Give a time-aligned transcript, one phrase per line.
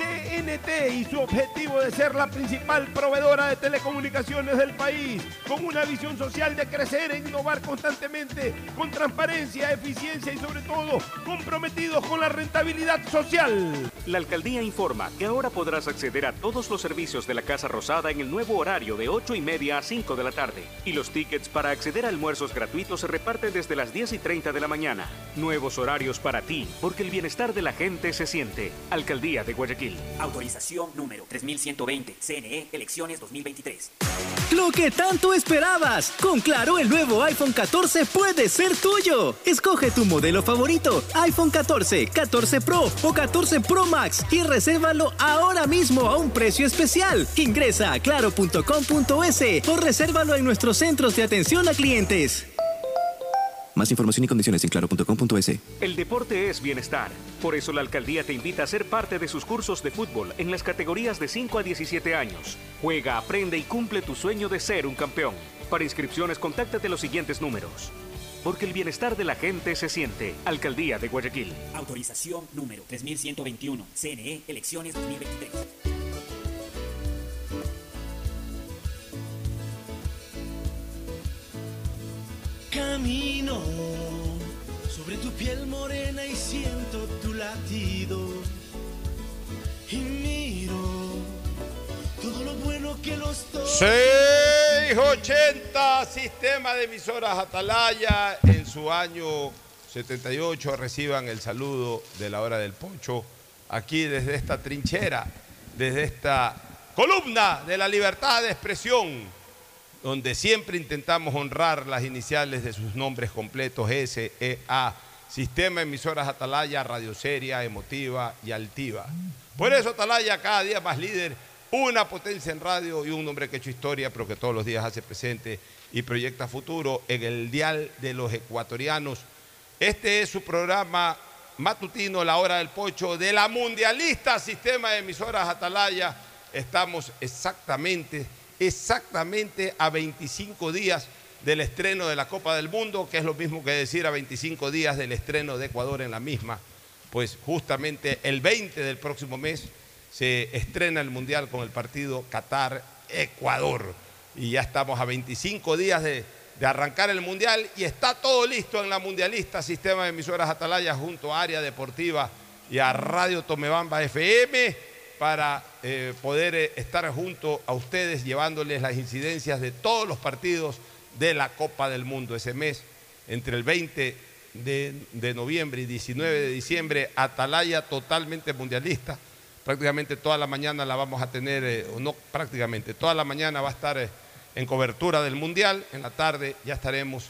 [0.00, 5.84] CNT y su objetivo de ser la principal proveedora de telecomunicaciones del país, con una
[5.84, 12.20] visión social de crecer e innovar constantemente, con transparencia, eficiencia y sobre todo comprometidos con
[12.20, 13.90] la rentabilidad social.
[14.06, 18.10] La alcaldía informa que ahora podrás acceder a todos los servicios de la Casa Rosada
[18.10, 20.64] en el nuevo horario de 8 y media a 5 de la tarde.
[20.84, 24.52] Y los tickets para acceder a almuerzos gratuitos se reparten desde las 10 y 30
[24.52, 25.06] de la mañana.
[25.36, 28.72] Nuevos horarios para ti, porque el bienestar de la gente se siente.
[28.90, 29.89] Alcaldía de Guayaquil.
[30.18, 32.16] Autorización número 3120.
[32.20, 33.90] CNE Elecciones 2023.
[34.52, 36.12] Lo que tanto esperabas.
[36.20, 39.36] Con Claro, el nuevo iPhone 14 puede ser tuyo.
[39.44, 45.66] Escoge tu modelo favorito, iPhone 14, 14 Pro o 14 Pro Max y resérvalo ahora
[45.66, 47.28] mismo a un precio especial.
[47.36, 52.49] Ingresa a claro.com.es o resérvalo en nuestros centros de atención a clientes.
[53.80, 55.52] Más información y condiciones en claro.com.es.
[55.80, 57.10] El deporte es bienestar.
[57.40, 60.50] Por eso la alcaldía te invita a ser parte de sus cursos de fútbol en
[60.50, 62.58] las categorías de 5 a 17 años.
[62.82, 65.34] Juega, aprende y cumple tu sueño de ser un campeón.
[65.70, 67.90] Para inscripciones, contáctate los siguientes números.
[68.44, 70.34] Porque el bienestar de la gente se siente.
[70.44, 71.50] Alcaldía de Guayaquil.
[71.72, 73.86] Autorización número 3121.
[73.94, 75.50] CNE Elecciones 2023.
[82.70, 83.60] Camino
[84.88, 88.28] sobre tu piel morena y siento tu latido.
[89.90, 91.18] Y miro
[92.22, 93.68] todo lo bueno que los dos.
[93.78, 99.50] 680 Sistema de Emisoras Atalaya en su año
[99.92, 103.24] 78 reciban el saludo de la hora del poncho
[103.68, 105.26] aquí desde esta trinchera,
[105.76, 106.54] desde esta
[106.94, 109.39] columna de la libertad de expresión,
[110.02, 114.94] donde siempre intentamos honrar las iniciales de sus nombres completos, SEA,
[115.28, 119.06] Sistema Emisoras Atalaya, Radio Seria, Emotiva y Altiva.
[119.56, 121.36] Por eso Atalaya cada día más líder,
[121.70, 124.64] una potencia en radio y un hombre que ha hecho historia, pero que todos los
[124.64, 125.60] días hace presente
[125.92, 129.20] y proyecta futuro en el dial de los ecuatorianos.
[129.78, 131.16] Este es su programa
[131.58, 136.16] matutino, La Hora del Pocho, de la mundialista Sistema de Emisoras Atalaya.
[136.52, 138.26] Estamos exactamente,
[138.60, 141.08] exactamente a 25 días
[141.44, 144.70] del estreno de la Copa del Mundo, que es lo mismo que decir a 25
[144.70, 146.60] días del estreno de Ecuador en la misma.
[147.10, 149.64] Pues justamente el 20 del próximo mes
[150.12, 153.94] se estrena el Mundial con el partido Qatar-Ecuador.
[154.36, 156.24] Y ya estamos a 25 días de,
[156.62, 161.34] arrancar el Mundial y está todo listo en la Mundialista Sistema de Emisoras Atalaya junto
[161.34, 162.28] a Área Deportiva
[162.70, 164.89] y a Radio Tomebamba FM
[165.20, 170.78] para eh, poder eh, estar junto a ustedes llevándoles las incidencias de todos los partidos
[171.18, 172.82] de la Copa del Mundo ese mes,
[173.28, 174.16] entre el 20
[174.54, 179.18] de, noviembre y 19 de diciembre, Atalaya totalmente mundialista.
[179.62, 183.60] Prácticamente toda la mañana la vamos a tener, eh, o no prácticamente, toda la mañana
[183.60, 184.08] va a estar
[184.54, 185.84] en cobertura del Mundial.
[185.92, 187.26] En la tarde ya estaremos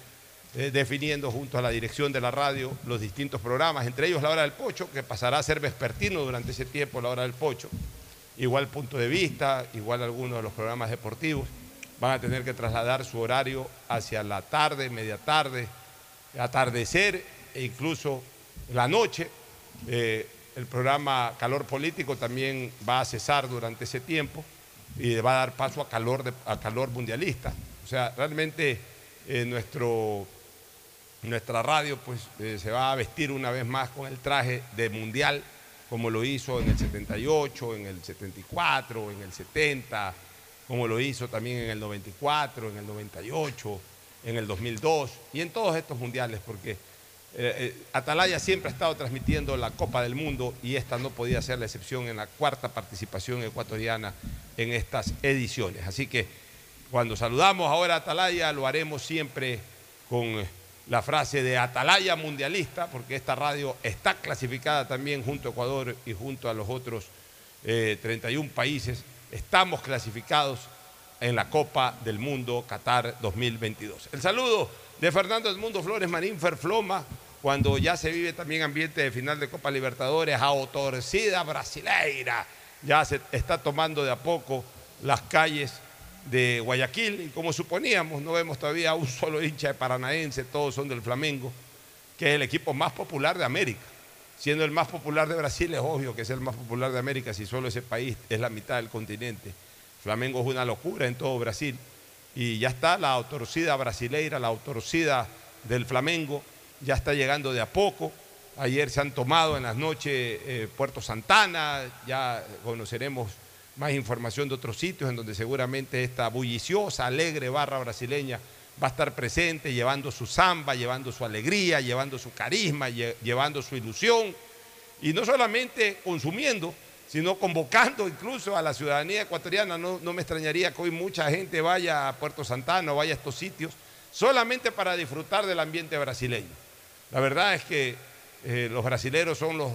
[0.56, 4.30] eh, definiendo junto a la dirección de la radio los distintos programas, entre ellos la
[4.30, 7.68] hora del pocho, que pasará a ser vespertino durante ese tiempo, la hora del pocho.
[8.36, 11.46] Igual punto de vista, igual algunos de los programas deportivos.
[12.00, 15.68] Van a tener que trasladar su horario hacia la tarde, media tarde,
[16.38, 17.22] atardecer
[17.54, 18.22] e incluso
[18.72, 19.28] la noche.
[19.86, 20.26] Eh,
[20.56, 24.44] el programa Calor Político también va a cesar durante ese tiempo
[24.98, 27.52] y va a dar paso a calor, a calor mundialista.
[27.84, 28.78] O sea, realmente
[29.28, 30.26] eh, nuestro,
[31.22, 34.88] nuestra radio pues, eh, se va a vestir una vez más con el traje de
[34.88, 35.42] mundial,
[35.88, 40.14] como lo hizo en el 78, en el 74, en el 70,
[40.66, 43.80] como lo hizo también en el 94, en el 98,
[44.24, 46.76] en el 2002 y en todos estos mundiales, porque eh,
[47.34, 51.58] eh, Atalaya siempre ha estado transmitiendo la Copa del Mundo y esta no podía ser
[51.58, 54.14] la excepción en la cuarta participación ecuatoriana
[54.56, 55.86] en estas ediciones.
[55.86, 56.26] Así que
[56.90, 59.60] cuando saludamos ahora a Atalaya lo haremos siempre
[60.08, 60.44] con
[60.88, 66.12] la frase de Atalaya mundialista, porque esta radio está clasificada también junto a Ecuador y
[66.12, 67.06] junto a los otros
[67.64, 69.04] eh, 31 países.
[69.30, 70.60] Estamos clasificados
[71.20, 74.08] en la Copa del Mundo Qatar 2022.
[74.12, 77.04] El saludo de Fernando Edmundo Flores Marín Ferfloma,
[77.42, 82.46] cuando ya se vive también ambiente de final de Copa Libertadores, a brasileira,
[82.82, 84.64] ya se está tomando de a poco
[85.02, 85.72] las calles
[86.26, 90.88] de Guayaquil y como suponíamos, no vemos todavía un solo hincha de Paranaense, todos son
[90.88, 91.52] del Flamengo,
[92.18, 93.80] que es el equipo más popular de América.
[94.38, 97.34] Siendo el más popular de Brasil, es obvio que es el más popular de América
[97.34, 99.52] si solo ese país es la mitad del continente.
[100.02, 101.76] Flamengo es una locura en todo Brasil.
[102.34, 105.28] Y ya está la autorcida brasileira, la autorcida
[105.64, 106.42] del Flamengo,
[106.80, 108.12] ya está llegando de a poco.
[108.56, 113.30] Ayer se han tomado en las noches eh, Puerto Santana, ya conoceremos
[113.76, 118.38] más información de otros sitios en donde seguramente esta bulliciosa, alegre barra brasileña
[118.82, 123.62] va a estar presente, llevando su samba, llevando su alegría, llevando su carisma, lle llevando
[123.62, 124.34] su ilusión,
[125.02, 126.74] y no solamente consumiendo,
[127.08, 129.76] sino convocando incluso a la ciudadanía ecuatoriana.
[129.76, 133.34] No, no, me extrañaría que hoy mucha gente vaya a Puerto Santana vaya a estos
[133.34, 133.72] sitios
[134.12, 136.48] solamente para disfrutar del ambiente brasileño.
[137.10, 137.96] La verdad es que
[138.44, 139.72] eh, los brasileros son los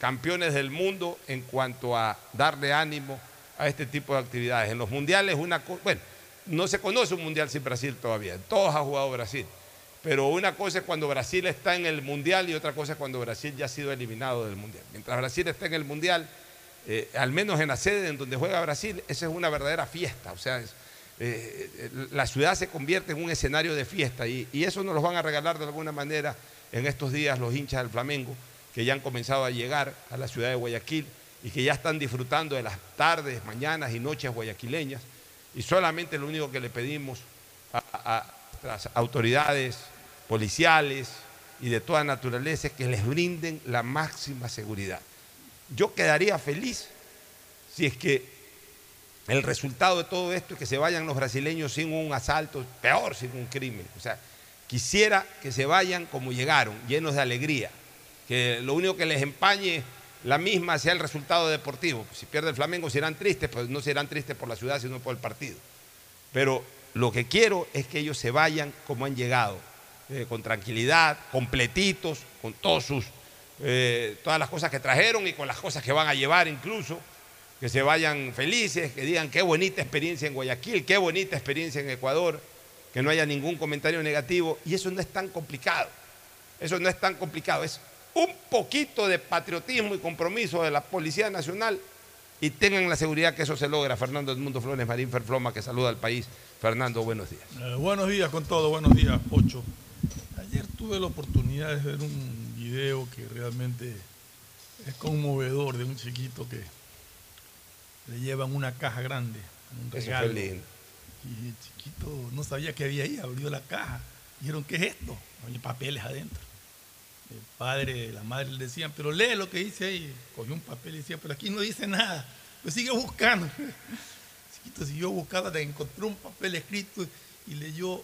[0.00, 3.20] campeones del mundo en cuanto a darle ánimo
[3.58, 4.72] a este tipo de actividades.
[4.72, 6.00] En los mundiales, una bueno,
[6.46, 9.46] no se conoce un mundial sin Brasil todavía, todos ha jugado Brasil.
[10.02, 13.20] Pero una cosa es cuando Brasil está en el mundial y otra cosa es cuando
[13.20, 14.82] Brasil ya ha sido eliminado del mundial.
[14.92, 16.26] Mientras Brasil está en el mundial,
[16.86, 20.32] eh, al menos en la sede en donde juega Brasil, esa es una verdadera fiesta.
[20.32, 20.70] O sea, es,
[21.18, 25.02] eh, la ciudad se convierte en un escenario de fiesta y, y, eso nos lo
[25.02, 26.34] van a regalar de alguna manera
[26.72, 28.34] en estos días los hinchas del Flamengo,
[28.74, 31.06] que ya han comenzado a llegar a la ciudad de Guayaquil
[31.42, 35.02] y que ya están disfrutando de las tardes, mañanas y noches guayaquileñas.
[35.54, 37.20] Y solamente lo único que le pedimos
[37.72, 38.24] a,
[38.62, 39.78] las autoridades
[40.28, 41.08] policiales
[41.60, 45.00] y de toda naturaleza es que les brinden la máxima seguridad.
[45.74, 46.88] Yo quedaría feliz
[47.74, 48.40] si es que
[49.28, 53.14] el resultado de todo esto es que se vayan los brasileños sin un asalto, peor
[53.14, 53.86] sin un crimen.
[53.96, 54.18] O sea,
[54.66, 57.70] quisiera que se vayan como llegaron, llenos de alegría,
[58.30, 59.82] que lo único que les empañe
[60.22, 62.06] la misma sea el resultado deportivo.
[62.12, 65.16] Si pierde el Flamengo serán tristes, pues no serán tristes por la ciudad, sino por
[65.16, 65.56] el partido.
[66.32, 66.62] Pero
[66.94, 69.58] lo que quiero es que ellos se vayan como han llegado,
[70.10, 73.06] eh, con tranquilidad, completitos, con todos sus,
[73.64, 77.00] eh, todas las cosas que trajeron y con las cosas que van a llevar incluso,
[77.58, 81.90] que se vayan felices, que digan qué bonita experiencia en Guayaquil, qué bonita experiencia en
[81.90, 82.40] Ecuador,
[82.94, 84.56] que no haya ningún comentario negativo.
[84.64, 85.88] Y eso no es tan complicado.
[86.60, 87.64] Eso no es tan complicado.
[87.64, 87.80] Es
[88.14, 91.78] un poquito de patriotismo y compromiso de la Policía Nacional
[92.40, 93.96] y tengan la seguridad que eso se logra.
[93.96, 96.26] Fernando Edmundo Flores Marín Ferfloma, que saluda al país.
[96.60, 97.42] Fernando, buenos días.
[97.60, 99.62] Eh, buenos días con todo, buenos días, Pocho.
[100.38, 103.94] Ayer tuve la oportunidad de ver un video que realmente
[104.86, 106.62] es conmovedor de un chiquito que
[108.10, 109.38] le llevan una caja grande.
[109.80, 110.32] Un Eso regalo.
[110.32, 110.62] fue lindo.
[111.24, 114.00] Y el chiquito no sabía qué había ahí, abrió la caja.
[114.40, 115.16] Dijeron, ¿qué es esto?
[115.46, 116.40] Hay papeles adentro.
[117.30, 120.14] El padre, la madre le decían, pero lee lo que dice ahí.
[120.34, 122.26] Cogió un papel y decía, pero aquí no dice nada.
[122.62, 123.48] Pues sigue buscando.
[124.54, 127.06] Chiquito siguió buscando encontró un papel escrito
[127.46, 128.02] y leyó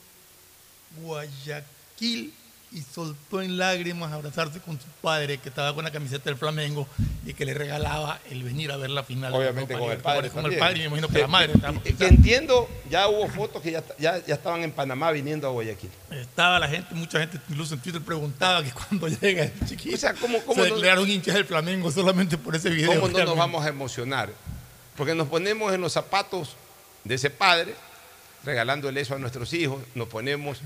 [1.03, 2.33] Guayaquil
[2.77, 6.87] y soltó en lágrimas abrazarse con su padre que estaba con la camiseta del Flamengo
[7.25, 9.33] y que le regalaba el venir a ver la final.
[9.33, 10.29] Obviamente con el padre.
[10.29, 11.47] Con el padre, me imagino que Que- la madre.
[11.49, 15.11] que- estaba- que- que entiendo, ya hubo fotos que ya, ya, ya estaban en Panamá
[15.11, 15.89] viniendo a Guayaquil.
[16.11, 19.97] Estaba la gente, mucha gente incluso en Twitter preguntaba que cuando llega el chiquito.
[19.97, 23.01] O sea, ¿cómo, cómo se no- declararon hinchas del Flamengo solamente por ese video.
[23.01, 24.29] ¿Cómo no nos vamos a emocionar?
[24.99, 26.57] Porque nos ponemos en los zapatos
[27.05, 27.75] de ese padre,
[28.45, 30.59] regalándole eso a nuestros hijos, nos ponemos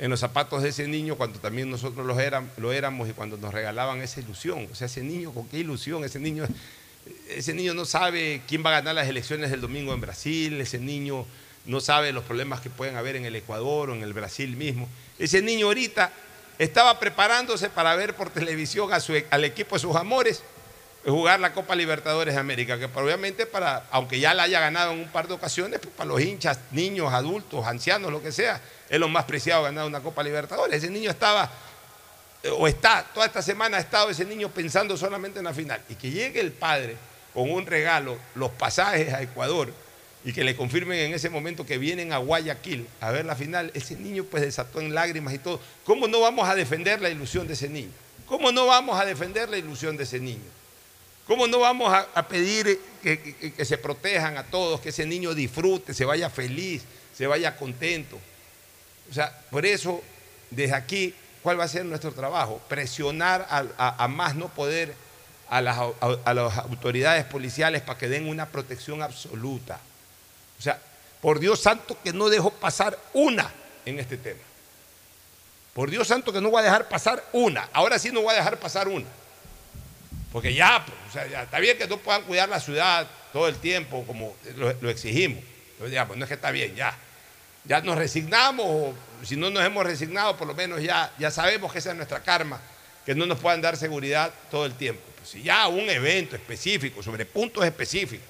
[0.00, 4.00] en los zapatos de ese niño cuando también nosotros lo éramos y cuando nos regalaban
[4.00, 4.66] esa ilusión.
[4.72, 6.02] O sea, ese niño, ¿con qué ilusión?
[6.04, 6.46] Ese niño,
[7.28, 10.78] ese niño no sabe quién va a ganar las elecciones del domingo en Brasil, ese
[10.78, 11.26] niño
[11.66, 14.88] no sabe los problemas que pueden haber en el Ecuador o en el Brasil mismo.
[15.18, 16.10] Ese niño ahorita
[16.58, 20.42] estaba preparándose para ver por televisión e, al equipo de sus amores
[21.04, 25.00] jugar la Copa Libertadores de América, que obviamente para, aunque ya la haya ganado en
[25.00, 28.98] un par de ocasiones, pues para los hinchas, niños, adultos, ancianos, lo que sea, es
[28.98, 30.82] lo más preciado ganar una Copa Libertadores.
[30.82, 31.48] Ese niño estaba,
[32.42, 35.80] eh, o está, toda esta semana ha estado ese niño pensando solamente en la final.
[35.88, 36.96] Y que llegue el padre
[37.32, 39.72] con un regalo, los pasajes a Ecuador,
[40.24, 43.70] y que le confirmen en ese momento que vienen a Guayaquil a ver la final,
[43.74, 45.60] ese niño pues desató en lágrimas y todo.
[45.84, 47.92] ¿Cómo no vamos a defender la ilusión de ese niño?
[48.26, 50.50] ¿Cómo no vamos a defender la ilusión de ese niño?
[51.28, 56.04] ¿Cómo no vamos a, pedir que se protejan a todos, que ese niño disfrute, se
[56.04, 56.82] vaya feliz,
[57.16, 58.18] se vaya contento?
[59.10, 60.02] O sea, por eso,
[60.50, 62.60] desde aquí, ¿cuál va a ser nuestro trabajo?
[62.68, 64.94] Presionar a, más no poder
[65.48, 69.80] a las, autoridades policiales para que den una protección absoluta.
[70.58, 70.80] O sea,
[71.20, 73.50] por Dios santo que no dejo pasar una
[73.84, 74.40] en este tema.
[75.74, 77.68] Por Dios santo que no voy a dejar pasar una.
[77.72, 79.06] Ahora sí no voy a dejar pasar una.
[80.32, 83.56] Porque ya, pues, o sea, está bien que no puedan cuidar la ciudad todo el
[83.56, 85.42] tiempo como lo, exigimos.
[85.78, 86.96] Pues no es que está bien, ya.
[87.64, 91.72] Ya nos resignamos, o si no nos hemos resignado, por lo menos ya, ya sabemos
[91.72, 92.60] que esa es nuestra karma,
[93.04, 95.02] que no nos puedan dar seguridad todo el tiempo.
[95.18, 98.26] Pues si ya un evento específico, sobre puntos específicos,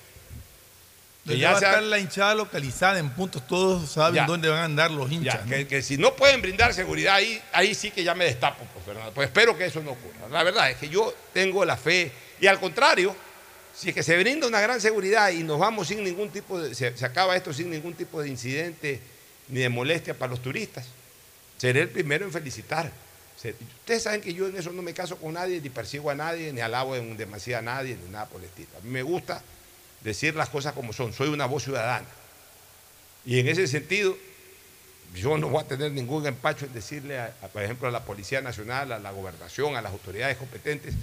[1.26, 4.26] que ya va a estar la hinchada localizada en puntos, todos saben Ya.
[4.26, 5.34] dónde van a andar los hinchas.
[5.34, 5.50] Ya, ¿no?
[5.50, 8.84] que, que si no pueden brindar seguridad ahí, ahí sí que ya me destapo, pues,
[8.84, 9.12] Fernando.
[9.12, 10.28] Pues espero que eso no ocurra.
[10.30, 12.10] La verdad es que yo tengo la fe.
[12.40, 13.14] Y al contrario,
[13.76, 16.74] si es que se brinda una gran seguridad y nos vamos sin ningún tipo de.
[16.74, 19.00] Se, se acaba esto sin ningún tipo de incidente
[19.50, 20.86] ni de molestia para los turistas,
[21.58, 22.90] seré el primero en felicitar.
[23.42, 26.52] Ustedes saben que yo en eso no me caso con nadie, ni persigo a nadie,
[26.52, 28.68] ni alabo en demasía a nadie, ni nada por el estilo.
[28.78, 29.42] A mí me gusta
[30.02, 31.12] decir las cosas como son.
[31.14, 32.06] Soy una voz ciudadana.
[33.24, 34.16] Y en ese sentido,
[35.14, 38.40] yo no voy a tener ningún empacho en decirle, a- por ejemplo, a la Policía
[38.42, 40.94] Nacional, a la Gobernación, a las autoridades competentes,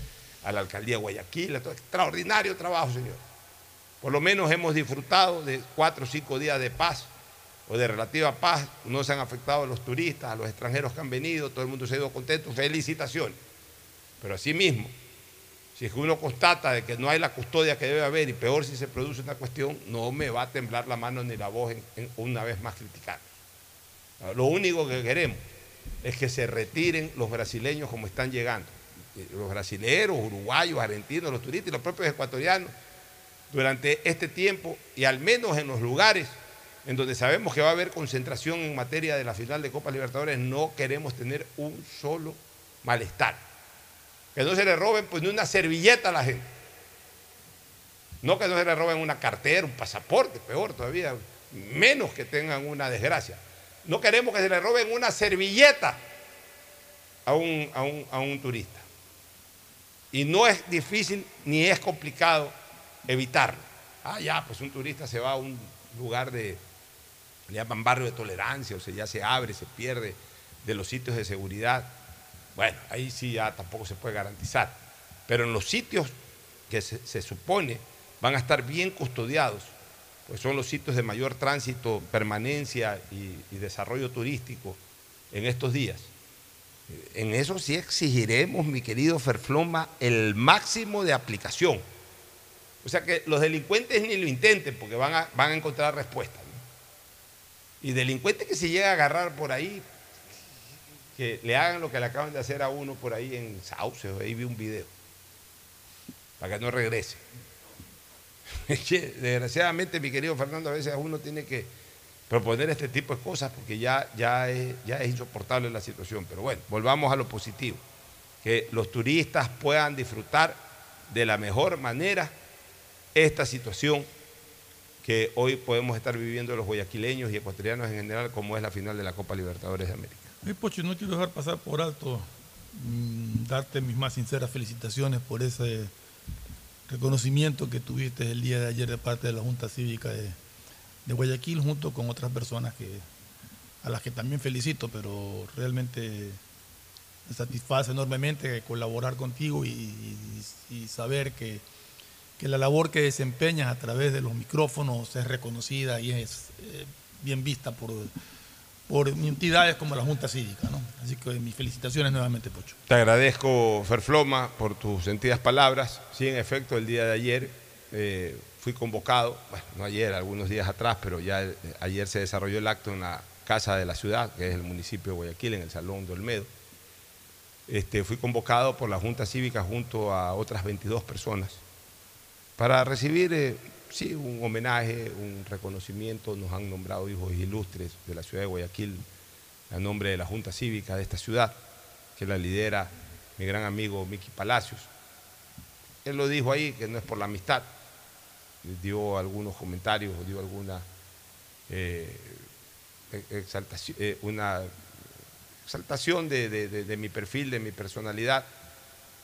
[0.43, 3.15] a la Alcaldía Guayaquil, a todo- extraordinario trabajo, señor.
[4.01, 7.05] Por lo menos hemos disfrutado de cuatro o cinco días de paz
[7.69, 8.67] o de relativa paz.
[8.85, 11.67] No se han afectado a los turistas, a los extranjeros que han venido, todo el
[11.67, 12.51] mundo se ha ido contento.
[12.51, 13.35] Felicitaciones.
[14.21, 14.87] Pero asimismo,
[15.77, 18.33] si es que uno constata de que no hay la custodia que debe haber y
[18.33, 21.49] peor si se produce una cuestión, no me va a temblar la mano ni la
[21.49, 23.19] voz en, una vez más criticar.
[24.35, 25.37] Lo único que queremos
[26.03, 28.67] es que se retiren los brasileños como están llegando.
[29.17, 32.69] Eh, Los brasileros, uruguayos, argentinos, los turistas y los propios ecuatorianos
[33.51, 36.27] durante este tiempo y al menos en los lugares
[36.87, 39.91] en donde sabemos que va a haber concentración en materia de la final de Copa
[39.91, 42.33] Libertadores, no queremos tener un solo
[42.83, 43.35] malestar.
[44.33, 46.43] Que no se le roben pues ni una servilleta a la gente.
[48.21, 51.13] No que no se le roben una cartera, un pasaporte, peor todavía,
[51.73, 53.37] menos que tengan una desgracia.
[53.85, 55.95] No queremos que se le roben una servilleta
[57.25, 58.79] a un, a un- a un turista.
[60.11, 62.51] Y no es difícil ni es complicado
[63.07, 63.59] evitarlo.
[64.03, 65.57] Ah, ya, pues un turista se va a un
[65.97, 66.57] lugar de,
[67.49, 70.13] le llaman barrio de tolerancia, o sea, ya se abre, se pierde
[70.65, 71.85] de los sitios de seguridad.
[72.55, 74.71] Bueno, ahí sí ya tampoco se puede garantizar.
[75.27, 76.07] Pero en los sitios
[76.69, 77.77] que se, supone
[78.21, 79.63] van a estar bien custodiados,
[80.27, 84.75] pues son los sitios de mayor tránsito, permanencia y, desarrollo turístico
[85.31, 86.01] en estos días.
[87.15, 91.79] En eso sí exigiremos, mi querido Ferfloma, el máximo de aplicación.
[92.85, 96.39] O sea que los delincuentes ni lo intenten porque van a, van a encontrar respuesta.
[97.81, 99.81] Y delincuentes que se llega a agarrar por ahí,
[101.15, 104.09] que le hagan lo que le acaban de hacer a uno por ahí en Sauce,
[104.19, 104.85] ahí vi un video,
[106.39, 107.15] para que no regrese.
[108.67, 111.65] Desgraciadamente, mi querido Fernando, a veces uno tiene que
[112.29, 116.25] proponer este tipo de cosas porque ya, ya, es, ya es insoportable la situación.
[116.25, 117.77] Pero bueno, volvamos a lo positivo.
[118.43, 120.55] Que los turistas puedan disfrutar
[121.13, 122.29] de la mejor manera
[123.13, 124.05] esta situación
[125.07, 128.97] que hoy podemos estar viviendo los guayaquileños y ecuatorianos en general, como es la final
[128.97, 130.17] de la Copa Libertadores de América.
[130.45, 132.19] Ay, Pocho, no quiero dejar pasar por alto,
[132.85, 135.87] mm, darte mis más sinceras felicitaciones por ese
[136.89, 140.29] reconocimiento que tuviste el día de ayer de parte de la Junta Cívica de,
[141.05, 142.89] de Guayaquil, junto con otras personas que,
[143.83, 146.29] a las que también felicito, pero realmente
[147.29, 150.17] me satisface enormemente colaborar contigo y, y-
[150.69, 151.59] y saber que,
[152.37, 156.85] que la labor que desempeñas a través de los micrófonos es reconocida y es eh,
[157.23, 157.91] bien vista por,
[158.87, 160.69] por entidades como la Junta Cívica.
[160.69, 160.79] ¿no?
[161.03, 162.75] Así que mis felicitaciones nuevamente, Pocho.
[162.87, 166.01] Te agradezco, Ferfloma, por tus sentidas palabras.
[166.13, 167.49] Sí, en efecto, el día de ayer
[167.91, 172.59] eh, fui convocado, bueno, no ayer, algunos días atrás, pero ya eh, ayer se desarrolló
[172.59, 175.61] el acto en la Casa de la Ciudad, que es el municipio de Guayaquil, en
[175.61, 176.45] el Salón de Olmedo.
[177.67, 181.66] Este, fui convocado por la Junta Cívica junto a otras 22 personas
[182.57, 183.55] para recibir eh,
[183.91, 186.35] sí, un homenaje, un reconocimiento.
[186.35, 188.97] Nos han nombrado hijos ilustres de la ciudad de Guayaquil
[189.71, 191.53] a nombre de la Junta Cívica de esta ciudad,
[192.17, 192.89] que la lidera
[193.37, 194.81] mi gran amigo Miki Palacios.
[196.03, 197.61] Él lo dijo ahí, que no es por la amistad,
[198.81, 200.81] dio algunos comentarios, dio alguna
[201.69, 202.09] eh,
[203.29, 204.17] exaltación, eh,
[205.65, 208.45] exaltación de mi perfil, de mi personalidad.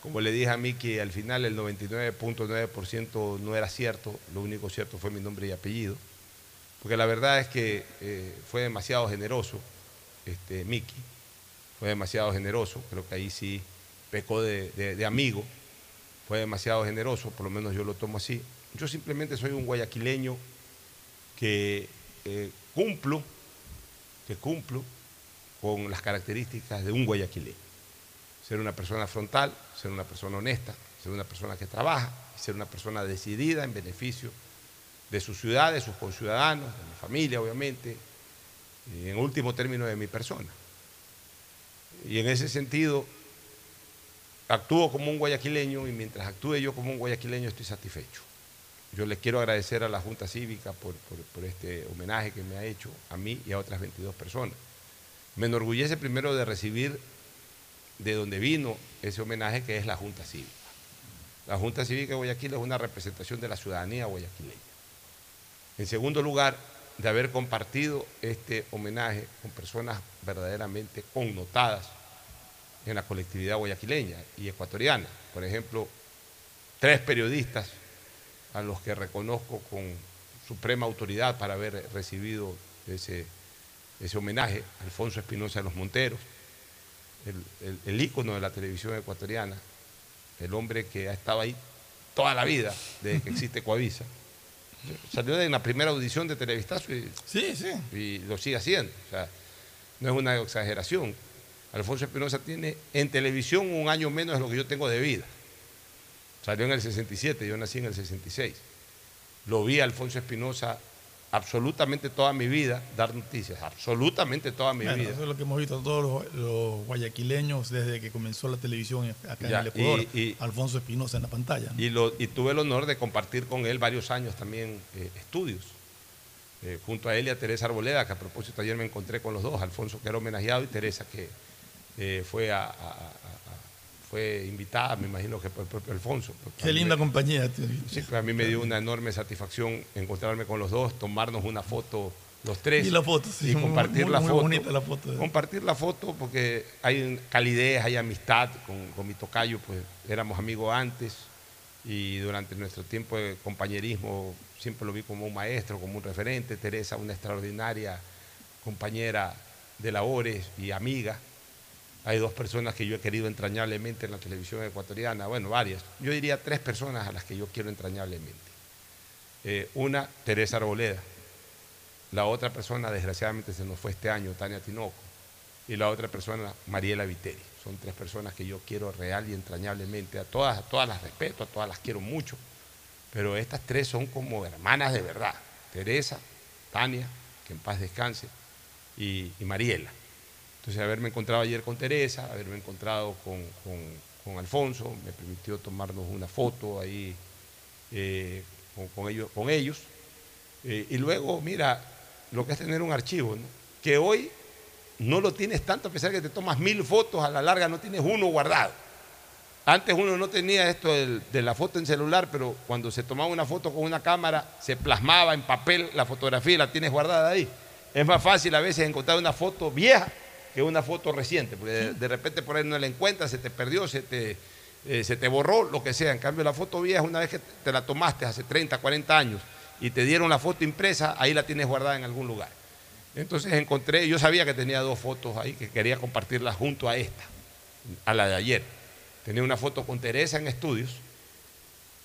[0.04, 5.00] Como le dije a Miki, al final el 99.9% no era cierto, lo único cierto
[5.00, 5.96] fue mi nombre y apellido,
[6.82, 9.60] porque la verdad es que eh, fue demasiado generoso
[10.26, 10.94] este, Miki,
[11.80, 13.62] fue demasiado generoso, creo que ahí sí
[14.12, 15.44] pecó de amigo,
[16.28, 18.42] fue demasiado generoso, por lo menos yo lo tomo así.
[18.76, 20.38] Yo simplemente soy un guayaquileño
[21.38, 21.88] que
[22.26, 23.22] eh, cumplo,
[24.28, 24.84] que cumplo
[25.62, 27.63] con las características de un guayaquileño.
[28.54, 32.68] Ser una persona frontal, ser una persona honesta, ser una persona que trabaja, ser una
[32.68, 34.30] persona decidida en beneficio
[35.10, 37.98] de su ciudad, de sus conciudadanos, de mi familia, obviamente,
[38.96, 40.46] y en último término de mi persona.
[42.08, 43.08] Y en ese sentido,
[44.48, 48.22] actúo como un guayaquileño y mientras actúe yo como un guayaquileño estoy satisfecho.
[48.96, 52.56] Yo le quiero agradecer a la Junta Cívica por, por- por este homenaje que me
[52.58, 54.54] ha hecho a mí y a otras 22 personas.
[55.38, 57.00] Me enorgullece primero de recibir
[58.04, 60.50] de donde vino ese homenaje que es la Junta Cívica.
[61.48, 64.60] La Junta Cívica de Guayaquil es una representación de la ciudadanía guayaquileña.
[65.78, 66.56] En segundo lugar,
[66.98, 71.90] de haber compartido este homenaje con personas verdaderamente connotadas
[72.86, 75.08] en la colectividad guayaquileña y ecuatoriana.
[75.34, 75.88] Por ejemplo,
[76.80, 77.70] tres periodistas
[78.54, 79.94] a los que reconozco con
[80.48, 82.56] suprema autoridad para haber recibido
[82.88, 83.26] ese,
[84.00, 86.20] ese homenaje, Alfonso Espinosa de los Monteros,
[87.26, 89.56] el, el- el ícono de la televisión ecuatoriana,
[90.40, 91.56] el hombre que ha estado ahí
[92.16, 94.04] toda la vida, desde que existe Coavisa.
[95.14, 97.72] Salió en la primera audición de Televistazo y, Sí, sí.
[97.98, 98.92] y lo sigue haciendo.
[99.08, 99.30] O sea,
[100.02, 101.16] no es una exageración.
[101.72, 105.24] Alfonso Espinosa tiene en televisión un año menos de lo que yo tengo de vida.
[106.46, 108.54] Salió en el 67, yo nací en el 66.
[109.46, 110.78] Lo vi a Alfonso Espinosa
[111.34, 115.14] absolutamente toda mi vida dar noticias, absolutamente toda mi Bueno, vida.
[115.14, 119.10] eso es lo que hemos visto todos los, los guayaquileños desde que comenzó la televisión
[119.28, 120.06] acá Ya, en el Ecuador.
[120.14, 121.72] y- y- Alfonso Espinosa en la pantalla.
[121.76, 121.82] ¿no?
[121.82, 125.64] Y, lo- y tuve el honor de compartir con él varios años también eh, estudios.
[126.62, 129.34] Eh, junto a él y a Teresa Arboleda, que a propósito ayer me encontré con
[129.34, 131.30] los dos, Alfonso que era homenajeado y Teresa que
[131.98, 133.23] eh, fue, a- a- a- a-
[134.14, 136.34] fue invitada, me imagino que por el propio Alfonso.
[136.62, 137.50] Qué linda me- compañía.
[137.52, 137.66] tío.
[137.90, 142.14] Sí, a mí me dio una enorme satisfacción encontrarme con los dos, tomarnos una foto
[142.44, 142.86] los tres.
[142.86, 144.42] Y la foto, sí, y compartir muy- la muy foto.
[144.44, 145.12] bonita la foto.
[145.14, 145.18] eh.
[145.18, 150.72] Compartir la foto porque hay calidez, hay amistad con, con mi tocayo, pues éramos amigos
[150.76, 151.16] antes
[151.84, 156.56] y durante nuestro tiempo de compañerismo siempre lo vi como un maestro, como un referente.
[156.56, 158.00] Teresa, una extraordinaria
[158.64, 159.34] compañera
[159.80, 161.18] de labores y amiga.
[162.06, 165.84] Hay dos personas que yo he querido entrañablemente en la televisión ecuatoriana, bueno, varias.
[166.00, 168.52] Yo diría tres personas a las que yo quiero entrañablemente.
[169.46, 171.02] Eh, una, Teresa Arboleda.
[172.12, 174.94] La otra persona, desgraciadamente, se nos fue este año, Tania Tinoco.
[175.68, 177.42] Y la otra persona, Mariela Viteri.
[177.64, 180.20] Son tres personas que yo quiero real y entrañablemente.
[180.20, 182.36] A todas, a todas las respeto, a todas las quiero mucho.
[183.14, 185.36] Pero estas tres son como hermanas de verdad.
[185.72, 186.20] Teresa,
[186.72, 187.08] Tania,
[187.48, 188.28] que en paz descanse,
[188.98, 189.90] y, y Mariela.
[190.64, 193.78] Entonces, haberme encontrado ayer con Teresa, haberme encontrado con, con,
[194.24, 197.14] con Alfonso, me permitió tomarnos una foto ahí
[197.92, 198.44] eh,
[198.96, 199.30] con, ellos.
[199.36, 199.80] Con ellos.
[200.64, 201.84] Eh, y luego, mira,
[202.32, 203.42] lo que es tener un archivo, ¿no?
[203.82, 204.32] que hoy
[205.00, 207.68] no lo tienes tanto, a pesar de que te tomas mil fotos, a la larga
[207.68, 208.72] no tienes uno guardado.
[209.66, 213.28] Antes uno no tenía esto del- de, la foto en celular, pero cuando se tomaba
[213.30, 217.32] una foto con una cámara, se plasmaba en papel la fotografía y la tienes guardada
[217.32, 217.50] ahí.
[217.94, 220.10] Es más fácil a veces encontrar una foto vieja
[220.54, 223.50] que una foto reciente, porque de, de repente por ahí no la encuentras, se te
[223.50, 224.38] perdió, se te,
[224.86, 226.12] eh, se te borró, lo que sea.
[226.12, 229.42] En cambio, la foto vieja, una vez que te la tomaste hace 30, 40 años
[229.80, 232.50] y te dieron la foto impresa, ahí la tienes guardada en algún lugar.
[233.16, 237.24] Entonces encontré, yo sabía que tenía dos fotos ahí que quería compartirlas junto a esta,
[238.06, 238.64] a la de ayer.
[239.24, 240.98] Tenía una foto con Teresa en estudios,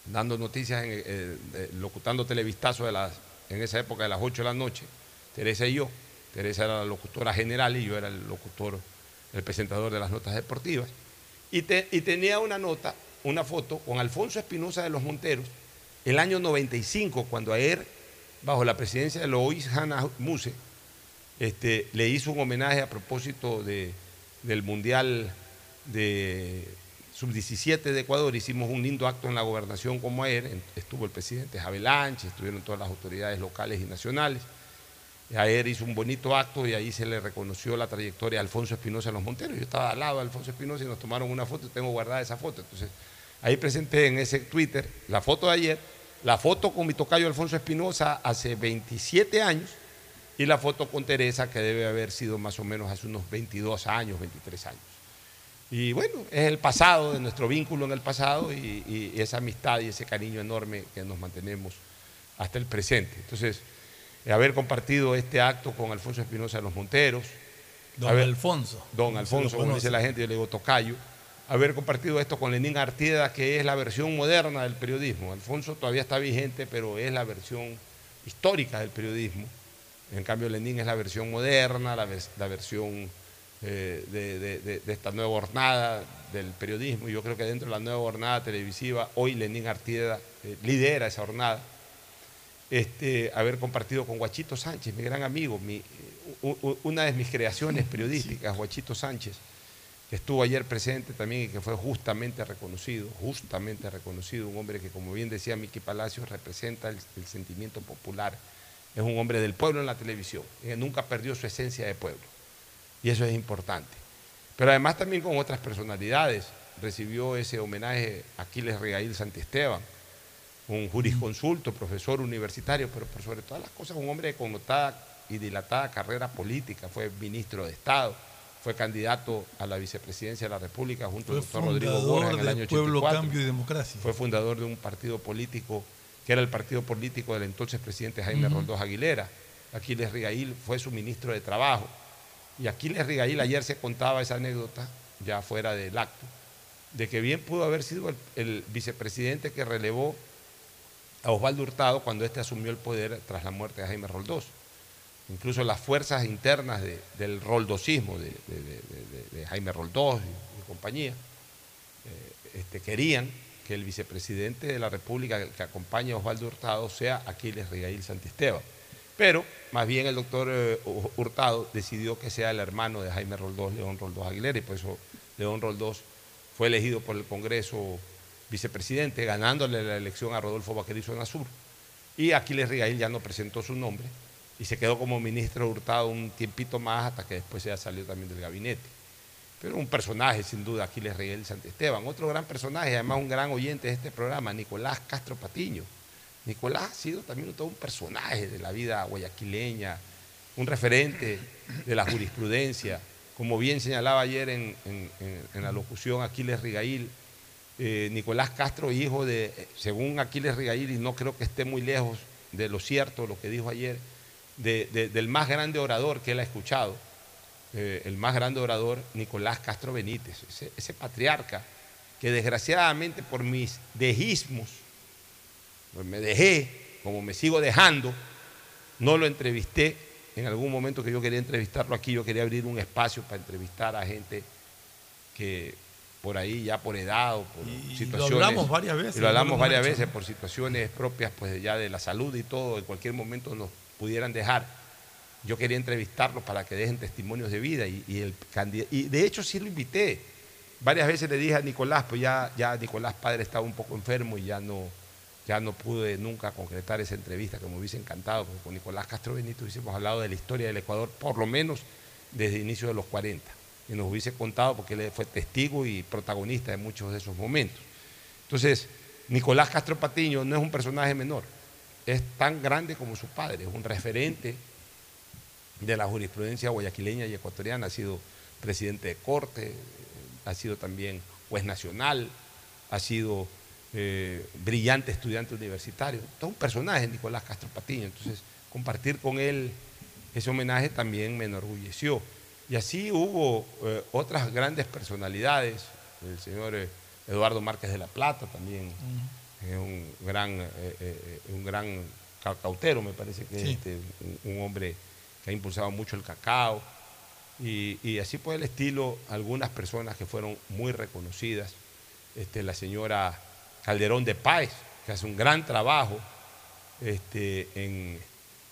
[0.07, 3.13] dando noticias, en, eh, eh, locutando televistazo de las,
[3.49, 4.85] en esa época de las 8 de la noche,
[5.35, 5.89] Teresa y yo.
[6.39, 8.79] Teresa era la locutora general y yo era el locutor,
[9.33, 10.89] el presentador de las notas deportivas.
[11.51, 15.47] Y, te- y tenía una nota, una foto con Alfonso Espinosa de los Monteros,
[16.05, 17.85] el año 95, cuando ayer,
[18.43, 20.53] bajo la presidencia de Lois Hanna Muse,
[21.41, 23.93] este, le hizo un homenaje a propósito de-
[24.45, 25.33] del Mundial
[25.87, 26.69] de
[27.17, 28.37] Sub-17 de Ecuador.
[28.37, 30.49] Hicimos un lindo acto en la gobernación como ayer.
[30.77, 34.41] Estuvo el presidente Javelanche, estuvieron todas las autoridades locales y nacionales.
[35.37, 39.11] Ayer hizo un bonito acto y ahí se le reconoció la trayectoria a Alfonso Espinosa
[39.11, 39.57] en los Monteros.
[39.57, 42.23] Yo estaba al lado de Alfonso Espinosa y nos tomaron una foto y tengo guardada
[42.23, 42.63] esa foto.
[42.63, 42.89] Entonces,
[43.43, 45.79] ahí presenté en ese Twitter la foto de ayer,
[46.25, 49.71] la foto con mi tocayo Alfonso Espinosa hace 27 años
[50.39, 53.87] y la foto con Teresa que debe haber sido más o menos hace unos 22
[53.87, 54.81] años, 23 años.
[55.71, 59.81] Y bueno, es el pasado, de nuestro vínculo en el pasado y, y esa amistad
[59.81, 61.75] y ese cariño enorme que nos mantenemos
[62.39, 63.15] hasta el presente.
[63.17, 63.61] Entonces,
[64.31, 67.25] haber compartido este acto con Alfonso Espinosa de los Monteros.
[67.97, 68.85] Don haber- Alfonso.
[68.93, 70.95] Don Alfonso, como dice la gente, yo le digo tocayo.
[71.49, 75.33] Haber compartido esto con Lenín Artieda, que es la versión moderna del periodismo.
[75.33, 77.79] Alfonso todavía está vigente, pero es la versión
[78.27, 79.47] histórica del periodismo.
[80.15, 83.11] En cambio, Lenín es la versión moderna, la, vers- la versión
[83.63, 86.03] eh, de, de- de- de esta nueva jornada
[86.33, 87.09] del periodismo.
[87.09, 91.25] Yo creo que dentro de la nueva jornada televisiva, hoy Lenín Artieda eh, lidera esa
[91.25, 91.61] jornada.
[92.71, 95.83] Este, haber compartido con Guachito Sánchez, mi gran amigo, mi-
[96.83, 99.37] una de mis creaciones periodísticas, Guachito Sánchez,
[100.11, 104.89] que estuvo ayer presente también y que fue justamente reconocido, justamente reconocido, un hombre que,
[104.89, 108.37] como bien decía Miki Palacios, representa el, el sentimiento popular,
[108.95, 112.21] es un hombre del pueblo en la televisión, que nunca perdió su esencia de pueblo,
[113.03, 113.89] y eso es importante.
[114.57, 116.47] Pero además también con otras personalidades,
[116.83, 119.81] recibió ese homenaje a Aquiles Regail Santiesteban,
[120.69, 125.39] un jurisconsulto, profesor universitario, pero por sobre todas las cosas un hombre de connotada y
[125.39, 128.15] dilatada carrera política, fue ministro de Estado,
[128.63, 132.49] fue candidato a la vicepresidencia de la República junto al doctor Rodrigo Borja en el
[132.49, 133.21] año Pueblo 84.
[133.21, 134.01] Cambio y Democracia.
[134.03, 135.85] Fue fundador de un partido político
[136.27, 138.57] que era el partido político del entonces presidente Jaime Ujú.
[138.57, 139.29] Roldós Aguilera.
[139.73, 141.87] Aquiles Rigail fue su ministro de Trabajo.
[142.59, 144.87] Y Aquiles Rigail ayer se contaba esa anécdota,
[145.25, 146.27] ya fuera del acto,
[146.93, 150.15] de que bien pudo haber sido el, el vicepresidente que relevó
[151.25, 154.45] a Osvaldo Hurtado cuando éste asumió el poder tras la muerte de Jaime Roldós.
[155.31, 158.33] Incluso las fuerzas internas de- del roldosismo, de,
[159.49, 163.31] Jaime Roldós y, y compañía, eh, este, querían
[163.67, 168.63] que el vicepresidente de la República que acompaña a Osvaldo Hurtado sea Aquiles Rigail Santisteban.
[169.19, 170.81] Pero más bien el doctor eh,
[171.17, 174.97] Hurtado decidió que sea el hermano de Jaime Roldós, León Roldós Aguilera, y por eso
[175.37, 176.01] León Roldós
[176.57, 177.99] fue elegido por el Congreso
[178.51, 181.47] vicepresidente, ganándole la elección a Rodolfo Vaquerizo Nazur.
[182.17, 184.07] Y Aquiles Rigail ya no presentó su nombre
[184.59, 188.29] y se quedó como ministro Hurtado un tiempito más hasta que después ya salió también
[188.29, 188.81] del gabinete.
[189.61, 192.07] Pero un personaje, sin duda, Aquiles Rigail Santiesteban.
[192.07, 195.83] Otro gran personaje, además un gran oyente de este programa, Nicolás Castro Patiño.
[196.45, 199.99] Nicolás ha sido también todo un personaje de la vida guayaquileña,
[200.57, 201.39] un referente
[201.87, 203.01] de la jurisprudencia.
[203.37, 207.09] Como bien señalaba ayer en, en- en- en la locución Aquiles Rigail,
[207.79, 211.81] eh, Nicolás Castro, hijo de, eh, según Aquiles Rigail, y no creo que esté muy
[211.81, 212.19] lejos
[212.53, 213.99] de lo cierto, lo que dijo ayer,
[214.57, 216.97] de- de- del más grande orador que él ha escuchado,
[217.75, 221.63] eh, el más grande orador, Nicolás Castro Benítez, ese, ese patriarca
[222.21, 224.69] que desgraciadamente por mis dejismos,
[225.95, 226.69] pues me dejé
[227.05, 228.13] como me sigo dejando,
[228.99, 229.97] no lo entrevisté.
[230.37, 233.97] En algún momento que yo quería entrevistarlo aquí, yo quería abrir un espacio para entrevistar
[233.97, 234.43] a gente
[235.37, 235.75] que
[236.23, 238.31] por ahí ya por edad o por Y situaciones.
[238.31, 239.91] lo hablamos varias veces, y lo hablamos varias hecho.
[239.91, 243.71] veces por situaciones propias pues ya de la salud y todo, en cualquier momento nos
[243.99, 244.67] pudieran dejar.
[245.45, 248.35] Yo quería entrevistarlos para que dejen testimonios de vida y, y el
[248.91, 250.21] y de hecho sí lo invité.
[250.81, 254.39] Varias veces le dije a Nicolás, pues ya, ya Nicolás padre estaba un poco enfermo
[254.39, 254.85] y ya no,
[255.47, 259.35] ya no pude nunca concretar esa entrevista que me hubiese encantado, porque con Nicolás Castro
[259.35, 261.81] Benito hubiésemos hablado de la historia del Ecuador, por lo menos
[262.33, 263.51] desde el inicio de los 40,
[263.89, 267.81] y nos hubiese contado porque él fue testigo y protagonista de muchos de esos momentos.
[268.45, 268.87] Entonces,
[269.29, 271.45] Nicolás Castro Patiño no es un personaje menor,
[272.07, 274.55] es tan grande como su padre, es un referente
[275.81, 278.19] de la jurisprudencia guayaquileña y ecuatoriana, ha sido
[278.61, 279.75] presidente de corte,
[280.45, 282.29] ha sido también juez nacional,
[282.91, 283.47] ha sido
[283.95, 289.71] eh, brillante estudiante universitario, todo un personaje, Nicolás Castro Patiño, entonces compartir con él
[290.35, 292.21] ese homenaje también me enorgulleció.
[292.69, 295.83] Y así hubo eh, otras grandes personalidades,
[296.23, 296.89] el señor eh,
[297.27, 298.93] Eduardo Márquez de la Plata también,
[299.69, 300.69] es un gran, eh,
[301.01, 302.03] eh, un gran
[302.43, 303.71] cacautero, me parece que Sí.
[303.73, 303.99] este,
[304.45, 304.95] un, un hombre
[305.45, 306.83] que ha impulsado mucho el cacao.
[307.61, 311.73] Y, y así por el estilo, algunas personas que fueron muy reconocidas.
[312.37, 313.37] Este, la señora
[313.83, 314.71] Calderón de Páez,
[315.05, 316.19] que hace un gran trabajo
[317.01, 318.21] este, en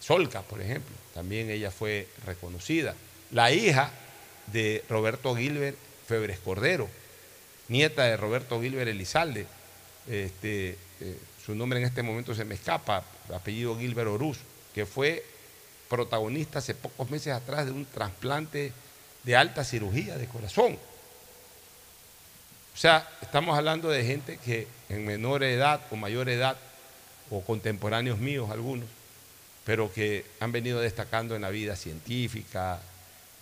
[0.01, 0.95] Solca, por ejemplo.
[1.15, 2.95] También ella fue reconocida.
[3.33, 3.91] La hija
[4.53, 6.89] de Roberto Gilbert Febres Cordero,
[7.69, 9.47] nieta de Roberto Gilbert Elizalde.
[10.09, 13.03] Este, eh, su nombre en este momento se me escapa,
[13.35, 14.39] apellido Gilbert Oruz,
[14.75, 15.25] que fue
[15.89, 18.73] protagonista hace pocos meses atrás de un trasplante
[19.25, 20.79] de alta cirugía de corazón.
[22.75, 26.57] O sea, estamos hablando de gente que en menor edad o mayor edad,
[27.31, 28.87] o contemporáneos míos algunos,
[29.65, 32.81] pero que han venido destacando en la vida científica,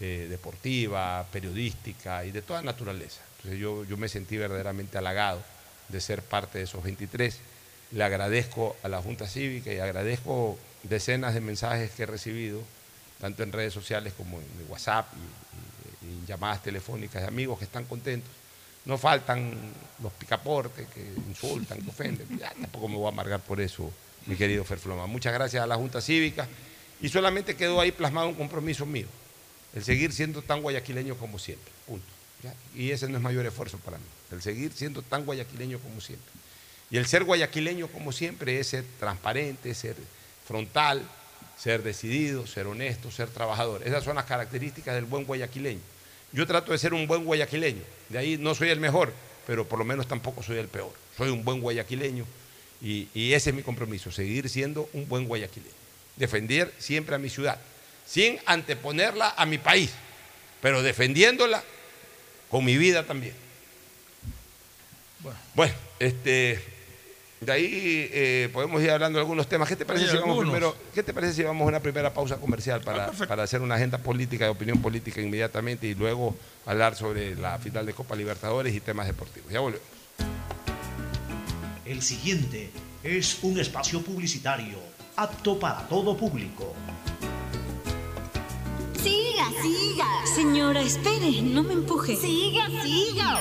[0.00, 3.20] eh, deportiva, periodística y de toda naturaleza.
[3.36, 5.42] Entonces yo, yo me sentí verdaderamente halagado
[5.88, 7.38] de ser parte de esos 23.
[7.92, 12.60] Le agradezco a la Junta Cívica y agradezco decenas de mensajes que he recibido,
[13.20, 17.84] tanto en redes sociales como en WhatsApp y, y- llamadas telefónicas de amigos que están
[17.84, 18.30] contentos.
[18.86, 19.54] No faltan
[20.02, 22.26] los picaportes que insultan, que ofenden.
[22.38, 23.90] Ya, tampoco me voy a amargar por eso,
[24.26, 25.06] mi querido Ferfloma.
[25.06, 26.46] Muchas gracias a la Junta Cívica.
[27.00, 29.06] Y solamente quedó ahí plasmado un compromiso mío,
[29.74, 31.72] el seguir siendo tan guayaquileño como siempre.
[31.86, 32.06] Punto.
[32.74, 36.30] Y ese no es mayor esfuerzo para mí, el seguir siendo tan guayaquileño como siempre.
[36.90, 39.96] Y el ser guayaquileño como siempre es ser transparente, ser
[40.46, 41.02] frontal,
[41.58, 43.82] ser decidido, ser honesto, ser trabajador.
[43.86, 45.80] Esas son las características del buen guayaquileño.
[46.32, 47.82] Yo trato de ser un buen guayaquileño.
[48.10, 49.12] De ahí no soy el mejor,
[49.46, 50.92] pero por lo menos tampoco soy el peor.
[51.16, 52.26] Soy un buen guayaquileño
[52.82, 55.72] y ese es mi compromiso, seguir siendo un buen guayaquileño.
[56.16, 57.58] Defender siempre a mi ciudad,
[58.06, 59.90] sin anteponerla a mi país,
[60.60, 61.62] pero defendiéndola
[62.50, 63.34] con mi vida también.
[65.20, 65.38] Bueno.
[65.54, 66.62] Bueno, este,
[67.40, 69.68] de ahí eh, podemos ir hablando de algunos temas.
[69.68, 70.52] ¿Qué te parece, si vamos algunos.
[70.52, 73.60] primero, ¿qué te parece si vamos a una primera pausa comercial para, Ah, para hacer
[73.60, 76.36] una agenda política, de opinión política inmediatamente y luego
[76.66, 79.50] hablar sobre la final de Copa Libertadores y temas deportivos?
[79.50, 79.86] Ya volvemos.
[81.84, 82.70] El siguiente
[83.02, 84.78] es un espacio publicitario
[85.16, 86.74] apto para todo público.
[89.34, 90.26] Siga, siga.
[90.26, 92.14] Señora, espere, no me empuje.
[92.14, 93.40] Siga, siga.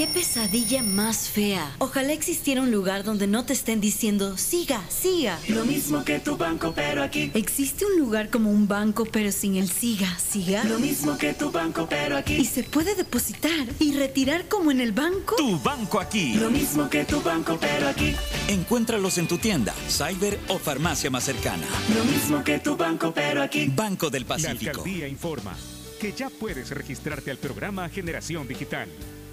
[0.00, 1.74] Qué pesadilla más fea.
[1.76, 5.38] Ojalá existiera un lugar donde no te estén diciendo, siga, siga.
[5.48, 7.30] Lo mismo que tu banco, pero aquí.
[7.34, 10.64] ¿Existe un lugar como un banco pero sin el siga, siga?
[10.64, 12.44] Lo mismo que tu banco, pero ¿Y aquí.
[12.46, 15.36] se puede depositar y retirar como en el banco?
[15.36, 16.32] Tu banco aquí.
[16.32, 18.16] Lo mismo que tu banco, pero aquí.
[18.48, 21.66] Encuéntralos en tu tienda, cyber o farmacia más cercana.
[21.94, 23.66] Lo mismo que tu banco, pero aquí.
[23.66, 24.70] Banco del La Pacífico.
[24.70, 25.54] alcaldía informa
[26.00, 28.88] que ya puedes registrarte al programa Generación Digital.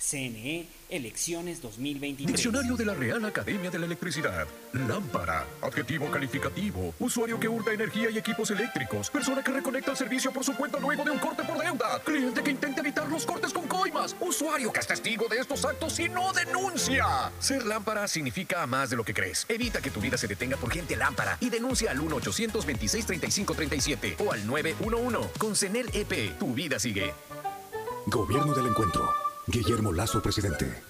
[0.00, 2.34] CNE, elecciones 2023.
[2.34, 4.48] Diccionario de la Real Academia de la Electricidad.
[4.72, 5.44] Lámpara.
[5.60, 6.94] Adjetivo calificativo.
[6.98, 9.10] Usuario que hurta energía y equipos eléctricos.
[9.10, 12.00] Persona que reconecta el servicio por su cuenta luego de un corte por deuda.
[12.02, 14.16] Cliente que intenta evitar los cortes con coimas.
[14.20, 17.30] Usuario que es testigo de estos actos y no denuncia.
[17.38, 19.44] Ser lámpara significa más de lo que crees.
[19.50, 24.46] Evita que tu vida se detenga por gente lámpara y denuncia al 1-826-3537 o al
[24.46, 25.38] 911.
[25.38, 27.12] Con CENEL EP, tu vida sigue.
[28.06, 29.29] Gobierno del Encuentro.
[29.50, 30.89] Guillermo Lazo, presidente.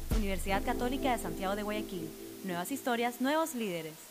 [0.17, 2.09] Universidad Católica de Santiago de Guayaquil.
[2.43, 4.10] Nuevas historias, nuevos líderes.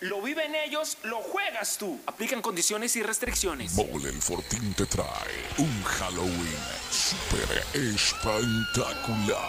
[0.00, 1.98] Lo viven ellos, lo juegas tú.
[2.06, 3.72] Aplican condiciones y restricciones.
[3.72, 5.06] Mole el Fortín te trae
[5.56, 6.58] un Halloween
[6.90, 9.48] super espectacular.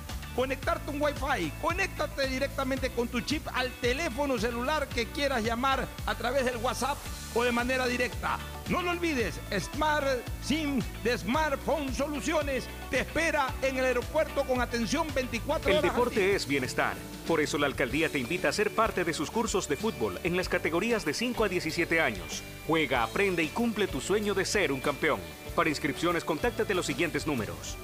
[0.35, 1.51] conectarte un Wi-Fi.
[1.61, 6.97] Conéctate directamente con tu chip al teléfono celular que quieras llamar a través del WhatsApp
[7.33, 8.37] o de manera directa.
[8.69, 10.05] No lo olvides, Smart
[10.43, 15.91] SIM de Smartphone Soluciones te espera en el aeropuerto con atención 24 El horas.
[15.91, 16.95] deporte es bienestar.
[17.27, 20.37] Por eso la alcaldía te invita a ser parte de sus cursos de fútbol en
[20.37, 22.43] las categorías de 5 a 17 años.
[22.67, 25.19] Juega, aprende y cumple tu sueño de ser un campeón.
[25.55, 27.77] Para inscripciones, contáctate los siguientes números.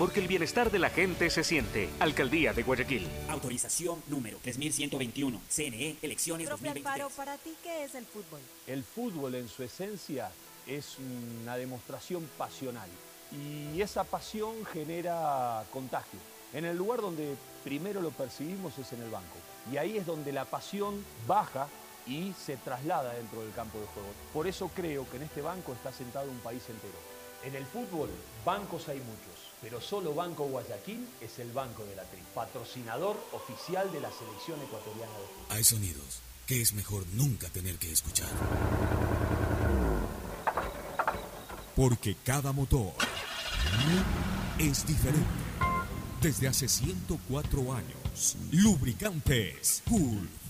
[0.00, 1.90] Porque el bienestar de la gente se siente.
[1.98, 3.06] Alcaldía de Guayaquil.
[3.28, 5.38] Autorización número 3121.
[5.46, 6.86] CNE, elecciones Profe 2023.
[6.86, 8.40] Alfaro, ¿para ti qué es el fútbol?
[8.66, 10.30] El fútbol en su esencia
[10.66, 10.96] es
[11.42, 12.88] una demostración pasional
[13.30, 16.18] y esa pasión genera contagio.
[16.54, 19.36] En el lugar donde primero lo percibimos es en el banco
[19.70, 21.68] y ahí es donde la pasión baja
[22.06, 24.08] y se traslada dentro del campo de juego.
[24.32, 27.20] Por eso creo que en este banco está sentado un país entero.
[27.44, 28.10] En el fútbol,
[28.44, 29.29] bancos hay muchos,
[29.62, 34.60] pero solo Banco Guayaquil es el banco de la tri, patrocinador oficial de la selección
[34.62, 35.56] ecuatoriana de fútbol.
[35.56, 38.28] Hay sonidos que es mejor nunca tener que escuchar.
[41.76, 42.92] Porque cada motor
[44.58, 45.26] es diferente.
[46.20, 50.28] Desde hace 104 años, Lubricantes Cool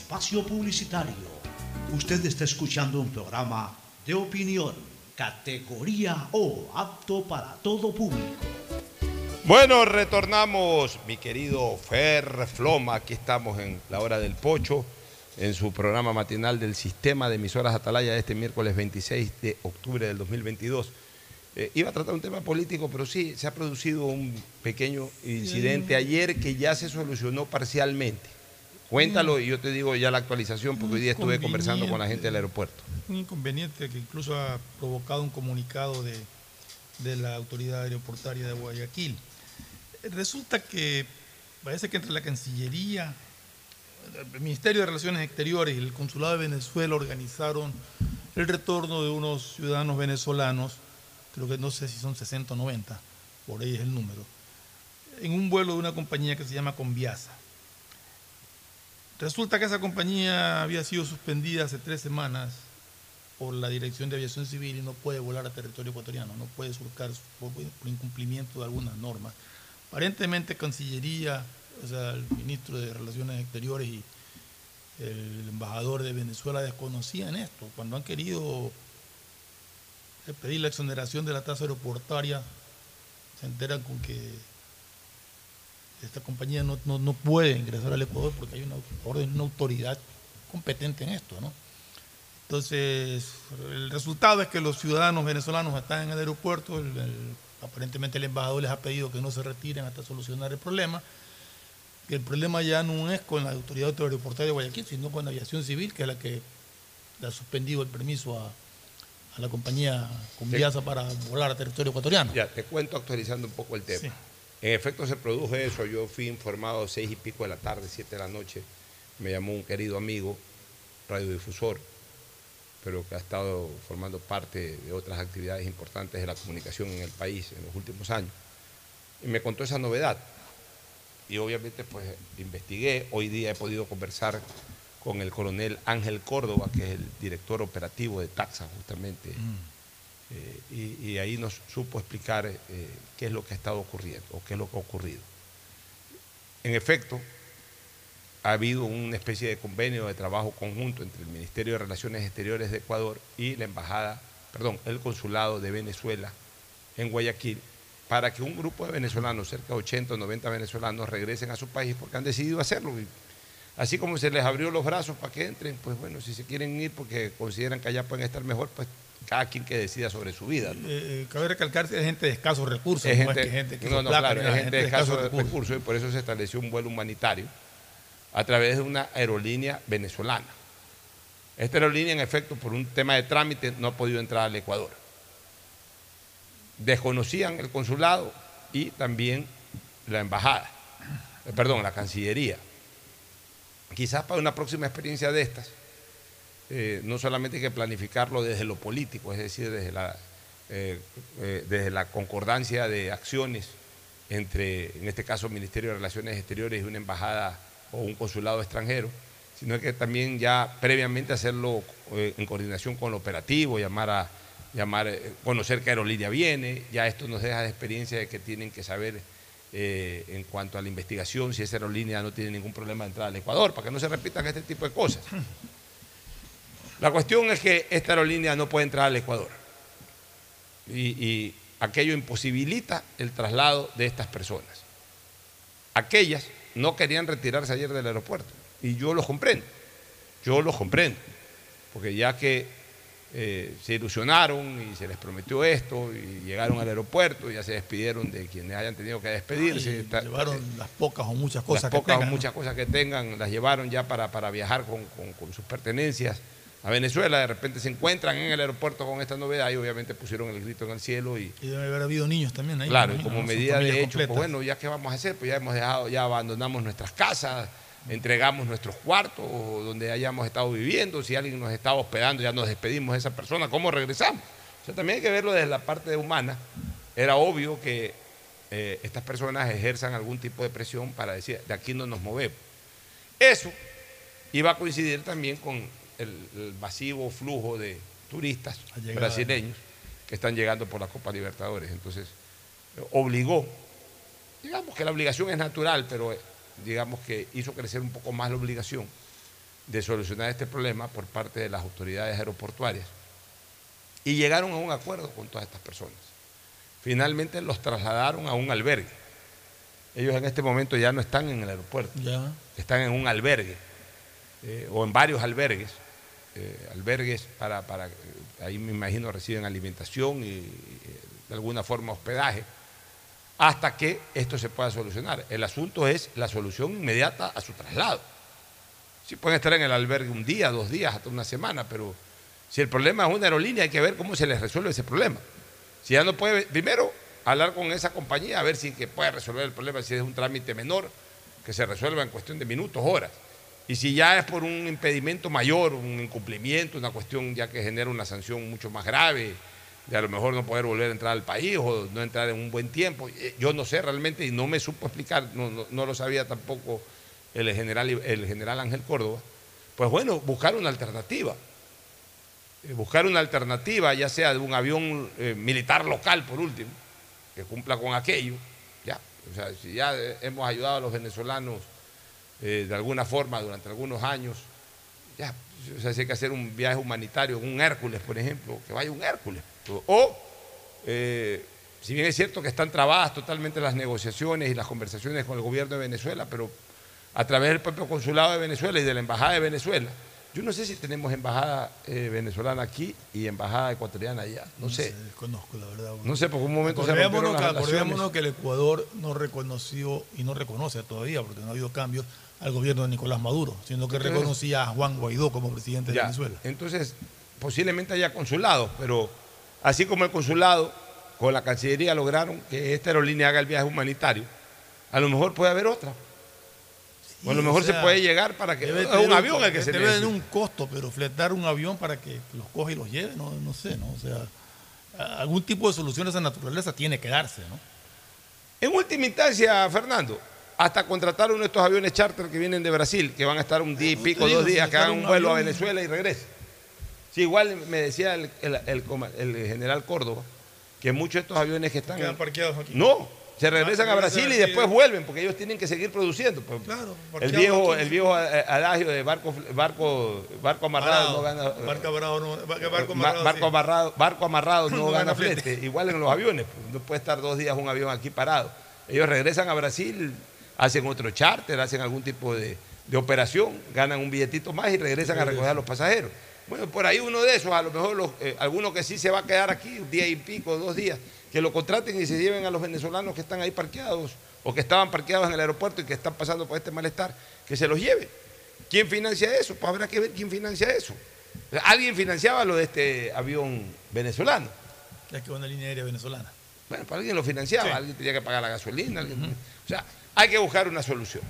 [0.00, 1.28] espacio publicitario.
[1.92, 3.76] Usted está escuchando un programa
[4.06, 4.74] de opinión,
[5.14, 8.40] categoría O, apto para todo público.
[9.44, 12.94] Bueno, retornamos, mi querido Fer Floma.
[12.94, 14.86] Aquí estamos en la hora del pocho,
[15.36, 20.06] en su programa matinal del sistema de emisoras Atalaya de este miércoles 26 de octubre
[20.06, 20.92] del 2022.
[21.56, 25.94] Eh, iba a tratar un tema político, pero sí, se ha producido un pequeño incidente
[25.94, 28.39] ayer que ya se solucionó parcialmente.
[28.90, 32.08] Cuéntalo y yo te digo ya la actualización, porque hoy día estuve conversando con la
[32.08, 32.82] gente del aeropuerto.
[33.08, 36.18] Un inconveniente que incluso ha provocado un comunicado de,
[36.98, 39.16] de la autoridad aeroportuaria de Guayaquil.
[40.02, 41.06] Resulta que
[41.62, 43.14] parece que entre la Cancillería,
[44.34, 47.72] el Ministerio de Relaciones Exteriores y el Consulado de Venezuela organizaron
[48.34, 50.78] el retorno de unos ciudadanos venezolanos,
[51.34, 53.00] creo que no sé si son 60 o 90,
[53.46, 54.24] por ahí es el número,
[55.20, 57.30] en un vuelo de una compañía que se llama Conviasa.
[59.20, 62.54] Resulta que esa compañía había sido suspendida hace tres semanas
[63.38, 66.72] por la Dirección de Aviación Civil y no puede volar a territorio ecuatoriano, no puede
[66.72, 67.52] surcar por,
[67.84, 69.34] incumplimiento de algunas normas.
[69.90, 71.44] Aparentemente Cancillería,
[71.84, 74.02] o sea, el ministro de Relaciones Exteriores y
[75.00, 77.68] el embajador de Venezuela desconocían esto.
[77.76, 78.72] Cuando han querido
[80.40, 82.42] pedir la exoneración de la tasa aeroportuaria,
[83.38, 84.32] se enteran con que
[86.02, 89.98] esta compañía no, no, no puede ingresar al Ecuador porque hay una orden, una autoridad
[90.50, 91.52] competente en esto, ¿no?
[92.48, 93.26] Entonces,
[93.70, 97.14] el resultado es que los ciudadanos venezolanos están en el aeropuerto, el, el,
[97.62, 101.00] aparentemente el embajador les ha pedido que no se retiren hasta solucionar el problema,
[102.08, 105.30] que el problema ya no es con la autoridad aeroportuaria de Guayaquil, sino con la
[105.30, 106.42] aviación civil, que es la que
[107.20, 108.50] le ha suspendido el permiso a,
[109.36, 112.32] a la compañía Conviasa para volar a territorio ecuatoriano.
[112.34, 114.00] Ya, te cuento actualizando un poco el tema.
[114.00, 114.10] Sí.
[114.62, 117.88] En efecto se produjo eso, yo fui informado a seis y pico de la tarde,
[117.88, 118.62] siete de la noche,
[119.18, 120.36] me llamó un querido amigo,
[121.08, 121.80] radiodifusor,
[122.84, 127.10] pero que ha estado formando parte de otras actividades importantes de la comunicación en el
[127.10, 128.30] país en los últimos años,
[129.22, 130.18] y me contó esa novedad.
[131.28, 132.04] y obviamente pues
[132.38, 133.06] investigué.
[133.12, 134.40] Hoy día he podido conversar
[135.02, 139.32] con el coronel Ángel Córdoba, que es el director operativo de Taxa justamente.
[140.32, 142.56] Eh, y, ahí nos supo explicar eh,
[143.16, 145.20] qué es lo que ha estado ocurriendo o qué es lo que ha ocurrido.
[146.62, 147.20] En efecto,
[148.42, 152.70] ha habido una especie de convenio de trabajo conjunto entre el Ministerio de Relaciones Exteriores
[152.70, 154.20] de Ecuador y la Embajada,
[154.52, 156.32] perdón, el Consulado de Venezuela
[156.96, 157.60] en Guayaquil
[158.08, 161.68] para que un grupo de venezolanos, cerca de 80 o 90 venezolanos, regresen a su
[161.68, 162.92] país porque han decidido hacerlo.
[163.76, 166.80] Así como se les abrió los brazos para que entren, pues bueno, si se quieren
[166.80, 168.88] ir porque consideran que allá pueden estar mejor, pues
[169.26, 170.72] cada quien que decida sobre su vida.
[170.74, 170.88] ¿no?
[170.88, 173.52] Eh, eh, cabe recalcar que es gente de escasos recursos, Es no gente, es que
[173.52, 175.76] gente que no, no, claro, es gente de escasos recursos.
[175.76, 177.46] y por eso se estableció un vuelo humanitario
[178.32, 180.46] a través de una aerolínea venezolana.
[181.56, 184.90] Esta aerolínea, en efecto, por un tema de trámite, no ha podido entrar al Ecuador.
[186.78, 188.32] Desconocían el consulado
[188.72, 189.46] y también
[190.06, 190.70] la embajada,
[191.46, 192.56] eh, perdón, la Cancillería.
[193.94, 195.70] Quizás para una próxima experiencia de estas,
[196.72, 200.16] eh, no solamente hay que planificarlo desde lo político, es decir, desde la,
[200.68, 201.00] eh,
[201.40, 203.70] eh, desde la concordancia de acciones
[204.28, 207.58] entre, en este caso, el Ministerio de Relaciones Exteriores y una embajada
[207.90, 209.10] o un consulado extranjero,
[209.58, 214.30] sino que también ya previamente hacerlo en coordinación con lo operativo, llamar a
[214.72, 215.12] llamar,
[215.42, 219.20] conocer qué aerolínea viene, ya esto nos deja de experiencia de que tienen que saber
[219.72, 223.36] en cuanto a la investigación si esa aerolínea no tiene ningún problema de entrada al
[223.36, 225.24] Ecuador, para que no se repitan este tipo de cosas.
[227.00, 229.48] La cuestión es que esta aerolínea no puede entrar al Ecuador
[230.86, 234.82] y, y aquello imposibilita el traslado de estas personas.
[235.94, 236.44] Aquellas
[236.74, 238.48] no querían retirarse ayer del aeropuerto
[238.82, 239.64] y yo los comprendo,
[240.44, 241.18] yo los comprendo,
[241.92, 242.66] porque ya que
[243.32, 247.72] eh, se ilusionaron y se les prometió esto y llegaron al aeropuerto y ya se
[247.72, 249.90] despidieron de quienes hayan tenido que despedirse.
[249.90, 252.36] Y Está- llevaron las pocas o muchas cosas las que pocas o tengan, ¿no?
[252.36, 256.40] muchas cosas que tengan, las llevaron ya para, para viajar con, con- con sus pertenencias
[256.82, 257.38] a Venezuela.
[257.38, 260.84] De repente se encuentran en el aeropuerto con esta novedad y obviamente pusieron el grito
[260.84, 262.88] en el cielo y, Y debe haber habido niños también ahí.
[262.88, 265.56] Claro, y como medida de hecho, pues bueno, ya qué vamos a hacer, pues ya
[265.56, 267.68] hemos dejado, ya abandonamos nuestras casas,
[268.08, 269.44] entregamos nuestros cuartos
[269.84, 273.68] donde hayamos estado viviendo, si alguien nos estaba hospedando, ya nos despedimos de esa persona,
[273.68, 274.42] ¿cómo regresamos?
[274.82, 276.56] O sea, también hay que verlo desde la parte humana.
[277.14, 278.14] Era obvio que
[278.70, 282.56] eh, estas personas ejerzan algún tipo de presión para decir, de aquí no nos movemos.
[283.38, 283.70] Eso
[284.52, 285.82] iba a coincidir también con
[286.20, 287.98] el, el masivo flujo de
[288.30, 288.78] turistas
[289.14, 289.76] brasileños
[290.28, 291.90] que están llegando por la Copa Libertadores.
[291.90, 292.28] Entonces,
[293.12, 293.66] obligó,
[294.62, 296.38] digamos que la obligación es natural, pero eh,
[296.84, 299.06] digamos que hizo crecer un poco más la obligación
[299.86, 303.06] de solucionar este problema por parte de las autoridades aeroportuarias.
[304.24, 306.14] Y llegaron a un acuerdo con todas estas personas.
[307.02, 309.08] Finalmente los trasladaron a un albergue.
[310.14, 312.52] Ellos en este momento ya no están en el aeropuerto, Ya.
[312.76, 313.76] están en un albergue
[314.62, 315.90] eh, o en varios albergues.
[316.54, 318.12] Eh, albergues para, para, eh,
[318.62, 320.60] ahí me imagino reciben alimentación y,
[321.48, 322.64] de alguna forma hospedaje,
[323.58, 325.44] hasta que esto se pueda solucionar.
[325.50, 328.20] El asunto es la solución inmediata a su traslado.
[329.26, 332.14] Si pueden estar en el albergue un día, dos días, hasta una semana, pero
[332.70, 335.38] si el problema es una aerolínea, hay que ver cómo se les resuelve ese problema.
[336.02, 337.12] Si ya no puede, primero
[337.44, 340.34] hablar con esa compañía a ver si que puede resolver el problema, si es un
[340.34, 341.10] trámite menor,
[341.64, 343.30] que se resuelva en cuestión de minutos, horas.
[343.90, 348.08] Y si ya es por un impedimento mayor, un incumplimiento, una cuestión ya que genera
[348.08, 349.52] una sanción mucho más grave,
[350.06, 352.54] de a lo mejor no poder volver a entrar al país o no entrar en
[352.54, 356.14] un buen tiempo, eh, yo no sé realmente y no me supo explicar, no, lo
[356.14, 357.02] sabía tampoco
[357.52, 359.40] el general, el general Ángel Córdoba,
[359.96, 361.56] pues bueno, buscar una alternativa.
[362.84, 366.90] Eh, buscar una alternativa, ya sea de un avión eh, militar local, por último,
[367.56, 368.54] que cumpla con aquello.
[369.04, 369.18] Ya,
[369.50, 371.80] o sea, si ya hemos ayudado a los venezolanos
[372.62, 374.58] eh, de alguna forma durante algunos años,
[375.38, 375.54] ya,
[375.96, 379.10] o sea, si hay que hacer un viaje humanitario, un Hércules, por ejemplo, que vaya
[379.10, 379.62] un Hércules.
[380.06, 380.36] O,
[381.06, 381.64] eh,
[382.00, 385.62] si bien es cierto que están trabadas totalmente las negociaciones y las conversaciones con el
[385.62, 386.70] gobierno de Venezuela, pero
[387.34, 390.10] a través del propio consulado de Venezuela y de la embajada de Venezuela,
[390.52, 395.12] yo no sé si tenemos embajada eh, venezolana aquí y embajada ecuatoriana allá, no, sé.
[395.12, 396.14] Desconozco, la verdad.
[396.24, 400.24] No sé, porque un momento se rompieron que, las acordémonos que el Ecuador no reconoció
[400.36, 402.26] y no reconoce todavía, porque no ha habido cambios,
[402.60, 406.20] al gobierno de Nicolás Maduro, sino que Entonces- reconocía a Juan Guaidó como presidente de
[406.20, 406.56] Venezuela.
[406.64, 407.14] Entonces,
[407.58, 409.30] posiblemente haya consulados, pero
[409.82, 410.92] así como el consulado
[411.38, 414.44] con la Cancillería lograron que esta aerolínea haga el viaje humanitario,
[415.12, 416.12] a lo mejor puede haber otra.
[417.46, 418.84] o a lo mejor o sea, se puede llegar para que...
[418.84, 421.96] Debe Es un avión el que se debe tener un costo, pero fletar un avión
[421.96, 424.06] para que los coge y los lleve, no, no sé, ¿no?
[424.12, 424.46] O sea,
[425.18, 427.78] a- algún tipo de solución de esa naturaleza tiene que darse, ¿no?
[428.82, 430.38] En última instancia, Fernando,
[430.82, 433.82] hasta contratar uno de estos aviones charter que vienen de Brasil, que van a estar
[433.82, 436.46] un día y pico, digo, dos días, que hagan un vuelo a Venezuela y regresen.
[437.34, 440.42] Sí, igual me decía el, el- el coma- el general Córdoba
[441.00, 442.16] que muchos de estos aviones que están...
[442.18, 442.92] Quedan parqueados aquí.
[442.94, 443.28] No,
[443.58, 446.62] se regresan Ah, a Brasil y después vuelven, porque ellos tienen que seguir produciendo.
[446.62, 446.80] pues.
[446.82, 448.02] Claro, el viejo, aquí.
[448.02, 451.68] el viejo eh, adagio de barco, barco, barco amarrado no gana...
[451.86, 453.64] Barco amarrado no, barco Ma- amarrado, barco, sí.
[453.66, 455.60] amarrado, barco amarrado no, No gana gana flete.
[455.60, 455.84] flete.
[455.84, 456.64] Igual en los aviones.
[456.64, 458.72] pues, no puede estar dos días un avión aquí parado.
[459.08, 460.34] Ellos regresan a Brasil,
[460.80, 462.76] hacen otro charter, hacen algún tipo de,
[463.06, 466.30] de operación, ganan un billetito más y regresan a recoger a los pasajeros.
[466.68, 469.30] Bueno, por ahí uno de esos, a lo mejor los, eh, alguno que sí se
[469.30, 471.18] va a quedar aquí un día y pico, dos días,
[471.52, 474.80] que lo contraten y se lleven a los venezolanos que están ahí parqueados o que
[474.80, 477.98] estaban parqueados en el aeropuerto y que están pasando por este malestar, que se los
[478.00, 478.28] lleve.
[478.88, 479.74] ¿Quién financia eso?
[479.74, 481.12] Pues habrá que ver quién financia eso.
[481.84, 484.68] Alguien financiaba lo de este avión venezolano.
[485.30, 486.50] Ya que una línea aérea venezolana.
[486.88, 487.94] Bueno, pues alguien lo financiaba, Sí.
[487.96, 489.20] alguien tenía que pagar la gasolina.
[489.20, 489.44] alguien-
[489.84, 490.04] O sea,
[490.40, 491.42] hay que buscar una solución.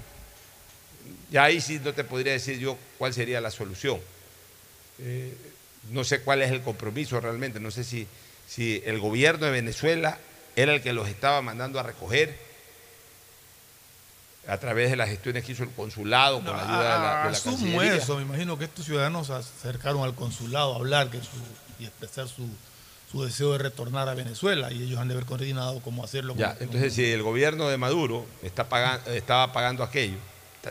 [1.31, 4.01] Y ahí sí no te podría decir yo cuál sería la solución.
[4.99, 5.37] Eh,
[5.91, 8.07] no sé cuál es el compromiso realmente, no sé si,
[8.49, 10.19] si el gobierno de Venezuela
[10.57, 12.37] era el que los estaba mandando a recoger
[14.49, 17.31] a través de las gestiones que hizo el consulado con la ayuda de la, de
[17.31, 21.19] la Asumo eso, me imagino que estos ciudadanos se acercaron al consulado a hablar que
[21.19, 21.27] su-
[21.79, 22.49] y expresar su,
[23.11, 26.35] su deseo de retornar a Venezuela y ellos han de haber coordinado cómo hacerlo.
[26.37, 30.17] Ya, con- entonces si el gobierno de Maduro está pagando, estaba pagando aquello,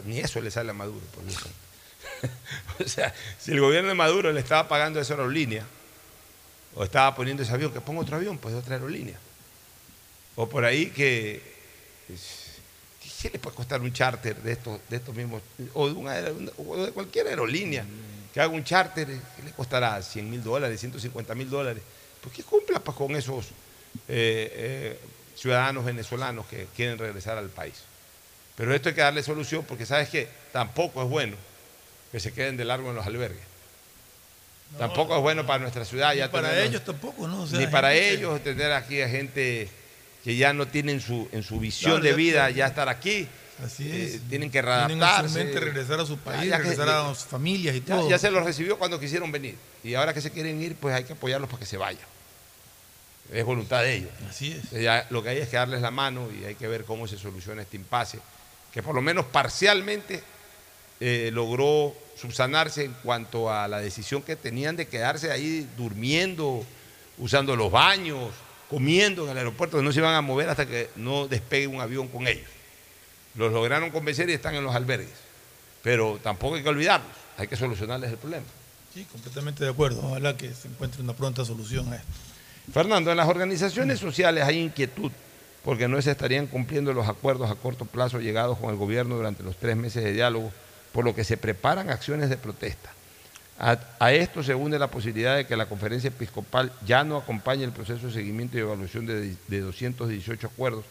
[0.06, 1.06] ni eso le sale a Maduro.
[1.14, 1.24] por
[2.86, 5.66] o sea, si el gobierno de Maduro le estaba pagando esa aerolínea,
[6.76, 9.18] o estaba poniendo ese avión, que ponga otro avión, pues de otra aerolínea.
[10.36, 11.42] O por ahí que,
[13.22, 15.42] ¿qué le puede costar un charter de estos, de estos mismos,
[15.74, 16.14] o de, una
[16.58, 17.86] o de cualquier aerolínea,
[18.34, 21.84] que haga un charter, que le costará 100 mil dólares, 150 mil dólares?
[22.22, 23.50] Pues que cumpla pues, con esos eh,
[24.08, 25.00] eh,
[25.36, 27.76] ciudadanos venezolanos que quieren regresar al país.
[28.56, 30.28] Pero esto hay que darle solución porque, ¿sabes qué?
[30.52, 31.38] Tampoco es bueno
[32.12, 33.48] que se queden de largo en los albergues.
[34.78, 36.12] tampoco es bueno para nuestra ciudad.
[36.12, 37.44] Ni Ya para tenerlos- ellos tampoco, ¿no?
[37.44, 39.70] O sea, ni para que- ellos tener aquí a gente
[40.24, 43.28] que ya no tienen su, en su visión Claro, de vida ya estar aquí.
[43.64, 44.22] Así Eh, es.
[44.30, 45.43] tienen que Tienen readaptarse.
[45.43, 48.10] mente regresar a su país, Ya- ya que- regresar a sus familias y ya- todo.
[48.10, 49.55] Ya se los recibió cuando quisieron venir.
[49.84, 52.01] Y ahora que se quieren ir, pues hay que apoyarlos para que se vayan.
[53.32, 54.10] Es voluntad de ellos.
[54.30, 54.72] Así es.
[54.82, 57.18] Ya lo que hay es que darles la mano y hay que ver cómo se
[57.18, 58.20] soluciona este impasse,
[58.74, 60.24] que por lo menos parcialmente
[61.01, 66.66] eh, logró subsanarse en cuanto a la decisión que tenían de quedarse ahí durmiendo,
[67.18, 68.32] usando los baños,
[68.70, 71.80] comiendo en el aeropuerto, que no se iban a mover hasta que no despegue un
[71.80, 72.49] avión con ellos.
[73.36, 75.14] Los lograron convencer y están en los albergues.
[75.84, 78.46] Pero tampoco hay que olvidarlos, hay que solucionarles el problema.
[78.94, 80.02] Sí, completamente de acuerdo.
[80.04, 82.08] Ojalá que se encuentre una pronta solución a esto.
[82.74, 85.12] Fernando, en las organizaciones sociales hay inquietud
[85.64, 89.44] porque no se estarían cumpliendo los acuerdos a corto plazo llegados con el gobierno durante
[89.44, 90.52] los tres meses de diálogo,
[90.92, 92.92] por lo que se preparan acciones de protesta.
[93.60, 97.66] A, a esto se une la posibilidad de que la conferencia episcopal ya no acompañe
[97.66, 100.86] el proceso de seguimiento y evaluación de, de 218 acuerdos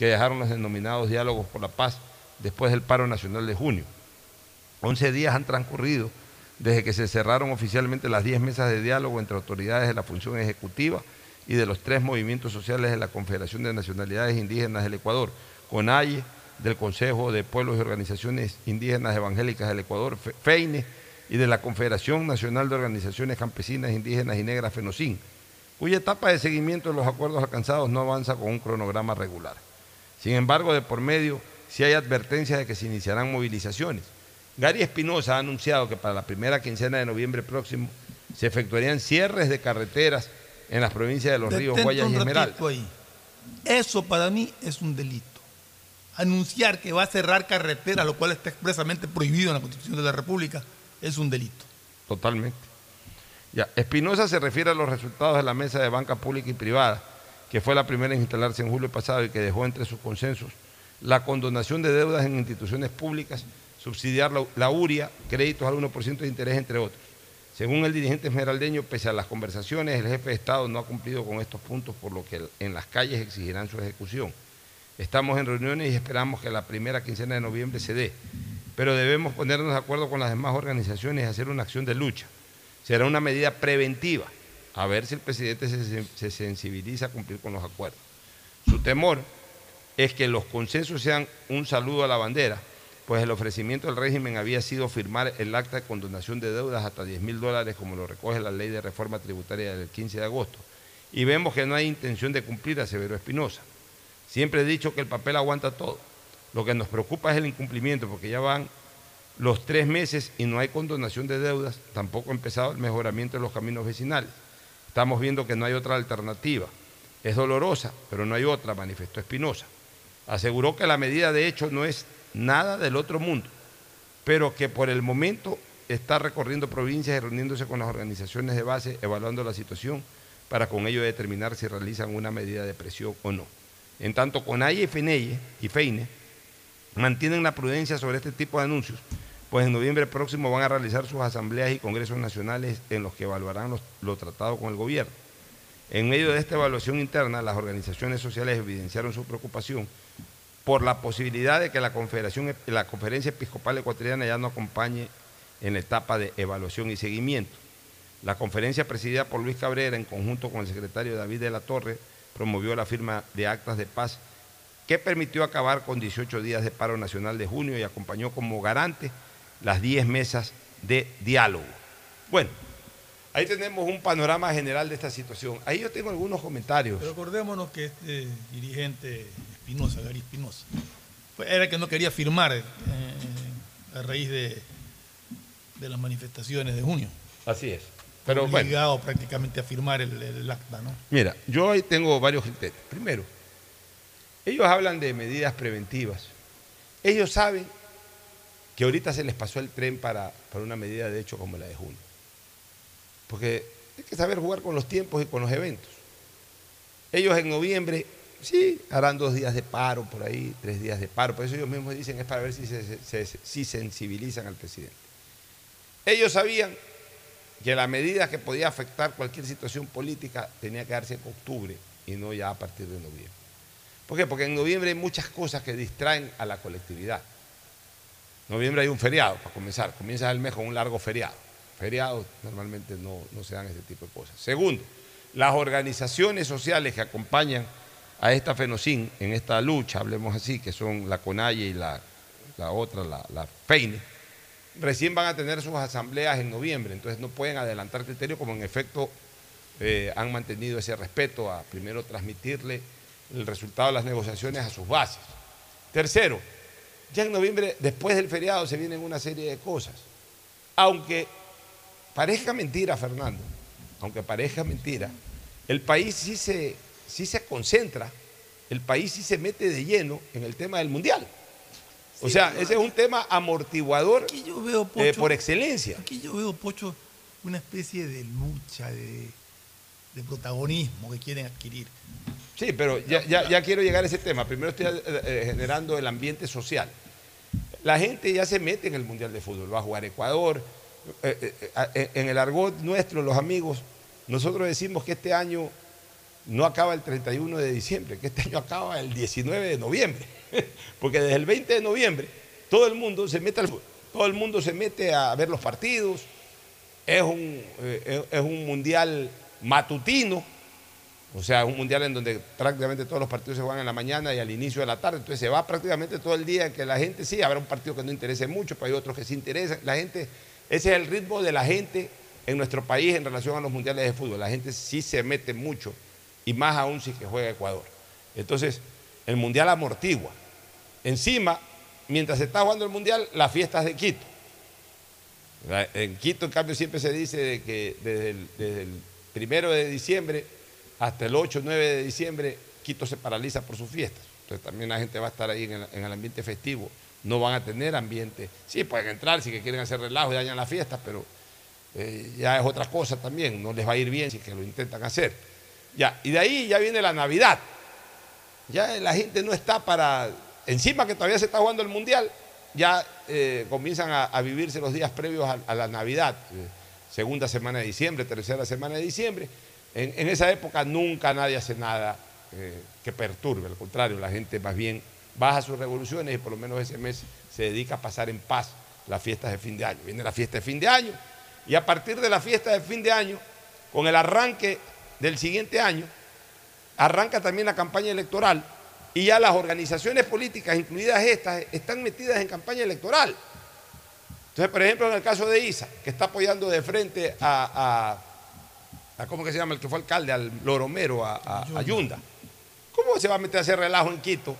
[0.00, 1.98] que dejaron los denominados diálogos por la paz
[2.38, 3.84] después del paro nacional de junio.
[4.80, 6.10] 11 días han transcurrido
[6.58, 10.38] desde que se cerraron oficialmente las 10 mesas de diálogo entre autoridades de la función
[10.38, 11.02] ejecutiva
[11.46, 15.30] y de los tres movimientos sociales de la Confederación de Nacionalidades Indígenas del Ecuador,
[15.68, 16.22] CONAIE,
[16.60, 20.84] del Consejo de Pueblos y Organizaciones Indígenas Evangélicas del Ecuador, Fe- FEINE,
[21.28, 25.18] y de la Confederación Nacional de Organizaciones Campesinas Indígenas y Negras, FENOCIN,
[25.78, 29.56] cuya etapa de seguimiento de los acuerdos alcanzados no avanza con un cronograma regular.
[30.22, 34.04] Sin embargo, de por medio sí hay advertencias de que se iniciarán movilizaciones.
[34.56, 37.88] Gary Espinosa ha anunciado que para la primera quincena de noviembre próximo
[38.36, 40.28] se efectuarían cierres de carreteras
[40.68, 42.54] en las provincias de Los Ríos, Guayas y Esmeralda.
[42.68, 42.86] ahí.
[43.64, 45.24] Eso para mí es un delito.
[46.16, 50.02] Anunciar que va a cerrar carreteras, lo cual está expresamente prohibido en la Constitución de
[50.02, 50.62] la República,
[51.00, 51.64] es un delito.
[52.06, 52.58] Totalmente.
[53.52, 57.02] Ya, Espinosa se refiere a los resultados de la mesa de banca pública y privada,
[57.50, 60.52] que fue la primera en instalarse en julio pasado y que dejó entre sus consensos
[61.00, 63.44] la condonación de deudas en instituciones públicas,
[63.82, 67.00] subsidiar la, URIA, créditos al 1% de interés, entre otros.
[67.56, 71.24] Según el dirigente esmeraldeño, pese a las conversaciones, el jefe de Estado no ha cumplido
[71.24, 74.32] con estos puntos, por lo que en las calles exigirán su ejecución.
[74.98, 78.12] Estamos en reuniones y esperamos que la primera quincena de noviembre se dé,
[78.76, 82.26] pero debemos ponernos de acuerdo con las demás organizaciones y hacer una acción de lucha.
[82.84, 84.26] Será una medida preventiva,
[84.74, 87.98] a ver si el presidente se, se sensibiliza a cumplir con los acuerdos.
[88.68, 89.18] Su temor
[89.96, 92.60] es que los consensos sean un saludo a la bandera,
[93.06, 97.04] pues el ofrecimiento del régimen había sido firmar el acta de condonación de deudas hasta
[97.04, 100.58] 10 mil dólares, como lo recoge la ley de reforma tributaria del 15 de agosto.
[101.12, 103.62] Y vemos que no hay intención de cumplir, aseveró Espinosa.
[104.28, 105.98] Siempre he dicho que el papel aguanta todo.
[106.52, 108.68] Lo que nos preocupa es el incumplimiento, porque ya van
[109.38, 113.42] los tres meses y no hay condonación de deudas, tampoco ha empezado el mejoramiento de
[113.42, 114.30] los caminos vecinales.
[114.90, 116.66] Estamos viendo que no hay otra alternativa.
[117.22, 119.64] Es dolorosa, pero no hay otra, manifestó Espinosa.
[120.26, 123.46] Aseguró que la medida de hecho no es nada del otro mundo,
[124.24, 128.98] pero que por el momento está recorriendo provincias y reuniéndose con las organizaciones de base,
[129.00, 130.02] evaluando la situación
[130.48, 133.46] para con ello determinar si realizan una medida de presión o no.
[134.00, 136.08] En tanto, CONAIE y FENEIE y FEINE
[136.96, 138.98] mantienen la prudencia sobre este tipo de anuncios,
[139.50, 143.24] pues en noviembre próximo van a realizar sus asambleas y congresos nacionales en los que
[143.24, 145.12] evaluarán los, lo tratado con el gobierno.
[145.90, 149.88] En medio de esta evaluación interna, las organizaciones sociales evidenciaron su preocupación
[150.64, 155.08] por la posibilidad de que la, Confederación, la Conferencia Episcopal Ecuatoriana ya no acompañe
[155.60, 157.56] en la etapa de evaluación y seguimiento.
[158.22, 161.98] La conferencia presidida por Luis Cabrera, en conjunto con el secretario David de la Torre,
[162.34, 164.18] promovió la firma de actas de paz
[164.86, 169.10] que permitió acabar con 18 días de paro nacional de junio y acompañó como garante
[169.62, 170.52] las 10 mesas
[170.82, 171.64] de diálogo.
[172.30, 172.50] Bueno,
[173.32, 175.58] ahí tenemos un panorama general de esta situación.
[175.64, 176.98] Ahí yo tengo algunos comentarios.
[177.00, 180.64] Pero acordémonos que este dirigente Espinosa, Gary Espinosa,
[181.46, 182.62] era el que no quería firmar eh,
[183.94, 184.60] a raíz de,
[185.76, 187.08] de las manifestaciones de junio.
[187.46, 187.82] Así es.
[188.26, 190.94] Pero obligado prácticamente a firmar el, el, acta, ¿no?
[191.10, 192.78] Mira, yo ahí tengo varios criterios.
[192.88, 193.24] Primero,
[194.44, 196.26] ellos hablan de medidas preventivas.
[197.02, 197.66] Ellos saben
[198.80, 201.66] que ahorita se les pasó el tren para, para una medida de hecho como la
[201.66, 201.98] de junio.
[203.26, 203.62] Porque
[203.98, 205.90] hay que saber jugar con los tiempos y con los eventos.
[207.12, 208.06] Ellos en noviembre,
[208.40, 211.36] sí, harán dos días de paro por ahí, tres días de paro.
[211.36, 214.96] Por eso ellos mismos dicen es para ver si se, si sensibilizan al presidente.
[216.06, 216.74] Ellos sabían
[217.62, 221.76] que la medida que podía afectar cualquier situación política tenía que darse en octubre
[222.06, 223.28] y no ya a partir de noviembre.
[224.06, 224.26] ¿Por qué?
[224.26, 227.20] Porque en noviembre hay muchas cosas que distraen a la colectividad.
[228.50, 229.94] Noviembre hay un feriado, para comenzar.
[229.96, 231.34] Comienza el mes con un largo feriado.
[231.78, 234.38] Feriados normalmente no, no se dan ese tipo de cosas.
[234.38, 234.82] Segundo,
[235.34, 237.64] las organizaciones sociales que acompañan
[238.20, 242.00] a esta FENOCIN en esta lucha, hablemos así, que son la CONAIE y la,
[242.58, 243.98] la otra, la, la FEINE,
[244.80, 248.62] recién van a tener sus asambleas en noviembre, entonces no pueden adelantar criterios como en
[248.62, 249.08] efecto
[249.78, 252.82] eh, han mantenido ese respeto a primero transmitirle
[253.32, 255.22] el resultado de las negociaciones a sus bases.
[255.92, 256.38] Tercero,
[257.14, 259.94] ya en noviembre, después del feriado, se vienen una serie de cosas.
[260.76, 261.26] Aunque
[262.14, 263.42] parezca mentira, Fernando,
[264.00, 265.10] aunque parezca mentira,
[265.68, 266.74] el país sí se,
[267.06, 268.10] sí se concentra,
[268.70, 271.26] el país sí se mete de lleno en el tema del mundial.
[272.22, 275.96] O sea, ese es un tema amortiguador yo veo, eh, por excelencia.
[275.98, 276.94] Aquí yo veo, Pocho,
[277.44, 279.28] una especie de lucha, de,
[280.14, 281.86] de protagonismo que quieren adquirir.
[282.60, 284.46] Sí, pero ya, ya, quiero llegar a ese tema.
[284.46, 286.90] Primero estoy eh, eh, generando el ambiente social.
[287.84, 289.72] La gente ya se mete en el Mundial de Fútbol.
[289.72, 290.62] Va a jugar Ecuador.
[291.22, 291.54] Eh,
[292.12, 293.80] en el argot nuestro, los amigos,
[294.26, 295.70] nosotros decimos que este año
[296.44, 300.26] no acaba el 31 de diciembre, que este año acaba el 19 de noviembre.
[301.00, 302.28] Porque desde el 20 de noviembre
[302.68, 303.70] todo el mundo se mete, al,
[304.12, 306.26] todo el mundo se mete a ver los partidos.
[307.06, 309.30] Es un, es un mundial
[309.62, 310.44] matutino,
[311.32, 314.34] o sea, un mundial en donde prácticamente todos los partidos se juegan en la mañana
[314.34, 315.18] y al inicio de la tarde.
[315.18, 318.02] Entonces se va prácticamente todo el día que la gente, sí, habrá un partido que
[318.02, 319.78] no interese mucho, pero hay otros que sí interesan.
[319.84, 320.26] La gente,
[320.68, 322.10] ese es el ritmo de la gente
[322.46, 324.40] en nuestro país en relación a los mundiales de fútbol.
[324.40, 325.94] La gente sí se mete mucho
[326.44, 327.84] y más aún si que juega Ecuador.
[328.34, 328.80] Entonces,
[329.24, 330.32] el mundial amortigua.
[331.04, 331.60] Encima,
[332.08, 334.26] mientras se está jugando el mundial, las fiestas de Quito.
[335.94, 338.88] En Quito, en cambio, siempre se dice que desde el, desde el
[339.32, 340.44] primero de diciembre
[341.00, 344.22] hasta el 8 o 9 de diciembre Quito se paraliza por sus fiestas.
[344.42, 346.90] Entonces también la gente va a estar ahí en el, en el, ambiente festivo.
[347.24, 348.48] No van a tener ambiente.
[348.66, 351.24] Sí, pueden entrar si que quieren hacer relajo y dañan las fiestas, pero
[351.94, 353.62] eh, ya es otra cosa también.
[353.62, 355.34] No les va a ir bien si que lo intentan hacer.
[355.96, 357.58] Ya, y de ahí ya viene la Navidad.
[358.68, 360.30] Ya la gente no está para.
[360.66, 362.30] Encima que todavía se está jugando el Mundial,
[362.74, 366.36] ya eh, comienzan a, vivirse los días previos a, a la Navidad.
[366.52, 366.68] Eh,
[367.10, 369.48] segunda semana de diciembre, tercera semana de diciembre.
[369.94, 372.16] En, esa época nunca nadie hace nada
[372.52, 375.02] eh, que perturbe, al contrario, la gente más bien
[375.34, 377.22] baja sus revoluciones y por lo menos ese mes
[377.54, 378.70] se dedica a pasar en paz
[379.06, 379.98] las fiestas de fin de año.
[380.04, 381.12] Viene la fiesta de fin de año
[381.66, 383.38] y a partir de la fiesta de fin de año,
[383.92, 384.78] con el arranque
[385.18, 386.06] del siguiente año,
[386.96, 388.62] arranca también la campaña electoral
[389.14, 393.34] y ya las organizaciones políticas, incluidas estas, están metidas en campaña electoral.
[394.50, 398.18] Entonces, por ejemplo, en el caso de ISA, que está apoyando de frente a,
[399.20, 400.32] a, a ¿cómo que se llama el que fue alcalde?
[400.32, 402.18] Al Loromero, a, a, a, Yunda.
[402.94, 404.56] ¿Cómo se va a meter a hacer relajo en Quito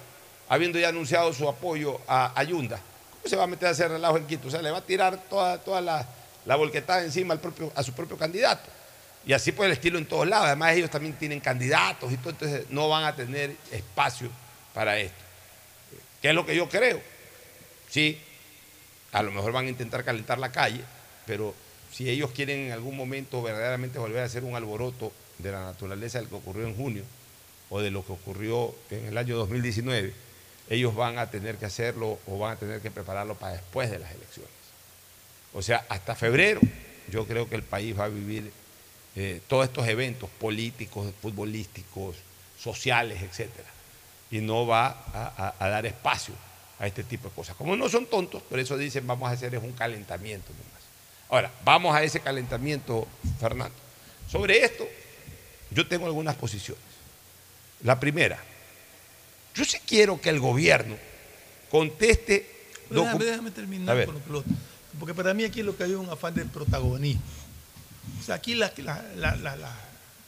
[0.51, 2.77] habiendo ya anunciado su apoyo a Ayunda.
[2.77, 4.49] ¿Cómo se va a meter a hacer relajo en Quito?
[4.49, 6.05] O sea, le va a tirar toda, toda la,
[6.45, 8.69] la volquetada encima al propio, a su propio candidato.
[9.25, 10.47] Y así por el estilo en todos lados.
[10.47, 14.29] Además, ellos también tienen candidatos y todo, entonces no van a tener espacio
[14.75, 15.23] para esto.
[16.21, 17.01] ¿Qué es lo que yo creo?
[17.89, 18.21] Sí,
[19.13, 20.83] a lo mejor van a intentar calentar la calle,
[21.27, 21.55] pero
[21.93, 26.19] si ellos quieren en algún momento verdaderamente volver a hacer un alboroto de la naturaleza
[26.19, 27.05] del que ocurrió en junio
[27.69, 30.13] o de lo que ocurrió en el año 2019,
[30.69, 33.99] ellos van a tener que hacerlo o van a tener que prepararlo para después de
[33.99, 34.53] las elecciones.
[35.53, 36.61] O sea, hasta febrero
[37.11, 38.53] yo creo que el país va a vivir
[39.17, 42.17] eh, todos estos eventos políticos, futbolísticos,
[42.59, 43.69] sociales, etcétera,
[44.31, 46.35] y no va a, a dar espacio
[46.79, 47.57] a este tipo de cosas.
[47.57, 50.80] Como no son tontos, por eso dicen vamos a hacer es un calentamiento nomás.
[51.31, 53.07] Ahora, vamos a ese calentamiento,
[53.39, 53.75] Fernando.
[54.31, 54.87] Sobre esto,
[55.71, 56.83] yo tengo algunas posiciones.
[57.83, 58.39] La primera,
[59.55, 60.97] yo sí quiero que el gobierno
[61.71, 62.69] conteste.
[62.89, 64.45] Pero déjame, déjame terminar con lo que lo-
[64.99, 67.23] Porque para mí aquí lo que hay es un afán de protagonismo.
[68.21, 69.77] O sea, aquí las, la- la- la- la-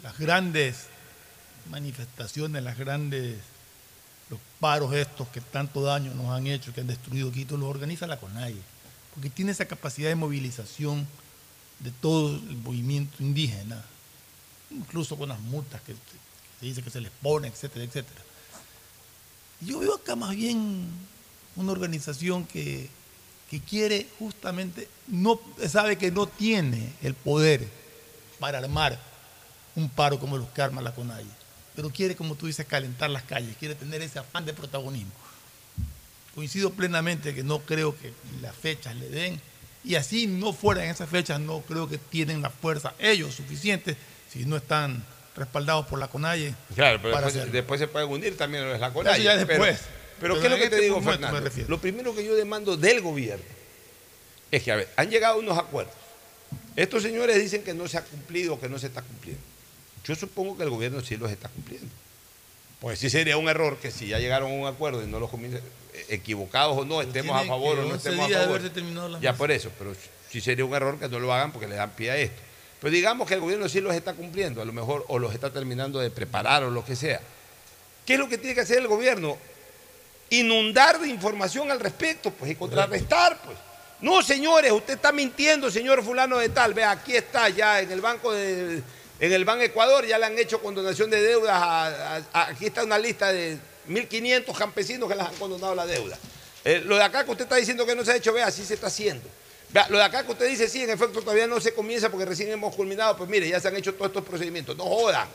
[0.02, 0.86] las grandes
[1.70, 3.36] manifestaciones, las grandes,
[4.30, 8.06] los paros estos que tanto daño nos han hecho, que han destruido Quito, los organiza
[8.06, 8.56] la CONAIE.
[9.14, 11.06] Porque tiene esa capacidad de movilización
[11.80, 13.84] de todo el movimiento indígena,
[14.70, 15.94] incluso con las multas que,
[16.60, 18.22] se dice que se les pone, etcétera, etcétera.
[19.60, 20.88] Yo veo acá más bien
[21.56, 22.88] una organización que,
[23.50, 27.68] que quiere justamente, no sabe que no tiene el poder
[28.38, 28.98] para armar
[29.74, 31.26] un paro como los que arma la CONAIE,
[31.74, 35.12] pero quiere, como tú dices, calentar las calles, quiere tener ese afán de protagonismo.
[36.34, 39.40] Coincido plenamente que no creo que las fechas le den,
[39.84, 43.96] y así no fueran esas fechas, no creo que tienen la fuerza ellos suficiente
[44.30, 45.04] si no están
[45.36, 46.54] respaldados por la CONAIE.
[46.74, 49.14] Claro, pero para después, se pueden hundir también los de la CONAIE.
[49.14, 49.80] Eso ya después.
[50.20, 51.50] Pero, Pero ¿qué es lo que te este digo, me Fernando?
[51.68, 53.44] Lo primero que yo demando del gobierno
[54.50, 55.94] es que, a ver, han llegado unos acuerdos.
[56.76, 59.42] Estos señores dicen que no se ha cumplido, que no se está cumpliendo.
[60.04, 61.88] Yo supongo que el gobierno sí los está cumpliendo.
[62.80, 65.30] Pues sí sería un error que si ya llegaron a un acuerdo y no los
[65.30, 68.60] comiencen, eh, equivocados o no, estemos a favor o no 11 estemos a favor.
[69.20, 69.94] Ya por eso, pero
[70.30, 72.40] sí sería un error que no lo hagan porque le dan pie a esto.
[72.80, 75.50] Pero digamos que el gobierno sí los está cumpliendo, a lo mejor, o los está
[75.50, 77.20] terminando de preparar o lo que sea.
[78.04, 79.38] ¿Qué es lo que tiene que hacer el gobierno?
[80.30, 83.56] Inundar de información al respecto, pues, y contrarrestar, pues.
[84.00, 86.74] No, señores, usted está mintiendo, señor fulano de tal.
[86.74, 88.82] Vea, aquí está ya en el banco de,
[89.20, 91.54] en el Banco Ecuador, ya le han hecho condonación de deudas.
[91.54, 95.86] a- a- a- aquí está una lista de 1.500 campesinos que les han condonado la
[95.86, 96.18] deuda.
[96.64, 98.64] Eh, lo de acá que usted está diciendo que no se ha hecho, vea, así
[98.64, 99.28] se está haciendo.
[99.70, 102.24] Vea, lo de acá que usted dice, sí, en efecto todavía no se comienza porque
[102.26, 104.76] recién hemos culminado, pues mire, ya se han hecho todos estos procedimientos.
[104.76, 105.26] No jodan.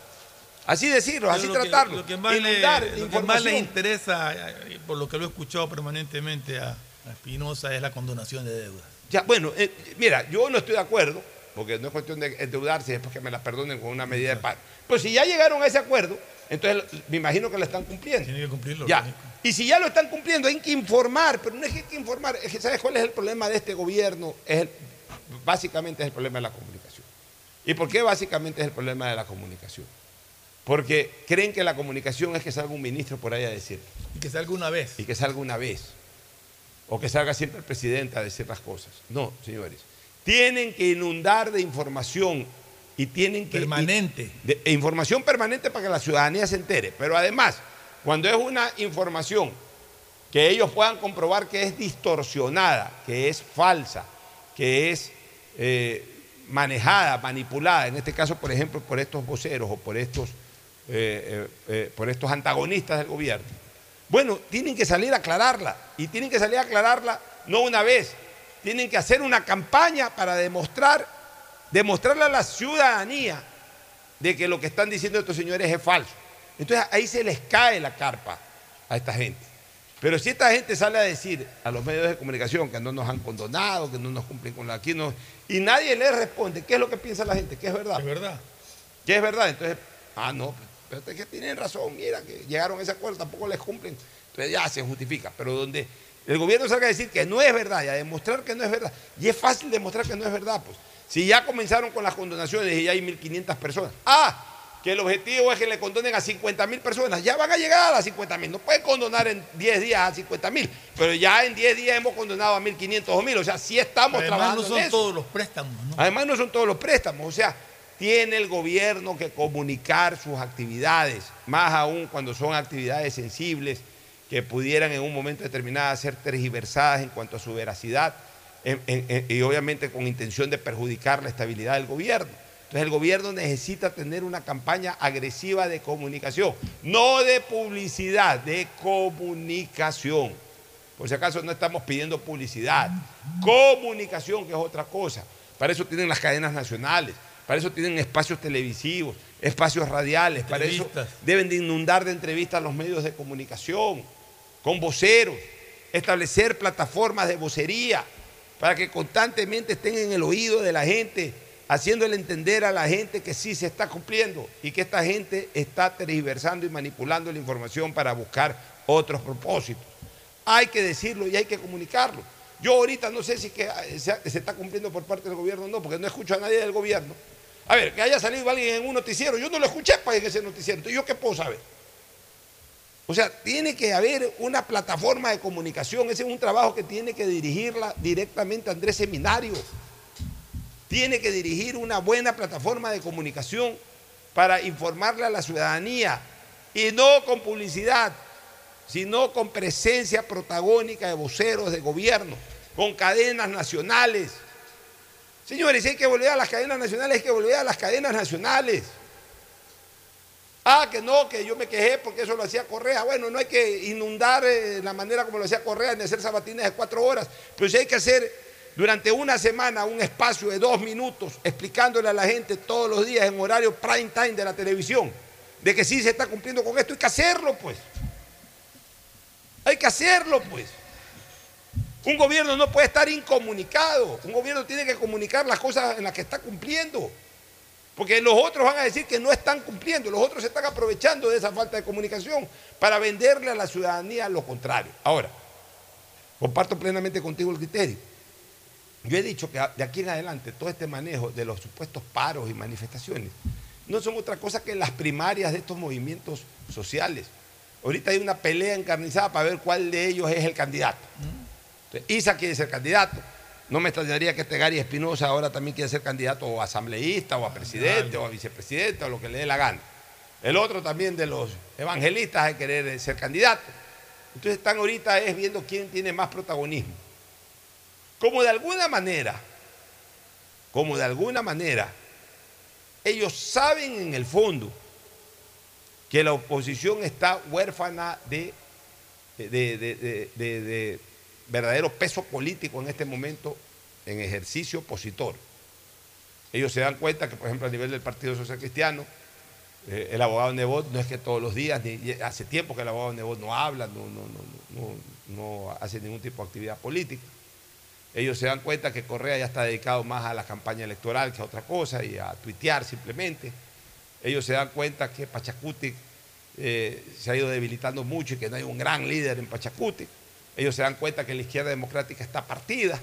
[0.66, 1.96] Así decirlo, así Pero lo que- tratarlo.
[1.98, 2.60] Lo que más, le,
[2.98, 6.72] lo que más interesa, eh, por lo que lo he escuchado permanentemente a,
[7.08, 8.84] a Espinosa, es la condonación de deuda.
[9.10, 11.22] Ya, bueno, eh, mira, yo no estoy de acuerdo,
[11.56, 14.36] porque no es cuestión de endeudarse después que me la perdonen con una medida de
[14.38, 14.58] paz.
[14.88, 16.20] Pero si ya llegaron a ese acuerdo,
[16.50, 18.26] entonces me imagino que lo están cumpliendo.
[18.26, 18.88] Tiene que cumplirlo.
[18.88, 19.06] Ya.
[19.44, 21.96] Y si ya lo están cumpliendo, hay que informar, pero no es que hay que
[21.96, 24.34] informar, es que ¿sabes cuál es el problema de este gobierno?
[24.46, 24.70] Es el-
[25.46, 27.04] básicamente es el problema de la comunicación.
[27.66, 29.86] ¿Y por qué básicamente es el problema de la comunicación?
[30.64, 33.80] Porque creen que la comunicación es que salga un ministro por ahí a decir.
[34.16, 34.96] Y que salga una vez.
[34.98, 35.82] Y que salga una vez.
[36.90, 38.92] O que salga siempre el presidente a decir las cosas.
[39.10, 39.80] No, señores.
[40.26, 42.46] Tienen que inundar de información
[42.98, 43.60] y tienen que...
[43.60, 44.32] Permanente.
[44.44, 46.92] de- e información permanente para que la ciudadanía se entere.
[46.98, 47.58] Pero además,
[48.04, 49.52] cuando es una información
[50.32, 54.04] que ellos puedan comprobar que es distorsionada, que es falsa,
[54.56, 55.12] que es
[55.58, 56.04] eh,
[56.50, 60.30] manejada, manipulada, en este caso, por ejemplo, por estos voceros o por estos,
[60.90, 63.46] eh, eh, por estos antagonistas del gobierno.
[64.10, 68.14] Bueno, tienen que salir a aclararla y tienen que salir a aclararla no una vez,
[68.64, 71.08] tienen que hacer una campaña para demostrar,
[71.72, 73.44] demostrarle a la ciudadanía
[74.20, 76.12] de que lo que están diciendo estos señores es falso.
[76.58, 78.40] Entonces ahí se les cae la carpa
[78.90, 79.46] a esta gente.
[80.00, 83.10] Pero si esta gente sale a decir a los medios de comunicación que no nos
[83.10, 85.14] han condonado, que no nos cumplen con la aquí, no,
[85.48, 87.58] y nadie les responde, ¿qué es lo que piensa la gente?
[87.58, 88.00] ¿Qué es verdad?
[88.00, 88.40] Es verdad.
[89.06, 89.50] ¿Qué es verdad?
[89.50, 89.78] Entonces,
[90.16, 90.54] ah, no,
[90.90, 93.98] pero es que tienen razón, mira, que llegaron a ese acuerdo, tampoco les cumplen.
[94.32, 95.32] Entonces ya se justifica.
[95.36, 95.88] Pero donde
[96.28, 98.72] el gobierno salga a decir que no es verdad y a demostrar que no es
[98.72, 100.78] verdad, y es fácil demostrar que no es verdad, pues.
[101.08, 103.92] Si ya comenzaron con las condonaciones y ya hay 1.500 personas.
[104.06, 104.44] Ah,
[104.84, 107.24] que el objetivo es que le condonen a 50 mil personas.
[107.24, 108.52] Ya van a llegar a las 50 mil.
[108.52, 112.14] No pueden condonar en 10 días a 50 mil, pero ya en 10 días hemos
[112.14, 113.38] condonado a 1.500 o 1.000.
[113.38, 114.90] O sea, sí estamos Además, trabajando no en son eso.
[114.92, 115.96] todos los préstamos, ¿no?
[115.98, 117.56] Además no son todos los préstamos, o sea,
[117.98, 123.80] tiene el gobierno que comunicar sus actividades, más aún cuando son actividades sensibles
[124.30, 128.14] que pudieran en un momento determinado ser tergiversadas en cuanto a su veracidad
[128.68, 132.32] en- en- en- y obviamente con intención de perjudicar la estabilidad del gobierno.
[132.64, 136.54] Entonces el gobierno necesita tener una campaña agresiva de comunicación,
[136.84, 140.34] no de publicidad, de comunicación.
[140.98, 142.92] Por si acaso no estamos pidiendo publicidad,
[143.42, 145.24] comunicación que es otra cosa.
[145.58, 147.16] Para eso tienen las cadenas nacionales,
[147.46, 150.90] para eso tienen espacios televisivos, espacios radiales, para eso
[151.26, 154.04] deben de inundar de entrevistas los medios de comunicación,
[154.62, 155.36] con voceros,
[155.94, 158.04] establecer plataformas de vocería
[158.60, 161.34] para que constantemente estén en el oído de la gente,
[161.68, 165.96] haciéndole entender a la gente que sí se está cumpliendo y que esta gente está
[165.96, 169.84] tergiversando y manipulando la información para buscar otros propósitos.
[170.46, 172.22] Hay que decirlo y hay que comunicarlo.
[172.60, 175.82] Yo ahorita no sé si eh, se, está cumpliendo por parte del gobierno o no,
[175.82, 177.14] porque no escucho a nadie del gobierno.
[177.68, 180.26] A ver, que haya salido alguien en un noticiero, yo no lo escuché pues, en
[180.26, 181.60] ese noticiero, entonces yo qué puedo saber.
[183.10, 186.10] O sea, tiene que haber una plataforma de comunicación.
[186.10, 189.54] Ese es un trabajo que tiene que dirigirla directamente Andrés Seminario.
[190.90, 193.78] Tiene que dirigir una buena plataforma de comunicación
[194.34, 196.20] para informarle a la ciudadanía.
[196.74, 198.12] Y no con publicidad,
[198.88, 202.36] sino con presencia protagónica de voceros de gobierno,
[202.76, 204.32] con cadenas nacionales.
[205.46, 208.12] Señores, si hay que volver a las cadenas nacionales, hay que volver a las cadenas
[208.12, 208.84] nacionales.
[210.70, 213.04] Ah, que no, que yo me quejé porque eso lo hacía Correa.
[213.06, 216.66] Bueno, no hay que inundar eh, la manera como lo hacía Correa ni hacer sabatines
[216.66, 218.30] de cuatro horas, pero sí hay que hacer
[218.76, 223.26] durante una semana un espacio de dos minutos explicándole a la gente todos los días
[223.26, 225.10] en horario prime time de la televisión
[225.62, 226.92] de que sí se está cumpliendo con esto.
[226.92, 227.78] Hay que hacerlo, pues.
[229.64, 230.66] Hay que hacerlo, pues.
[232.04, 234.20] Un gobierno no puede estar incomunicado.
[234.22, 237.10] Un gobierno tiene que comunicar las cosas en las que está cumpliendo.
[237.98, 241.30] Porque los otros van a decir que no están cumpliendo, los otros se están aprovechando
[241.30, 242.48] de esa falta de comunicación
[242.80, 244.92] para venderle a la ciudadanía lo contrario.
[245.04, 245.30] Ahora,
[246.40, 247.98] comparto plenamente contigo el criterio.
[249.04, 252.48] Yo he dicho que de aquí en adelante todo este manejo de los supuestos paros
[252.50, 253.32] y manifestaciones
[253.88, 257.26] no son otra cosa que las primarias de estos movimientos sociales.
[257.84, 261.00] Ahorita hay una pelea encarnizada para ver cuál de ellos es el candidato.
[261.86, 263.18] Entonces, Isa quiere ser candidato.
[263.70, 267.38] No me extrañaría que este Gary Espinosa ahora también quiera ser candidato o a asambleísta
[267.38, 269.80] o a presidente o a vicepresidente o lo que le dé la gana.
[270.42, 273.64] El otro también de los evangelistas de querer eh, ser candidato.
[274.36, 276.94] Entonces están ahorita es viendo quién tiene más protagonismo.
[278.20, 279.40] Como de alguna manera,
[280.72, 281.92] como de alguna manera,
[283.04, 284.72] ellos saben en el fondo
[286.10, 288.54] que la oposición está huérfana de-
[289.38, 291.00] de- de- de
[291.50, 293.58] verdadero peso político en este momento
[294.06, 295.36] en ejercicio opositor.
[296.54, 299.06] Ellos se dan cuenta que, por ejemplo, a nivel del Partido Social Cristiano,
[299.90, 302.88] eh, el abogado Nebot no es que todos los días, ni, hace tiempo que el
[302.88, 303.88] abogado Nebot no habla,
[305.28, 307.24] no hace ningún tipo de actividad política.
[308.18, 311.42] Ellos se dan cuenta que Correa ya está dedicado más a la campaña electoral que
[311.42, 313.52] a otra cosa y a tuitear simplemente.
[314.24, 315.94] Ellos se dan cuenta que Pachacuti
[316.58, 320.08] eh, se ha ido debilitando mucho y que no hay un gran líder en Pachacuti.
[320.58, 323.00] Ellos se dan cuenta que la izquierda democrática está partida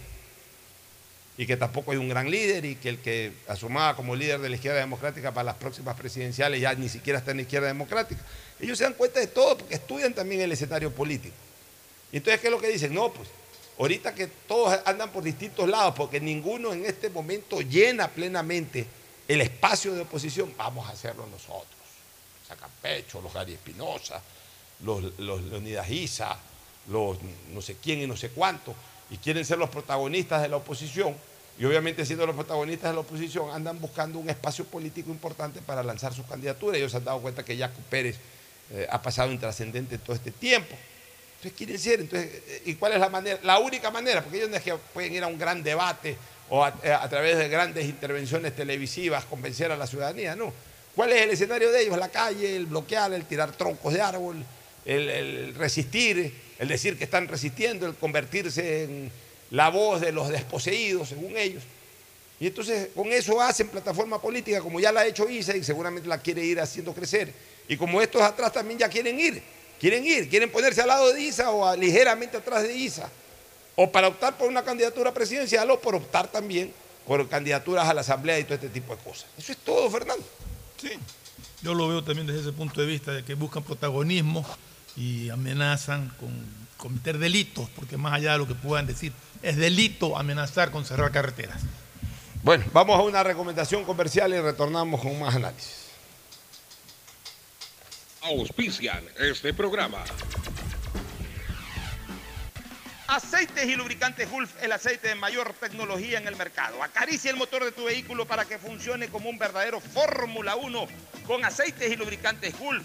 [1.39, 4.49] y que tampoco hay un gran líder y que el que asumaba como líder de
[4.49, 8.21] la izquierda democrática para las próximas presidenciales ya ni siquiera está en la izquierda democrática.
[8.61, 11.35] Ellos se dan cuenta de todo porque estudian también el escenario político.
[12.13, 12.93] Entonces, ¿qué es lo que dicen?
[12.93, 13.29] No, pues
[13.79, 18.87] ahorita que todos andan por distintos lados porque ninguno en este momento llena plenamente
[19.29, 21.69] el espacio de oposición, vamos a hacerlo nosotros.
[22.49, 24.21] Sacapecho, los Gary Espinosa,
[24.81, 26.37] los, los Leonidas Isa,
[26.89, 27.18] los
[27.53, 28.74] no sé quién y no sé cuánto,
[29.11, 31.14] y quieren ser los protagonistas de la oposición,
[31.59, 35.82] y obviamente siendo los protagonistas de la oposición andan buscando un espacio político importante para
[35.82, 36.78] lanzar sus candidaturas.
[36.78, 38.16] Ellos se han dado cuenta que Jaco Pérez
[38.72, 40.74] eh, ha pasado intrascendente todo este tiempo.
[41.37, 43.39] Entonces quieren ser, entonces, eh, ¿y cuál es la manera?
[43.45, 46.16] La única manera, porque ellos no es que pueden ir a un gran debate
[46.49, 50.53] o a, eh, a través de grandes intervenciones televisivas convencer a la ciudadanía, no.
[50.97, 51.99] ¿Cuál es el escenario de ellos?
[51.99, 54.45] La calle, el bloquear, el tirar troncos de árbol,
[54.85, 59.11] el, el resistir, el decir que están resistiendo, el convertirse en
[59.51, 61.63] la voz de los desposeídos, según ellos.
[62.41, 66.09] Y entonces con eso hacen plataforma política, como ya la ha hecho ISA y seguramente
[66.09, 67.33] la quiere ir haciendo crecer.
[67.69, 69.43] Y como estos atrás también ya quieren ir,
[69.81, 73.09] quieren ir, quieren ponerse al lado de ISA o ligeramente atrás de ISA.
[73.77, 76.73] O para optar por una candidatura presidencial o por optar también
[77.07, 79.27] por candidaturas a la asamblea y todo este tipo de cosas.
[79.39, 80.25] Eso es todo, Fernando.
[80.81, 80.91] Sí.
[81.63, 84.45] Yo lo veo también desde ese punto de vista, de que buscan protagonismo
[84.97, 86.30] y amenazan con
[86.76, 91.11] cometer delitos, porque más allá de lo que puedan decir, es delito amenazar con cerrar
[91.12, 91.62] carreteras.
[92.42, 95.84] Bueno, vamos a una recomendación comercial y retornamos con más análisis.
[98.20, 100.05] Auspician este programa.
[103.07, 106.82] Aceites y lubricantes Gulf, el aceite de mayor tecnología en el mercado.
[106.82, 110.86] Acaricia el motor de tu vehículo para que funcione como un verdadero Fórmula 1
[111.26, 112.84] con aceites y lubricantes Gulf.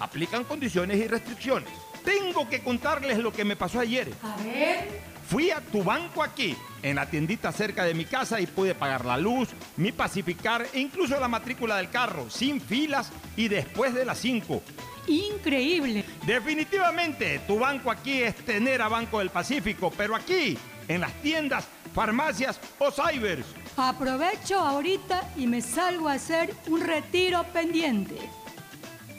[0.00, 1.68] Aplican condiciones y restricciones.
[2.04, 4.12] Tengo que contarles lo que me pasó ayer.
[4.22, 5.14] A ver.
[5.28, 9.06] Fui a tu banco aquí, en la tiendita cerca de mi casa y pude pagar
[9.06, 14.04] la luz, mi pacificar e incluso la matrícula del carro, sin filas y después de
[14.04, 14.62] las 5.
[15.06, 16.04] Increíble.
[16.26, 21.66] Definitivamente, tu banco aquí es tener a Banco del Pacífico, pero aquí, en las tiendas,
[21.94, 23.46] farmacias o cybers.
[23.76, 28.18] Aprovecho ahorita y me salgo a hacer un retiro pendiente.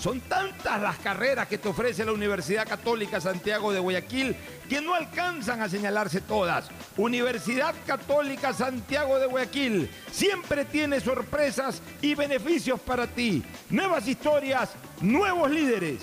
[0.00, 4.34] Son tantas las carreras que te ofrece la Universidad Católica Santiago de Guayaquil
[4.66, 6.70] que no alcanzan a señalarse todas.
[6.96, 13.44] Universidad Católica Santiago de Guayaquil siempre tiene sorpresas y beneficios para ti.
[13.68, 14.70] Nuevas historias,
[15.02, 16.00] nuevos líderes.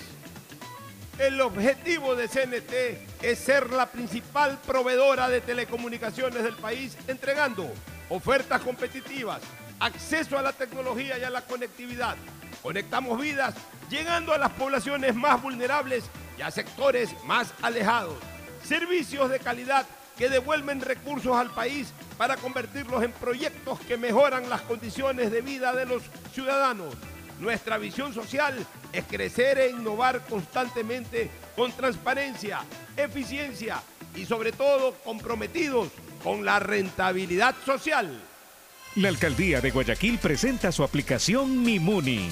[1.18, 7.68] El objetivo de CNT es ser la principal proveedora de telecomunicaciones del país, entregando
[8.10, 9.42] ofertas competitivas,
[9.80, 12.16] acceso a la tecnología y a la conectividad.
[12.62, 13.56] Conectamos vidas
[13.90, 16.06] llegando a las poblaciones más vulnerables
[16.38, 18.16] y a sectores más alejados.
[18.64, 19.86] Servicios de calidad
[20.18, 25.74] que devuelven recursos al país para convertirlos en proyectos que mejoran las condiciones de vida
[25.74, 26.04] de los
[26.34, 26.96] ciudadanos.
[27.40, 32.62] Nuestra visión social es crecer e innovar constantemente con transparencia,
[32.96, 33.82] eficiencia
[34.16, 35.90] y sobre todo comprometidos
[36.24, 38.20] con la rentabilidad social.
[38.96, 42.32] La Alcaldía de Guayaquil presenta su aplicación Mimuni.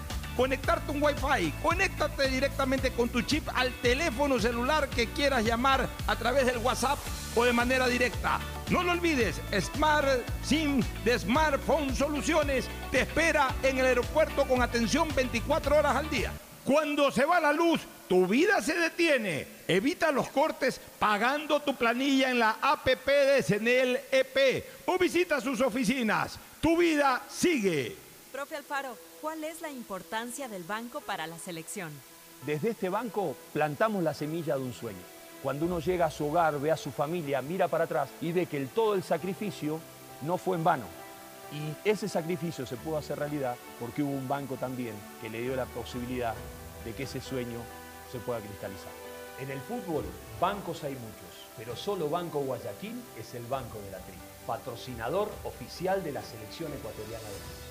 [0.41, 1.53] conectarte un Wi-Fi.
[1.61, 6.97] Conéctate directamente con tu chip al teléfono celular que quieras llamar a través del WhatsApp
[7.35, 8.39] o de manera directa.
[8.71, 10.07] No lo olvides, Smart
[10.43, 16.31] SIM de Smartphone Soluciones te espera en el aeropuerto con atención 24 horas al día.
[16.65, 19.45] Cuando se va la luz, tu vida se detiene.
[19.67, 25.61] Evita los cortes pagando tu planilla en la APP de Senel EP o visita sus
[25.61, 26.39] oficinas.
[26.59, 27.95] Tu vida sigue.
[28.31, 31.91] Profe Alfaro, ¿cuál es la importancia del banco para la selección?
[32.45, 34.99] Desde este banco plantamos la semilla de un sueño.
[35.43, 38.47] Cuando uno llega a su hogar, ve a su familia, mira para atrás y ve
[38.47, 39.79] que el, todo el sacrificio
[40.23, 40.85] no fue en vano.
[41.51, 45.55] Y ese sacrificio se pudo hacer realidad porque hubo un banco también que le dio
[45.55, 46.33] la posibilidad
[46.83, 47.59] de que ese sueño
[48.11, 48.91] se pueda cristalizar.
[49.39, 50.03] En el fútbol,
[50.39, 54.15] bancos hay muchos, pero solo Banco Guayaquil es el banco de la tri,
[54.45, 57.70] patrocinador oficial de la selección ecuatoriana de fútbol.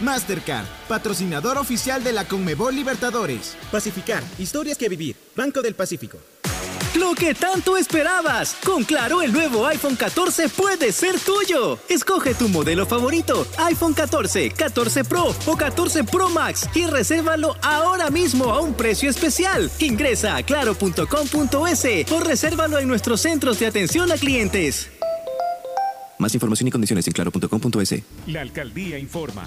[0.00, 3.56] Mastercard, patrocinador oficial de la Conmebol Libertadores.
[3.70, 5.16] Pacificar, historias que vivir.
[5.34, 6.18] Banco del Pacífico.
[6.98, 8.56] Lo que tanto esperabas.
[8.64, 11.78] Con Claro, el nuevo iPhone 14 puede ser tuyo.
[11.88, 18.10] Escoge tu modelo favorito, iPhone 14, 14 Pro o 14 Pro Max y resérvalo ahora
[18.10, 19.70] mismo a un precio especial.
[19.78, 24.90] Ingresa a claro.com.es o resérvalo en nuestros centros de atención a clientes.
[26.18, 28.02] Más información y condiciones en claro.com.es.
[28.26, 29.46] La alcaldía informa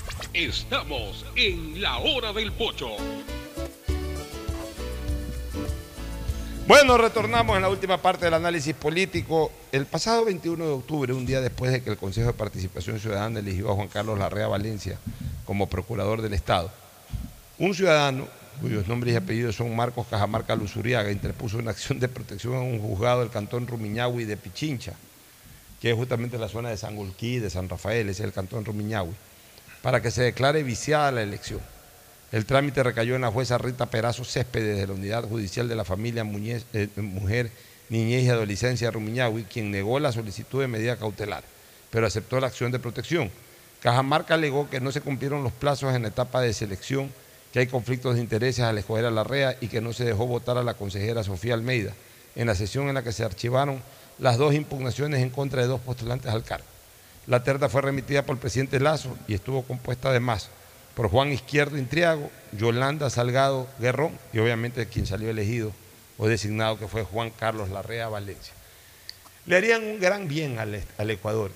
[0.33, 2.89] Estamos en la hora del pocho.
[6.67, 9.51] Bueno, retornamos en la última parte del análisis político.
[9.71, 13.39] El pasado 21 de octubre, un día después de que el Consejo de Participación Ciudadana
[13.39, 14.97] eligió a Juan Carlos Larrea Valencia
[15.45, 16.71] como procurador del Estado,
[17.57, 18.27] un ciudadano
[18.61, 22.79] cuyos nombres y apellidos son Marcos Cajamarca Luzuriaga, interpuso una acción de protección en un
[22.79, 24.93] juzgado del cantón Rumiñahui de Pichincha,
[25.81, 28.63] que es justamente la zona de San Gulquí, de San Rafael, ese es el cantón
[28.63, 29.15] Rumiñahui
[29.81, 31.59] para que se declare viciada la elección.
[32.31, 35.83] El trámite recayó en la jueza Rita Perazo Céspedes de la Unidad Judicial de la
[35.83, 36.25] Familia
[36.73, 37.51] eh, Mujer,
[37.89, 41.43] Niñez y Adolescencia Rumiñahui, quien negó la solicitud de medida cautelar,
[41.89, 43.29] pero aceptó la acción de protección.
[43.81, 47.11] Cajamarca alegó que no se cumplieron los plazos en la etapa de selección,
[47.51, 50.25] que hay conflictos de intereses al escoger a la REA y que no se dejó
[50.25, 51.93] votar a la consejera Sofía Almeida
[52.35, 53.81] en la sesión en la que se archivaron
[54.19, 56.70] las dos impugnaciones en contra de dos postulantes al cargo.
[57.31, 60.49] La terna fue remitida por el presidente Lazo y estuvo compuesta además
[60.95, 65.71] por Juan Izquierdo Intriago, Yolanda Salgado Guerrón y obviamente quien salió elegido
[66.17, 68.53] o designado que fue Juan Carlos Larrea Valencia.
[69.45, 71.53] Le harían un gran bien al, Ecuador.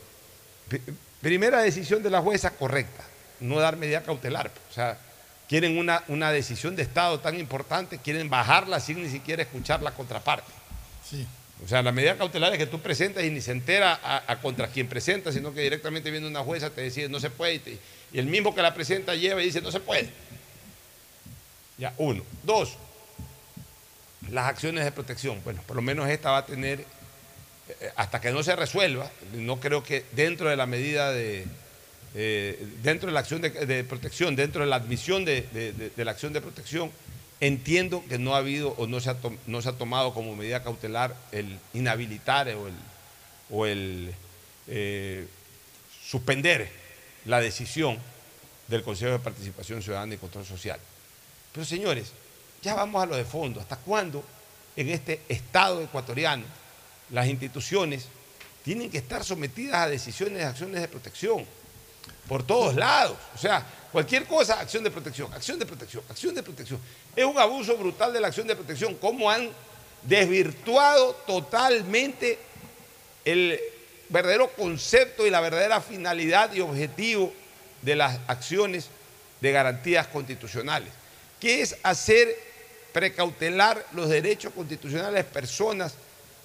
[1.20, 3.04] Primera decisión de la jueza correcta,
[3.42, 4.54] no dar medida cautelar.
[4.72, 4.98] O sea,
[5.50, 9.92] quieren una, una decisión de Estado tan importante, quieren bajarla sin ni siquiera escuchar la
[9.92, 10.54] contraparte.
[11.04, 11.28] Sí.
[11.64, 14.68] O sea, la medida cautelar es que tú presentas y ni se entera a, contra
[14.68, 17.80] quien presenta, sino que directamente viene una jueza, te decide no se puede, y,
[18.14, 20.10] el mismo que la presenta lleva y dice no se puede.
[21.78, 22.24] Ya, uno.
[22.44, 22.78] Dos,
[24.32, 25.42] las acciones de protección.
[25.44, 29.60] Bueno, por lo menos esta va a tener, eh, hasta que no se resuelva, no
[29.60, 31.46] creo que dentro de la medida de,
[32.16, 36.42] eh, dentro de la acción de, protección, dentro de la admisión de la acción de
[36.42, 36.92] protección,
[37.42, 39.18] Entiendo que no ha habido o no se ha,
[39.48, 42.74] no se ha tomado como medida cautelar el inhabilitar o el,
[43.50, 44.14] o el
[44.68, 45.28] eh,
[46.06, 46.70] suspender
[47.26, 48.00] la decisión
[48.68, 50.80] del Consejo de Participación Ciudadana y Control Social.
[51.52, 52.12] Pero señores,
[52.62, 53.60] ya vamos a lo de fondo.
[53.60, 54.24] ¿Hasta cuándo
[54.76, 56.44] en este Estado ecuatoriano
[57.12, 58.08] las instituciones
[58.64, 61.46] tienen que estar sometidas a decisiones de acciones de protección?
[62.28, 63.18] Por todos lados.
[63.36, 63.66] O sea,
[63.96, 66.82] Cualquier cosa, acción de protección, acción de protección, acción de protección.
[67.16, 68.96] Es un abuso brutal de la acción de protección.
[68.96, 69.50] Cómo han
[70.04, 72.38] desvirtuado totalmente
[73.24, 73.58] el
[74.10, 77.32] verdadero concepto y la verdadera finalidad y objetivo
[77.84, 78.90] de las acciones
[79.40, 80.92] de garantías constitucionales,
[81.40, 82.38] que es hacer
[82.92, 85.94] precautelar los derechos constitucionales de personas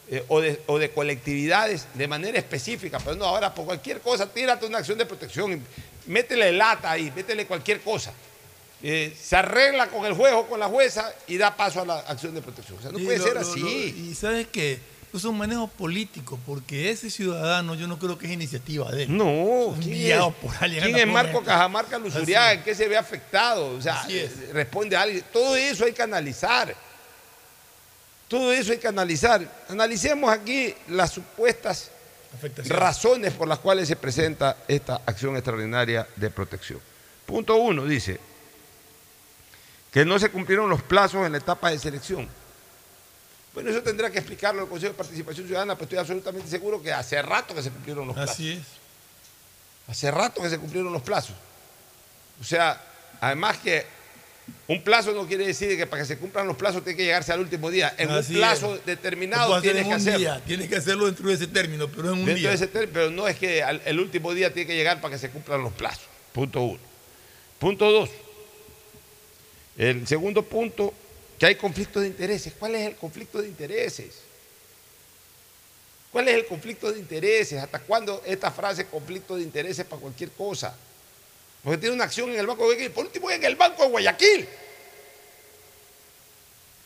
[0.09, 4.33] eh, o, de, o de colectividades de manera específica, pero no ahora por cualquier cosa,
[4.33, 5.65] tírate una acción de protección,
[6.07, 8.13] métele lata ahí, métele cualquier cosa.
[8.83, 11.99] Eh, se arregla con el juez o con la jueza y da paso a la
[12.01, 12.79] acción de protección.
[12.79, 13.61] O sea, no Sí, puede lo- ser lo- así.
[13.61, 13.69] lo-
[14.11, 14.79] y sabes que
[15.13, 19.17] es un manejo político, porque ese ciudadano yo no creo que es iniciativa de él.
[19.17, 20.35] No, Es ¿quién enviado es?
[20.37, 20.85] por alguien.
[20.85, 21.43] ¿Quién es Marco.
[21.45, 22.53] Cajamarca Luzuriaga?
[22.55, 23.67] ¿En qué se ve afectado?
[23.77, 25.25] O sea, eh, responde a alguien.
[25.33, 26.75] Todo eso hay que analizar.
[28.29, 29.47] Todo eso hay que analizar.
[29.69, 31.91] Analicemos aquí las supuestas
[32.35, 32.79] Afectación.
[32.79, 36.81] razones por las cuales se presenta esta acción extraordinaria de protección.
[37.27, 38.19] Punto uno, dice
[39.93, 42.29] que no se cumplieron los plazos en la etapa de selección.
[43.53, 46.93] Bueno, eso tendrá que explicarlo el Consejo de Participación Ciudadana, pero estoy absolutamente seguro que
[46.93, 48.35] hace rato que se cumplieron los plazos.
[48.35, 48.63] Así es.
[49.89, 51.35] Hace rato que se cumplieron los plazos.
[52.41, 52.81] O sea,
[53.21, 53.87] además que
[54.69, 57.33] un plazo no quiere decir que para que se cumplan los plazos tiene que llegarse
[57.33, 57.95] al último día.
[57.99, 58.87] En Así un plazo es.
[58.87, 60.19] Determinado tienes en que hacerlo.
[60.19, 60.43] día.
[60.47, 62.49] Tienes que hacerlo dentro de ese término, pero en un Dentro día.
[62.51, 65.15] de ese término, pero no es que al- el último día tiene que llegar para
[65.15, 66.05] que se cumplan los plazos.
[66.33, 66.81] Punto uno.
[67.59, 68.11] Punto dos.
[69.77, 70.93] El segundo punto,
[71.39, 72.53] que hay conflictos de intereses.
[72.59, 74.15] ¿Cuál es el conflicto de intereses?
[76.13, 77.63] ¿Cuál es el conflicto de intereses?
[77.63, 80.75] ¿Hasta cuándo esta frase conflicto de intereses para cualquier cosa?
[81.63, 82.91] Porque tiene una acción en el Banco de Guayaquil.
[82.93, 84.49] Por último, en el Banco de Guayaquil.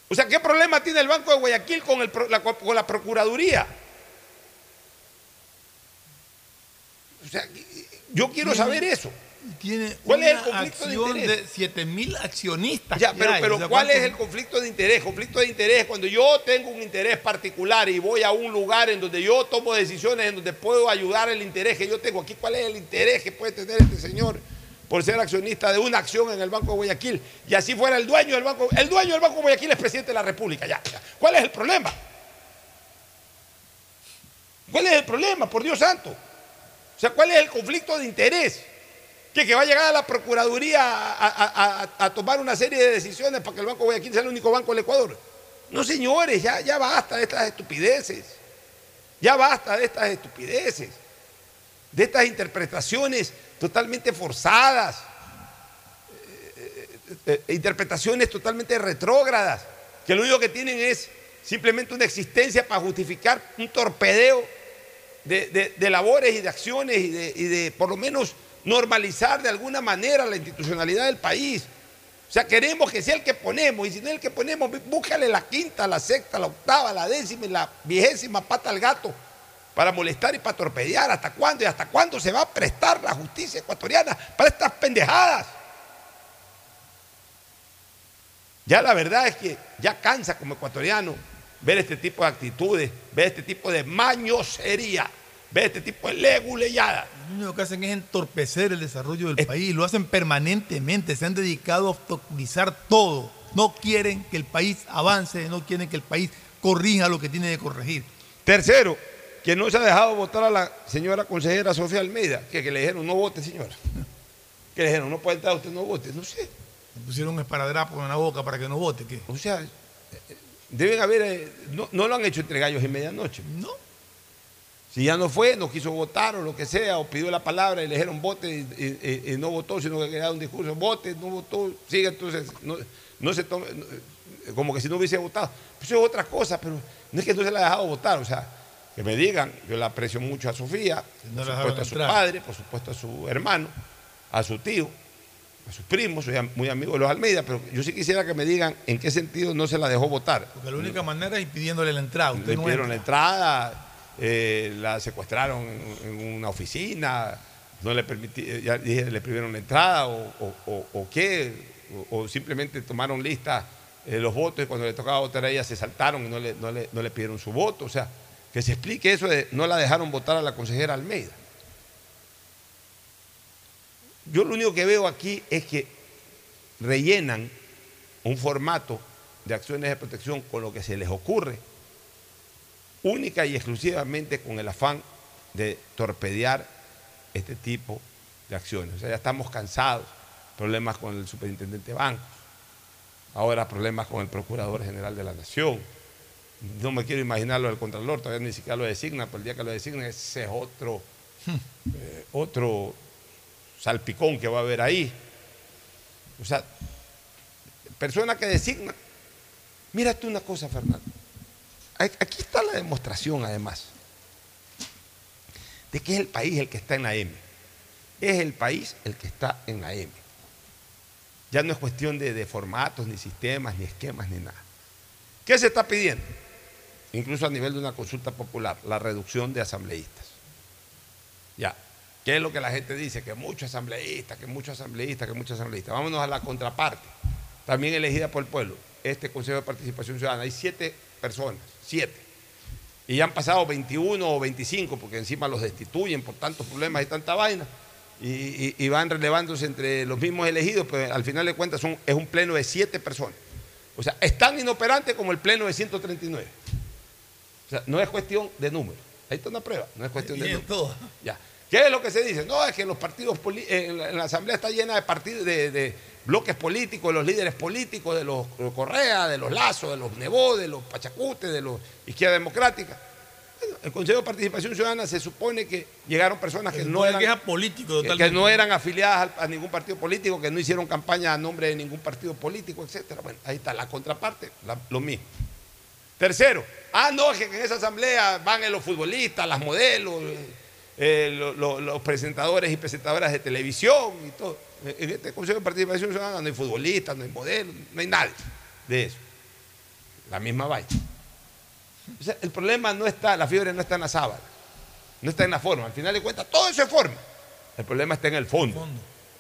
[0.09, 3.66] O sea, ¿qué problema tiene el Banco de Guayaquil con, el la, con la Procuraduría?
[7.24, 7.48] O sea,
[8.12, 9.10] yo quiero saber eso.
[9.60, 11.42] Tiene ¿Cuál es el conflicto de interés?
[11.42, 12.98] de 7 mil accionistas.
[12.98, 13.42] Ya, pero, hay.
[13.42, 15.02] pero O sea, ¿cuál es ¿cuántos- el conflicto de interés?
[15.02, 18.88] Conflicto de interés es cuando yo tengo un interés particular y voy a un lugar
[18.88, 22.22] en donde yo tomo decisiones en donde puedo ayudar el interés que yo tengo.
[22.22, 24.38] Aquí, ¿cuál es el interés que puede tener este señor
[24.89, 27.20] por ser accionista de una acción en el Banco de Guayaquil?
[27.48, 28.69] Y así fuera el dueño del Banco.
[28.77, 30.66] El dueño del Banco de Guayaquil es presidente de la República.
[30.66, 30.81] Ya.
[31.19, 31.93] ¿Cuál es el problema?
[34.70, 35.48] ¿Cuál es el problema?
[35.48, 36.11] Por Dios santo.
[36.11, 38.62] O sea, ¿cuál es el conflicto de interés?
[39.32, 40.81] Que, va a llegar a la Procuraduría
[41.98, 44.51] a tomar una serie de decisiones para que el Banco de Guayaquil sea el único
[44.51, 45.19] banco del Ecuador.
[45.70, 48.24] No, señores, ya, ya basta de estas estupideces.
[49.20, 50.90] Ya basta de estas estupideces.
[51.95, 54.97] De estas interpretaciones totalmente forzadas.
[56.57, 56.89] eh,
[57.27, 59.62] eh, eh, interpretaciones totalmente retrógradas.
[60.07, 61.09] Que lo único que tienen es
[61.43, 64.45] simplemente una existencia para justificar un torpedeo
[65.25, 68.35] de, de- labores y de acciones y de, y de, por lo menos
[68.65, 71.62] normalizar de alguna manera la institucionalidad del país.
[72.29, 74.71] O sea, queremos que sea el que ponemos, y si no es el que ponemos,
[74.87, 79.15] búscale la quinta, la sexta, la octava, la décima y la vigésima pata al gato
[79.74, 81.10] para molestar y para torpedear.
[81.10, 81.64] ¿Hasta cuándo?
[81.64, 85.46] ¿Y hasta cuándo se va a prestar la justicia ecuatoriana para estas pendejadas?
[88.66, 91.14] Ya la verdad es que ya cansa como ecuatoriano
[91.60, 95.10] ver este tipo de actitudes, ver este tipo de mañosería,
[95.51, 97.06] ver este tipo de leguleyada.
[97.28, 99.74] Lo único que hacen es entorpecer el desarrollo del país.
[99.74, 101.16] Lo hacen permanentemente.
[101.16, 103.30] Se han dedicado a obstaculizar todo.
[103.55, 106.30] No quieren que el país avance, no quieren que el país
[106.60, 108.05] corrija lo que tiene que corregir.
[108.44, 108.96] Tercero,
[109.45, 112.81] que no se ha dejado votar a la señora consejera Sofía Almeida, que, que le
[112.81, 113.75] dijeron no vote, señora.
[114.75, 116.11] Que le dijeron no puede entrar, usted no vote.
[116.15, 116.49] No sé.
[116.97, 119.05] Le pusieron un esparadrapo en la boca para que no vote.
[119.05, 119.21] ¿qué?
[119.29, 119.66] O sea, eh,
[120.71, 121.23] deben haber.
[121.23, 123.43] eh, no, no lo han hecho entre gallos y medianoche.
[123.59, 123.69] No.
[124.93, 127.83] Si ya no fue, no quiso votar o lo que sea, o pidió la palabra
[127.83, 128.99] y le dijeron vote y, y-
[129.29, 132.47] y- y no votó, sino que quería dar un discurso, vote, no votó, sigue, entonces
[132.62, 132.77] no,
[133.19, 135.51] no se tome, no, eh, como que si no hubiese votado.
[135.83, 136.79] Eso es otra cosa, pero
[137.11, 138.49] no es que no se la ha dejado votar, o sea,
[138.95, 141.03] que me digan, yo la aprecio mucho a Sofía,
[141.35, 142.11] No por la supuesto a su entrar.
[142.11, 143.69] padre, por supuesto a su hermano,
[144.33, 144.89] a su tío,
[145.69, 148.45] a sus primos, soy muy amigo de los Almeida, pero yo sí quisiera que me
[148.45, 150.47] digan en qué sentido no se la dejó votar.
[150.55, 152.33] Porque la única manera es impidiéndole la entrada.
[152.33, 153.16] Usted Le no pidieron la entra.
[153.25, 153.87] entrada,
[154.21, 157.37] eh, la secuestraron en, en una oficina,
[157.83, 161.53] no le permití, eh, ya dije, le prohibieron la entrada o, o- o- o qué,
[162.11, 163.66] o, o simplemente tomaron lista
[164.07, 166.55] eh, los votos y cuando le tocaba votar a ella se saltaron y no le,
[166.55, 167.87] no le- no le pidieron su voto.
[167.87, 168.07] O sea,
[168.55, 171.32] que se explique eso de no la dejaron votar a la consejera Almeida.
[174.32, 175.89] Yo lo único que veo aquí es que
[176.78, 177.51] rellenan
[178.22, 179.01] un formato
[179.44, 181.59] de acciones de protección con lo que se les ocurre,
[183.02, 185.02] única y exclusivamente con el afán
[185.52, 186.64] de torpedear
[187.35, 188.01] este tipo
[188.48, 188.94] de acciones.
[188.94, 190.06] O sea, ya estamos cansados,
[190.56, 192.24] problemas con el superintendente de bancos,
[193.35, 195.81] ahora problemas con el procurador general de la nación.
[196.81, 199.55] No me quiero imaginar lo del contralor, todavía ni siquiera lo designa, pero el día
[199.55, 201.02] que lo designen ese es otro,
[201.47, 202.94] eh, otro
[203.81, 205.12] salpicón que va a haber ahí.
[206.40, 206.64] O sea,
[207.98, 208.94] persona que designa.
[209.93, 211.01] Mira tú una cosa, Fernando.
[211.98, 213.85] Aquí está la demostración, además,
[215.93, 217.31] de que es el país el que está en la M.
[218.20, 220.10] Es el país el que está en la M.
[221.52, 224.60] Ya no es cuestión de, de formatos, ni sistemas, ni esquemas, ni nada.
[225.44, 226.24] ¿Qué se está pidiendo?
[227.15, 230.27] Incluso a nivel de una consulta popular, la reducción de asambleístas.
[231.57, 231.77] Ya.
[232.24, 233.23] ¿Qué es lo que la gente dice?
[233.23, 235.95] Que muchos asambleístas, que muchos asambleístas, que muchos asambleístas.
[235.95, 237.07] Vámonos a la contraparte,
[237.66, 238.77] también elegida por el pueblo.
[239.05, 240.43] Este Consejo de Participación Ciudadana.
[240.43, 242.15] Hay siete personas, siete.
[243.07, 247.07] Y ya han pasado 21 o 25, porque encima los destituyen por tantos problemas y
[247.07, 247.65] tanta vaina.
[248.20, 252.27] Y, van relevándose entre los mismos elegidos, pero al final de cuentas son, es un
[252.27, 253.36] pleno de siete personas.
[253.97, 256.64] O sea, es tan inoperante como el pleno de 139.
[257.66, 258.99] O sea, no es cuestión de número.
[259.31, 260.95] Ahí está una prueba, no es cuestión de número.
[261.23, 261.39] Ya.
[261.74, 262.45] ¿Qué es lo que se dice?
[262.45, 266.55] No, es que los partidos eh, en la, Asamblea está llena de partidos, de, bloques
[266.55, 270.69] políticos, de los líderes políticos, de los Correa, de los Lazos, de los Nebó, de
[270.69, 272.97] los Pachacutes, de los Izquierda Democrática.
[273.82, 278.31] el Consejo de Participación Ciudadana se supone que llegaron personas que no eran, político, que,
[278.31, 281.99] no eran afiliadas a, ningún partido político, que no hicieron campaña a nombre de ningún
[281.99, 283.20] partido político, etcétera.
[283.20, 284.51] Bueno, ahí está la contraparte,
[284.91, 285.24] lo mismo.
[286.19, 286.65] Tercero,
[286.95, 290.23] ah, no, es que en esa asamblea van los futbolistas, las modelos,
[290.97, 294.57] eh, los presentadores y presentadoras de televisión y todo.
[294.87, 298.33] En este Consejo de Participación Ciudadana no hay futbolistas, no hay modelos, no hay nadie
[298.87, 299.16] de eso.
[300.31, 300.89] La misma vaina.
[302.41, 304.41] el problema no está, la fiebre no está en la sábana,
[305.21, 305.87] no está en la forma.
[305.87, 307.16] Al final de cuentas, todo eso es forma.
[307.77, 308.87] El problema está en el fondo.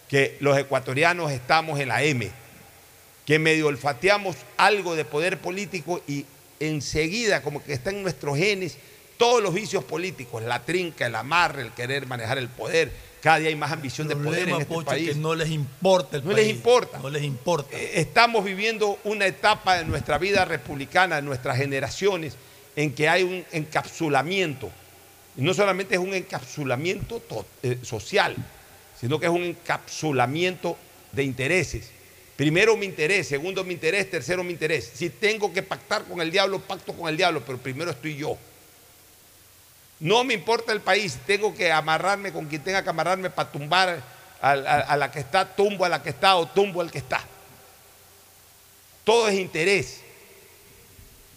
[0.08, 2.30] Que los ecuatorianos estamos en la M,
[3.24, 6.26] que medio olfateamos algo de poder político y
[6.60, 8.76] enseguida, como que está en nuestros genes,
[9.16, 12.90] todos los vicios políticos, la trinca, el amarre, el querer manejar el poder.
[13.20, 15.10] Cada día hay más ambición de poder en este país.
[15.10, 16.98] Que no les importa el no les importa.
[16.98, 17.76] No les importa.
[17.76, 22.36] Eh, estamos viviendo una etapa de nuestra vida republicana, de nuestras generaciones,
[22.76, 24.70] en que hay un encapsulamiento.
[25.36, 27.22] Y no solamente es un encapsulamiento
[27.62, 28.36] eh, social,
[29.00, 30.76] sino que es un encapsulamiento
[31.12, 31.90] de intereses.
[32.36, 34.90] Primero mi interés, segundo mi interés, tercero mi interés.
[34.94, 38.36] Si tengo que pactar con el diablo, pacto con el diablo, pero primero estoy yo.
[40.00, 44.02] No me importa el país, tengo que amarrarme con quien tenga que amarrarme para tumbar
[44.40, 47.22] a, la que está, tumbo a la que está o tumbo al que está.
[49.04, 50.00] Todo es interés.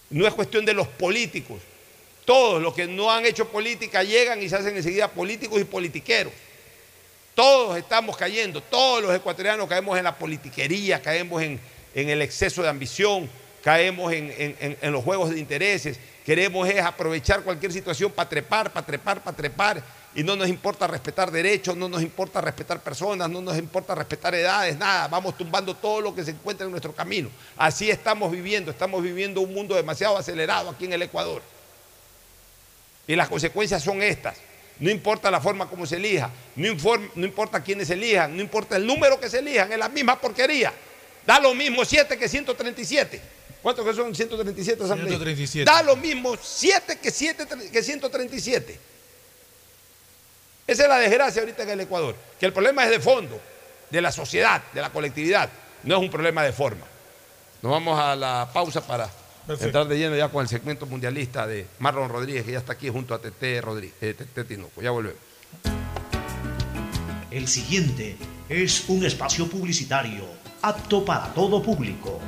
[0.09, 1.61] No es cuestión de los políticos.
[2.25, 6.33] Todos los que no han hecho política llegan y se hacen enseguida políticos y politiqueros.
[7.37, 11.59] Todos estamos cayendo, todos los ecuatorianos caemos en la politiquería, caemos en,
[11.93, 13.29] el exceso de ambición,
[13.63, 15.99] caemos en, los juegos de intereses.
[16.25, 19.83] Queremos es aprovechar cualquier situación para trepar, para trepar, para trepar.
[20.15, 24.33] Y no nos importa respetar derechos, no nos importa respetar personas, no nos importa respetar
[24.33, 25.07] edades, nada.
[25.07, 27.29] Vamos tumbando todo lo que se encuentra en nuestro camino.
[27.55, 31.43] Así estamos viviendo, estamos viviendo un mundo demasiado acelerado aquí en el Ecuador.
[33.05, 34.46] Y las consecuencias son estas.
[34.79, 36.75] No importa la forma como se elija, no,
[37.15, 40.19] no importa quiénes se elijan, no importa el número que se elijan, es la misma
[40.19, 40.71] porquería.
[41.25, 43.21] Da lo mismo 7 que 137.
[43.61, 45.09] ¿Cuántos que son 137 asambleas?
[45.09, 45.65] 137.
[45.65, 48.79] Da lo mismo 7 que, 7 que 137.
[50.67, 52.15] Esa es la desgracia ahorita en el Ecuador.
[52.39, 53.41] Que el problema es de fondo,
[53.89, 55.49] de la sociedad, de la colectividad.
[55.83, 56.85] No es un problema de forma.
[57.61, 59.09] Nos vamos a la pausa para
[59.47, 62.89] entrar de lleno ya con el segmento mundialista de Marlon Rodríguez, que ya está aquí
[62.89, 64.81] junto a Tete, Rodríguez, eh, Tinoco.
[64.81, 65.19] Ya volvemos.
[67.31, 68.17] El siguiente
[68.49, 70.23] es un espacio publicitario
[70.61, 72.19] apto para todo público.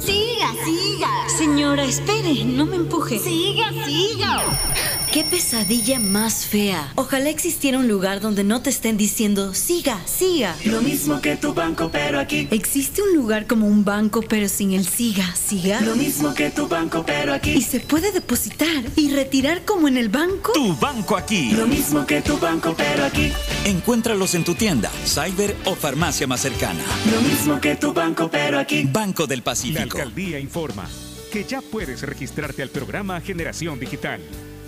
[0.00, 1.28] Siga, siga.
[1.28, 3.18] Señora, espere, no me empuje.
[3.18, 4.99] Siga, siga.
[5.12, 6.92] Qué pesadilla más fea.
[6.94, 10.54] Ojalá existiera un lugar donde no te estén diciendo, siga, siga.
[10.64, 12.46] Lo mismo que tu banco, pero aquí.
[12.52, 15.80] ¿Existe un lugar como un banco, pero sin el siga, siga?
[15.80, 17.50] Lo mismo que tu banco, pero aquí.
[17.50, 20.52] Y se puede depositar y retirar como en el banco.
[20.52, 21.50] Tu banco aquí.
[21.50, 23.32] Lo mismo que tu banco, pero aquí.
[23.64, 26.84] Encuéntralos en tu tienda, cyber o farmacia más cercana.
[27.12, 28.84] Lo mismo que tu banco, pero aquí.
[28.84, 29.78] Banco del Pacífico.
[29.98, 30.88] La alcaldía informa
[31.32, 34.20] que ya puedes registrarte al programa Generación Digital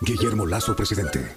[0.00, 1.36] Guillermo Lazo, presidente.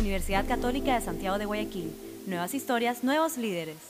[0.00, 1.92] Universidad Católica de Santiago de Guayaquil.
[2.26, 3.89] Nuevas historias, nuevos líderes.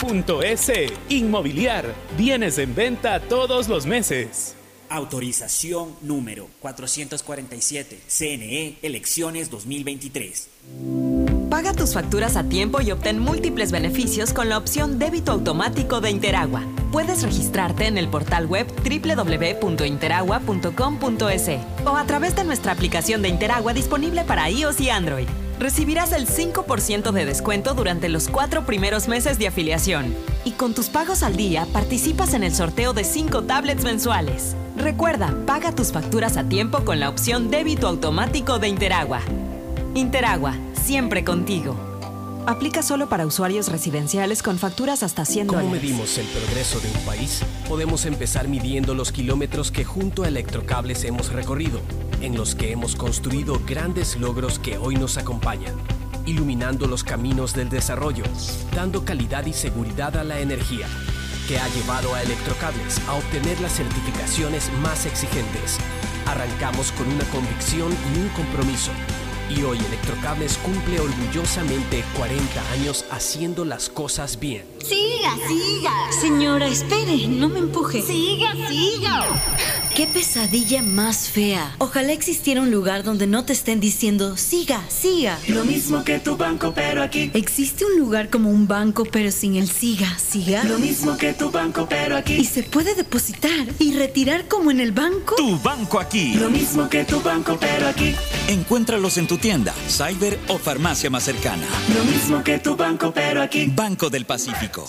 [0.00, 0.92] www.inmobiliariapublica.es.
[1.08, 4.56] Inmobiliar, bienes en venta todos los meses.
[4.88, 8.00] Autorización número 447.
[8.08, 10.48] CNE, elecciones 2023.
[11.48, 16.10] Paga tus facturas a tiempo y obtén múltiples beneficios con la opción débito automático de
[16.10, 16.64] Interagua.
[16.90, 21.50] Puedes registrarte en el portal web www.interagua.com.es
[21.84, 25.28] o a través de nuestra aplicación de Interagua disponible para iOS y Android.
[25.60, 30.14] Recibirás el 5% de descuento durante los cuatro primeros meses de afiliación.
[30.42, 34.56] Y con tus pagos al día participas en el sorteo de 5 tablets mensuales.
[34.74, 39.20] Recuerda, paga tus facturas a tiempo con la opción débito automático de Interagua.
[39.94, 41.89] Interagua, siempre contigo.
[42.50, 45.82] Aplica solo para usuarios residenciales con facturas hasta 100 ¿Cómo dólares.
[45.82, 47.42] medimos el progreso de un país?
[47.68, 51.80] Podemos empezar midiendo los kilómetros que junto a Electrocables hemos recorrido,
[52.20, 55.76] en los que hemos construido grandes logros que hoy nos acompañan,
[56.26, 58.24] iluminando los caminos del desarrollo,
[58.74, 60.88] dando calidad y seguridad a la energía,
[61.46, 65.78] que ha llevado a Electrocables a obtener las certificaciones más exigentes.
[66.26, 68.90] Arrancamos con una convicción y un compromiso.
[69.56, 74.64] Y hoy Electrocables cumple orgullosamente 40 años haciendo las cosas bien.
[74.86, 75.92] Siga, siga.
[76.20, 78.00] Señora, espere, no me empuje.
[78.00, 79.26] Siga, siga.
[79.94, 81.74] Qué pesadilla más fea.
[81.78, 85.38] Ojalá existiera un lugar donde no te estén diciendo, siga, siga.
[85.48, 87.30] Lo mismo que tu banco, pero aquí.
[87.34, 90.62] ¿Existe un lugar como un banco pero sin el siga, siga?
[90.64, 92.34] Lo mismo que tu banco, pero aquí.
[92.34, 95.34] ¿Y se puede depositar y retirar como en el banco?
[95.36, 96.34] Tu banco aquí.
[96.34, 98.14] Lo mismo que tu banco, pero aquí.
[98.48, 101.66] Encuéntralos en tu tienda, cyber o farmacia más cercana.
[101.96, 103.66] Lo mismo que tu banco, pero aquí.
[103.74, 104.88] Banco del Pacífico.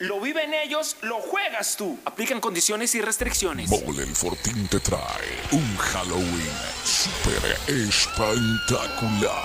[0.00, 1.98] Lo viven ellos, lo juegas tú.
[2.06, 3.68] Aplican condiciones y restricciones.
[3.68, 9.44] Mole el Fortín te trae un Halloween super espectacular.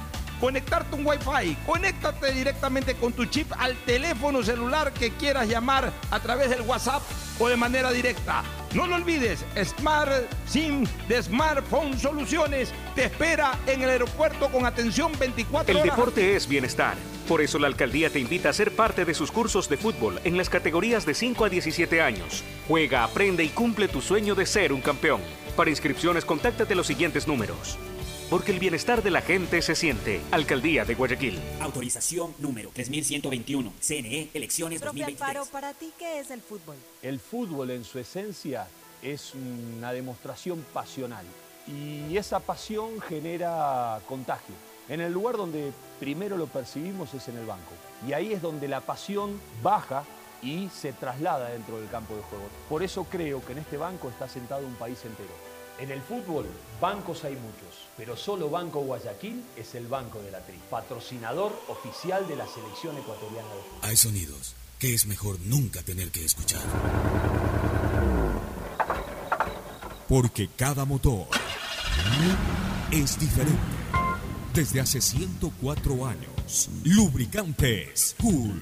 [0.41, 1.55] conectarte un Wi-Fi.
[1.65, 7.03] Conéctate directamente con tu chip al teléfono celular que quieras llamar a través del WhatsApp
[7.39, 8.43] o de manera directa.
[8.73, 10.11] No lo olvides, Smart
[10.47, 15.95] SIM de Smartphone Soluciones te espera en el aeropuerto con atención 24 El horas.
[15.95, 16.95] deporte es bienestar.
[17.27, 20.37] Por eso la alcaldía te invita a ser parte de sus cursos de fútbol en
[20.37, 22.43] las categorías de 5 a 17 años.
[22.67, 25.21] Juega, aprende y cumple tu sueño de ser un campeón.
[25.55, 27.77] Para inscripciones, contáctate los siguientes números.
[28.31, 30.21] Porque el bienestar de la gente se siente.
[30.31, 31.37] Alcaldía de Guayaquil.
[31.59, 33.73] Autorización número 3121.
[33.81, 35.21] CNE, elecciones Profe 2023.
[35.21, 36.77] Alfaro, ¿para ti qué es el fútbol?
[37.01, 38.69] El fútbol en su esencia
[39.01, 41.25] es una demostración pasional
[41.67, 44.55] y esa pasión genera contagio.
[44.87, 47.73] En el lugar donde primero lo percibimos es en el banco
[48.07, 50.05] y ahí es donde la pasión baja
[50.41, 52.45] y se traslada dentro del campo de juego.
[52.69, 55.33] Por eso creo que en este banco está sentado un país entero.
[55.79, 56.45] En el fútbol,
[56.81, 62.27] bancos hay muchos, pero solo Banco Guayaquil es el banco de la tri, patrocinador oficial
[62.27, 63.79] de la selección ecuatoriana de fútbol.
[63.89, 66.63] Hay sonidos que es mejor nunca tener que escuchar.
[70.09, 71.27] Porque cada motor
[72.91, 73.59] es diferente.
[74.53, 78.61] Desde hace 104 años, Lubricantes Cool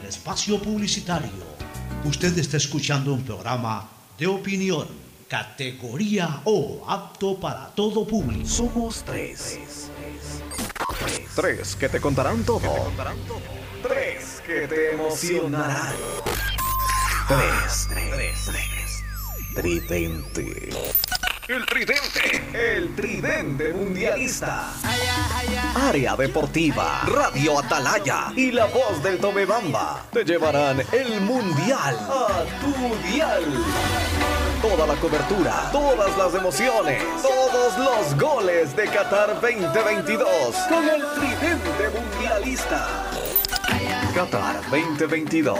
[0.11, 1.31] espacio publicitario.
[2.03, 4.87] Usted está escuchando un programa de opinión,
[5.29, 8.45] categoría O, apto para todo público.
[8.45, 9.59] Somos tres.
[11.33, 12.91] Tres que te contarán todo.
[13.81, 15.95] Tres que te emocionarán.
[17.29, 19.03] Tres, tres, tres.
[19.55, 20.69] Tridente.
[21.51, 22.41] El tridente.
[22.53, 24.71] El tridente mundialista.
[25.75, 32.95] Área Deportiva, Radio Atalaya y la voz del Tomebamba te llevarán el mundial a tu
[33.11, 33.43] dial.
[34.61, 41.99] Toda la cobertura, todas las emociones, todos los goles de Qatar 2022 con el tridente
[41.99, 42.87] mundialista.
[44.15, 45.59] Qatar 2022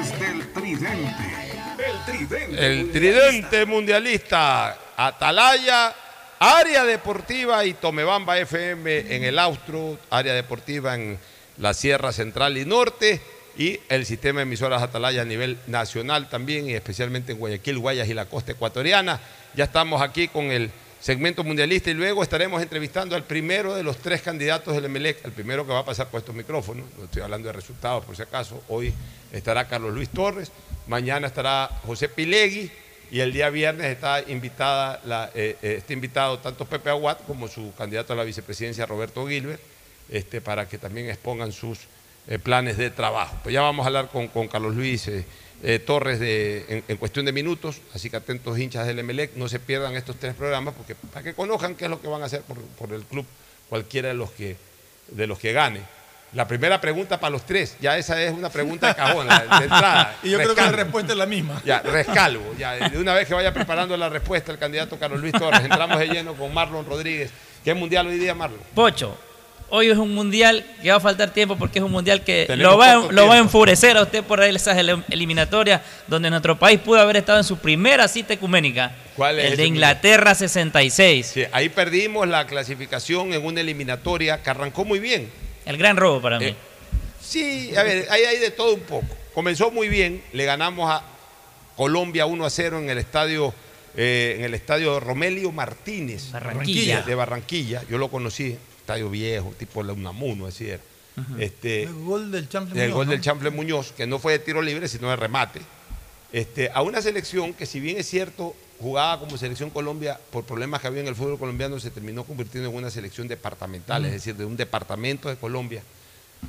[0.00, 1.46] es del tridente.
[1.76, 2.66] El tridente.
[2.66, 5.94] El tridente mundialista, Atalaya,
[6.38, 11.18] área deportiva y Tomebamba FM en el Austro, área deportiva en
[11.58, 13.20] la Sierra Central y Norte
[13.58, 18.08] y el sistema de emisoras Atalaya a nivel nacional también y especialmente en Guayaquil, Guayas
[18.08, 19.20] y la costa ecuatoriana.
[19.54, 20.70] Ya estamos aquí con el
[21.00, 25.32] segmento mundialista y luego estaremos entrevistando al primero de los tres candidatos del Emelec, el
[25.32, 28.22] primero que va a pasar por estos micrófonos, no estoy hablando de resultados por si
[28.22, 28.92] acaso, hoy
[29.30, 30.50] estará Carlos Luis Torres,
[30.86, 32.70] mañana estará José Pilegui
[33.10, 37.48] y el día viernes está invitada la, eh, eh, está invitado tanto Pepe Aguat como
[37.48, 39.60] su candidato a la vicepresidencia Roberto Gilbert,
[40.08, 41.80] este, para que también expongan sus
[42.28, 43.36] eh, planes de trabajo.
[43.42, 47.32] Pues ya vamos a hablar con, Carlos Luis eh, Torres de, en, en cuestión de
[47.32, 51.22] minutos, así que atentos hinchas del Emelec, no se pierdan estos tres programas porque para
[51.22, 53.24] que conozcan qué es lo que van a hacer por, por el club
[53.68, 54.56] cualquiera de los que,
[55.08, 55.95] de los que gane.
[56.32, 59.64] La primera pregunta para los tres, ya esa es una pregunta de cajón, la de
[59.64, 60.16] entrada.
[60.22, 61.62] Y yo creo que la respuesta es la misma.
[61.64, 62.54] Ya, rescalvo.
[62.58, 65.98] Ya, de una vez que vaya preparando la respuesta el candidato Carlos Luis Torres, entramos
[65.98, 67.30] de lleno con Marlon Rodríguez.
[67.64, 68.60] ¿Qué mundial hoy día, Marlon?
[68.74, 69.16] Pocho,
[69.70, 72.76] hoy es un mundial que va a faltar tiempo porque es un mundial que lo
[72.76, 74.76] va, poco lo va a enfurecer a usted por esas
[75.08, 78.92] eliminatorias donde nuestro país pudo haber estado en su primera cita ecuménica.
[79.16, 81.26] ¿Cuál es El de Inglaterra 66.
[81.26, 85.30] Sí, ahí perdimos la clasificación en una eliminatoria que arrancó muy bien.
[85.66, 86.46] El gran robo para mí.
[86.46, 86.56] Eh,
[87.20, 89.06] Sí, a ver, ahí hay de todo un poco.
[89.34, 91.02] Comenzó muy bien, le ganamos a
[91.76, 93.52] Colombia 1 a 0 en el estadio,
[93.96, 97.02] eh, en el estadio Romelio Martínez Barranquilla.
[97.02, 97.82] de Barranquilla.
[97.90, 100.80] Yo lo conocí, estadio viejo, tipo la Unamuno, así era.
[101.38, 103.12] este, El gol del Champions el Muñoz, gol ¿no?
[103.12, 105.60] del Chample Muñoz, que no fue de tiro libre, sino de remate.
[106.32, 110.80] Este, a una selección que, si bien es cierto, jugaba como selección Colombia, por problemas
[110.80, 114.36] que había en el fútbol colombiano, se terminó convirtiendo en una selección departamental, es decir,
[114.36, 115.82] de un departamento de Colombia,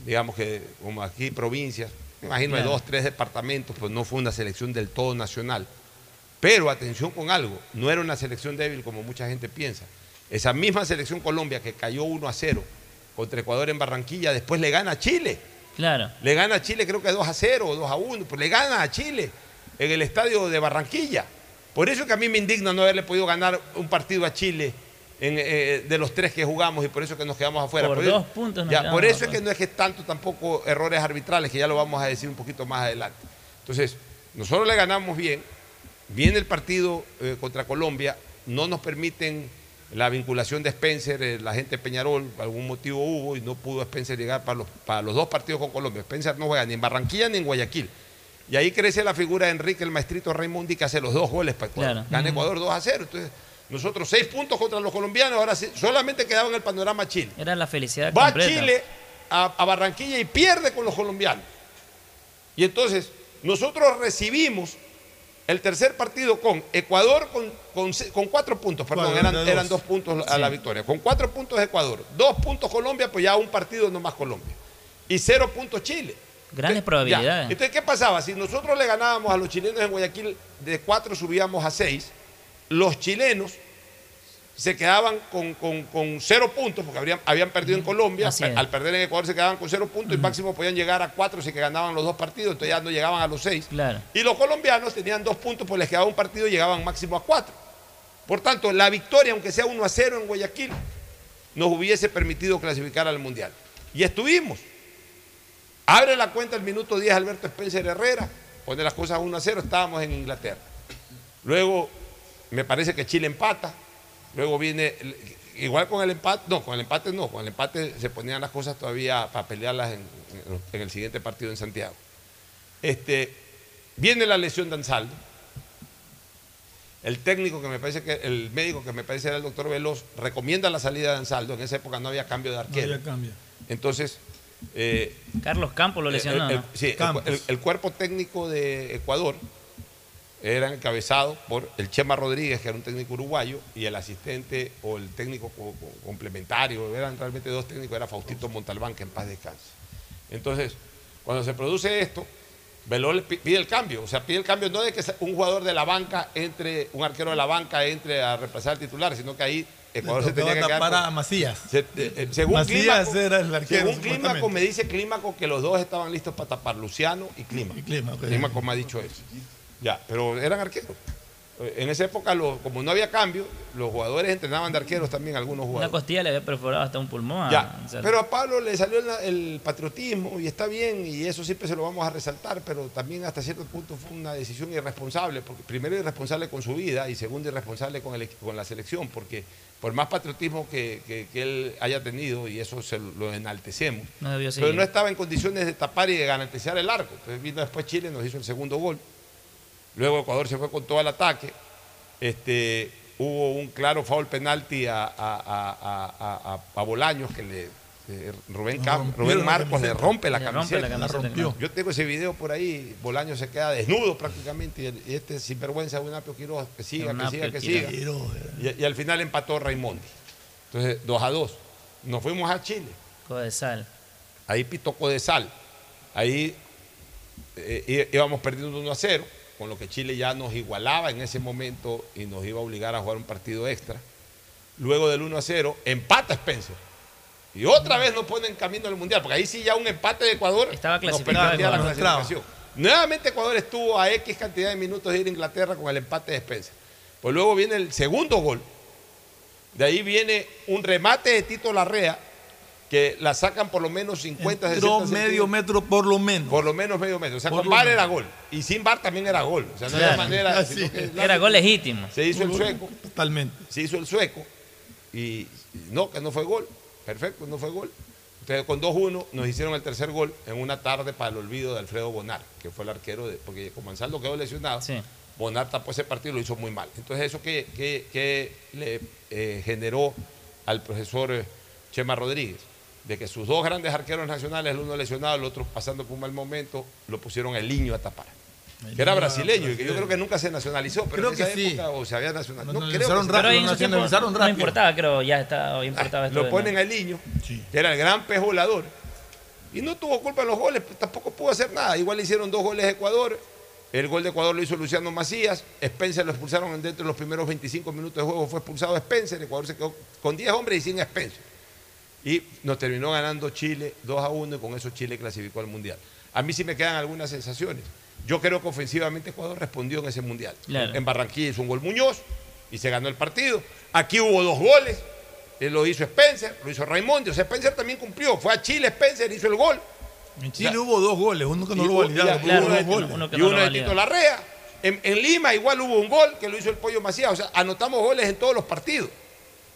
[0.05, 1.91] digamos que como aquí provincias,
[2.21, 5.67] me imagino dos, tres departamentos, pues no fue una selección del todo nacional.
[6.39, 9.85] Pero atención con algo, no era una selección débil como mucha gente piensa.
[10.29, 12.63] Esa misma selección Colombia que cayó 1 a 0
[13.15, 15.39] contra Ecuador en Barranquilla, después le gana a Chile.
[15.75, 16.11] Claro.
[16.21, 18.49] Le gana a Chile creo que 2 a 0 o 2 a 1, pues le
[18.49, 19.31] gana a Chile
[19.79, 21.25] en el estadio de Barranquilla.
[21.77, 24.73] Por eso que a mí me indigna no haberle podido ganar un partido a Chile
[25.21, 27.87] en, eh, de los tres que jugamos y por eso que nos quedamos afuera.
[27.87, 30.63] Por eso- dos puntos nos ya, por eso es que no es que tanto tampoco
[30.65, 33.19] errores arbitrales, que ya lo vamos a decir un poquito más adelante.
[33.59, 33.95] Entonces,
[34.33, 35.43] nosotros le ganamos bien,
[36.07, 38.17] viene el partido eh, contra Colombia,
[38.47, 39.47] no nos permiten
[39.93, 43.53] la vinculación de Spencer, eh, la gente de Peñarol, por algún motivo hubo y no
[43.53, 46.01] pudo Spencer llegar para los, para los dos partidos con Colombia.
[46.01, 47.87] Spencer no juega ni en Barranquilla ni en Guayaquil.
[48.49, 51.53] Y ahí crece la figura de Enrique, el maestrito Raimundi, que hace los dos goles
[51.55, 51.93] para Ecuador.
[51.93, 52.07] Claro.
[52.09, 52.29] Gana.
[52.29, 52.97] Ecuador 2 a 0.
[53.03, 53.31] Entonces,
[53.69, 57.31] nosotros seis puntos contra los colombianos, ahora sí, solamente quedaba en el panorama Chile.
[57.37, 58.49] Era la felicidad Va completa.
[58.49, 58.83] Chile
[59.29, 61.43] a, a Barranquilla y pierde con los colombianos.
[62.55, 63.09] Y entonces
[63.43, 64.77] nosotros recibimos
[65.47, 69.47] el tercer partido con Ecuador con, con se- con cuatro puntos, perdón, eran, dos.
[69.47, 70.83] eran dos puntos a la victoria.
[70.83, 74.53] Con cuatro puntos Ecuador, dos puntos Colombia, pues ya un partido nomás Colombia.
[75.09, 76.15] Y cero puntos Chile.
[76.51, 76.85] Grandes Ya.
[76.85, 77.51] probabilidades.
[77.51, 78.21] Entonces, ¿qué pasaba?
[78.21, 82.11] Si nosotros le ganábamos a los chilenos en Guayaquil, de cuatro subíamos a seis,
[82.69, 83.53] los chilenos
[84.55, 88.95] se quedaban con, con- con cero puntos, porque habrían, habían perdido en Colombia, al perder
[88.95, 91.59] en Ecuador se quedaban con cero puntos y máximo podían llegar a cuatro si que
[91.59, 93.67] ganaban los dos partidos, entonces ya no llegaban a los seis.
[93.69, 94.01] Claro.
[94.15, 97.23] Y los colombianos tenían dos puntos, pues les quedaba un partido y llegaban máximo a
[97.23, 97.53] cuatro.
[98.25, 100.71] Por tanto, la victoria, aunque sea 1 a 0 en Guayaquil,
[101.55, 103.51] nos hubiese permitido clasificar al Mundial.
[103.93, 104.59] Y estuvimos.
[105.87, 108.27] Abre la cuenta el minuto 10 Alberto Spencer Herrera,
[108.65, 110.59] pone las cosas 1 a 0, estábamos en Inglaterra.
[111.45, 111.89] Luego,
[112.51, 113.73] me parece que Chile empata.
[114.35, 114.95] Luego viene,
[115.55, 118.51] igual con el empate, no, con el empate no, con el empate se ponían las
[118.51, 120.01] cosas todavía para pelearlas en,
[120.73, 121.93] el siguiente partido en Santiago.
[122.81, 123.33] Este,
[123.95, 125.13] viene la lesión de Ansaldo.
[127.01, 130.03] El técnico que me parece que, el médico que me parece era el doctor Veloz,
[130.17, 131.53] recomienda la salida de Ansaldo.
[131.53, 132.93] En esa época no había cambio de No arquero.
[132.95, 133.31] había cambio.
[133.69, 134.19] Entonces,
[134.75, 136.45] eh, Carlos Campos lo lesionó.
[136.45, 136.63] el, el- ¿no?
[136.73, 137.23] sí, el- Campos.
[137.25, 139.35] el- el cuerpo técnico de Ecuador
[140.43, 144.97] era encabezado por el Chema Rodríguez, que era un técnico uruguayo, y el asistente o
[144.97, 149.27] el técnico co- co- complementario, eran realmente dos técnicos, era Faustito Montalbán, que en paz
[149.27, 149.65] descanse.
[150.29, 150.73] Entonces,
[151.23, 152.25] cuando se produce esto,
[153.23, 155.73] pi- pide el cambio, o sea, pide el cambio no de que un jugador de
[155.73, 159.43] la banca entre, un arquero de la banca entre a reemplazar al titular, sino que
[159.43, 159.67] ahí
[159.99, 161.57] Ecuador se tenía que quedar tapar con- a Macías.
[161.69, 164.01] se- eh, eh, según Macías Clímaco, era el arquero, según.
[164.01, 167.79] Clímaco, me dice Clímaco que los dos estaban listos para tapar, Luciano y Clímaco.
[167.79, 168.17] Y Clímaco.
[168.19, 169.21] Clímaco me ha dicho eso.
[169.81, 170.91] Ya, pero eran arqueros.
[171.59, 175.35] Eh, En esa época, los- como no había cambio, los jugadores entrenaban de arqueros también,
[175.35, 175.91] algunos Una jugadores.
[175.91, 177.49] costilla le había perforado hasta un pulmón.
[177.49, 181.67] Ya, pero a Pablo le salió el, el patriotismo y está bien, y eso siempre
[181.67, 185.63] se lo vamos a resaltar, pero también hasta cierto punto fue una decisión irresponsable, porque
[185.63, 189.43] primero irresponsable con su vida y segundo irresponsable con, el, con la selección, porque
[189.81, 194.29] por más patriotismo que, que- que él haya tenido, y eso se lo, enaltecemos, No
[194.55, 197.13] pero no estaba en condiciones de tapar y de garantizar el arco.
[197.13, 198.97] Entonces vino después Chile, nos hizo el segundo gol.
[199.97, 201.51] Luego Ecuador se fue con todo el ataque.
[202.21, 207.69] Este, hubo un claro foul penalti a, a- a- a- a- a Bolaños que le
[208.09, 210.79] eh, Rubén, Cam- Rubén Marcos le rompe la camiseta.
[210.81, 211.53] la camiseta, La rompió.
[211.59, 216.07] Yo tengo ese video por ahí, Bolaños se queda desnudo prácticamente y, este sinvergüenza de
[216.07, 217.89] Unapio Quiroz que siga, que siga, que siga.
[217.89, 218.71] Era.
[218.77, 219.99] Y, y al final empató Raimondi.
[220.71, 221.53] Entonces, 2 a 2.
[222.03, 222.87] Nos fuimos a Chile.
[223.27, 223.85] Codesal.
[224.47, 225.49] Ahí pitó Codesal.
[226.13, 226.55] Ahí
[227.57, 229.25] eh, íbamos perdiendo 1 a 0,
[229.57, 232.95] con lo que Chile ya nos igualaba en ese momento y nos iba a obligar
[232.95, 233.99] a jugar un partido extra.
[234.77, 236.75] Luego del 1 a 0, empata Spencer.
[237.55, 240.33] Y otra vez nos ponen camino al Mundial, porque ahí sí ya un empate de
[240.33, 242.41] Ecuador Estaba nos clasificado permitía la clasificación.
[242.75, 246.33] Nuevamente Ecuador estuvo a X cantidad de minutos de ir a Inglaterra con el empate
[246.33, 246.73] de Spencer.
[247.21, 248.61] Pues luego viene el segundo gol.
[249.73, 252.19] De ahí viene un remate de Tito Larrea,
[252.89, 255.07] que la sacan por lo menos 50, 60 Entró medio
[255.43, 255.49] centímetros.
[255.49, 256.49] metro por lo menos.
[256.49, 257.37] Por lo menos medio metro.
[257.37, 258.25] O sea, Por con VAR era gol.
[258.51, 259.65] Y sin VAR también era gol.
[259.75, 260.13] O sea, no Claro.
[260.13, 260.65] había manera.
[260.65, 261.11] Sino que.
[261.21, 262.07] Era gol legítimo.
[262.13, 262.89] Se hizo el sueco.
[263.03, 263.55] Totalmente.
[263.69, 264.45] Se hizo el sueco.
[265.13, 265.49] Y, y
[265.91, 266.67] no, que no fue gol.
[267.05, 267.91] Perfecto, no fue gol.
[268.41, 271.79] Entonces, con 2-1 nos hicieron el tercer gol en una tarde para el olvido de
[271.79, 274.79] Alfredo Bonar, que fue el arquero, de, porque como Ansaldo quedó lesionado,
[275.37, 276.87] Bonar tapó ese partido y lo hizo muy mal.
[276.95, 280.13] Entonces, eso que, que- que le eh, generó
[280.65, 281.43] al profesor eh,
[281.91, 282.57] Chema Rodríguez,
[283.07, 286.19] de que sus dos grandes arqueros nacionales, el uno lesionado, el otro pasando por un
[286.21, 288.25] mal momento, lo pusieron el niño a tapar.
[288.95, 291.47] Que era brasileño y que yo creo que nunca se nacionalizó, pero Creo en esa
[291.47, 291.67] que sí.
[291.69, 292.73] época o se había nacionalizado.
[292.73, 293.31] No, creo que Nacionalizaron sí.
[293.31, 294.57] rápido, tiempo nacionalizaron no rápido.
[294.59, 297.19] importaba, creo, ya estaba, importaba esto Lo ponen al niño,
[297.71, 298.83] que era el gran pez volador.
[299.73, 301.97] Y no tuvo culpa en los goles, pues, tampoco pudo hacer nada.
[301.97, 303.39] Igual le hicieron dos goles a Ecuador.
[303.93, 305.63] El gol de Ecuador lo hizo Luciano Macías.
[305.81, 308.45] Spencer lo expulsaron dentro de los primeros 25 minutos de juego.
[308.47, 309.41] Fue expulsado Spencer.
[309.41, 311.46] Ecuador se quedó con 10 hombres y sin Spencer.
[312.29, 315.97] Y nos terminó ganando Chile 2 a 1 y con eso Chile clasificó al Mundial.
[316.33, 317.83] A mí sí me quedan algunas sensaciones.
[318.25, 320.53] Yo creo que ofensivamente Ecuador respondió en ese Mundial.
[320.65, 320.93] Claro.
[320.93, 322.17] En Barranquilla hizo un gol Muñoz
[322.69, 323.63] y se ganó el partido.
[323.93, 324.97] Aquí hubo dos goles.
[325.61, 327.31] Él lo hizo Spencer, lo hizo Raimundo.
[327.31, 328.37] O sea, Spencer también cumplió.
[328.37, 329.79] Fue a Chile, Spencer hizo el gol.
[330.41, 332.41] En Chile hubo dos goles, uno que no lo hubo- validaron.
[332.43, 333.09] y- hubo uno dos de- goles.
[333.13, 333.83] uno que y no uno lo de valida.
[333.85, 334.39] Tito Larrea.
[334.83, 337.31] En, en Lima igual hubo un gol que lo hizo el Pollo Macías.
[337.31, 339.09] O sea, anotamos goles en todos los partidos.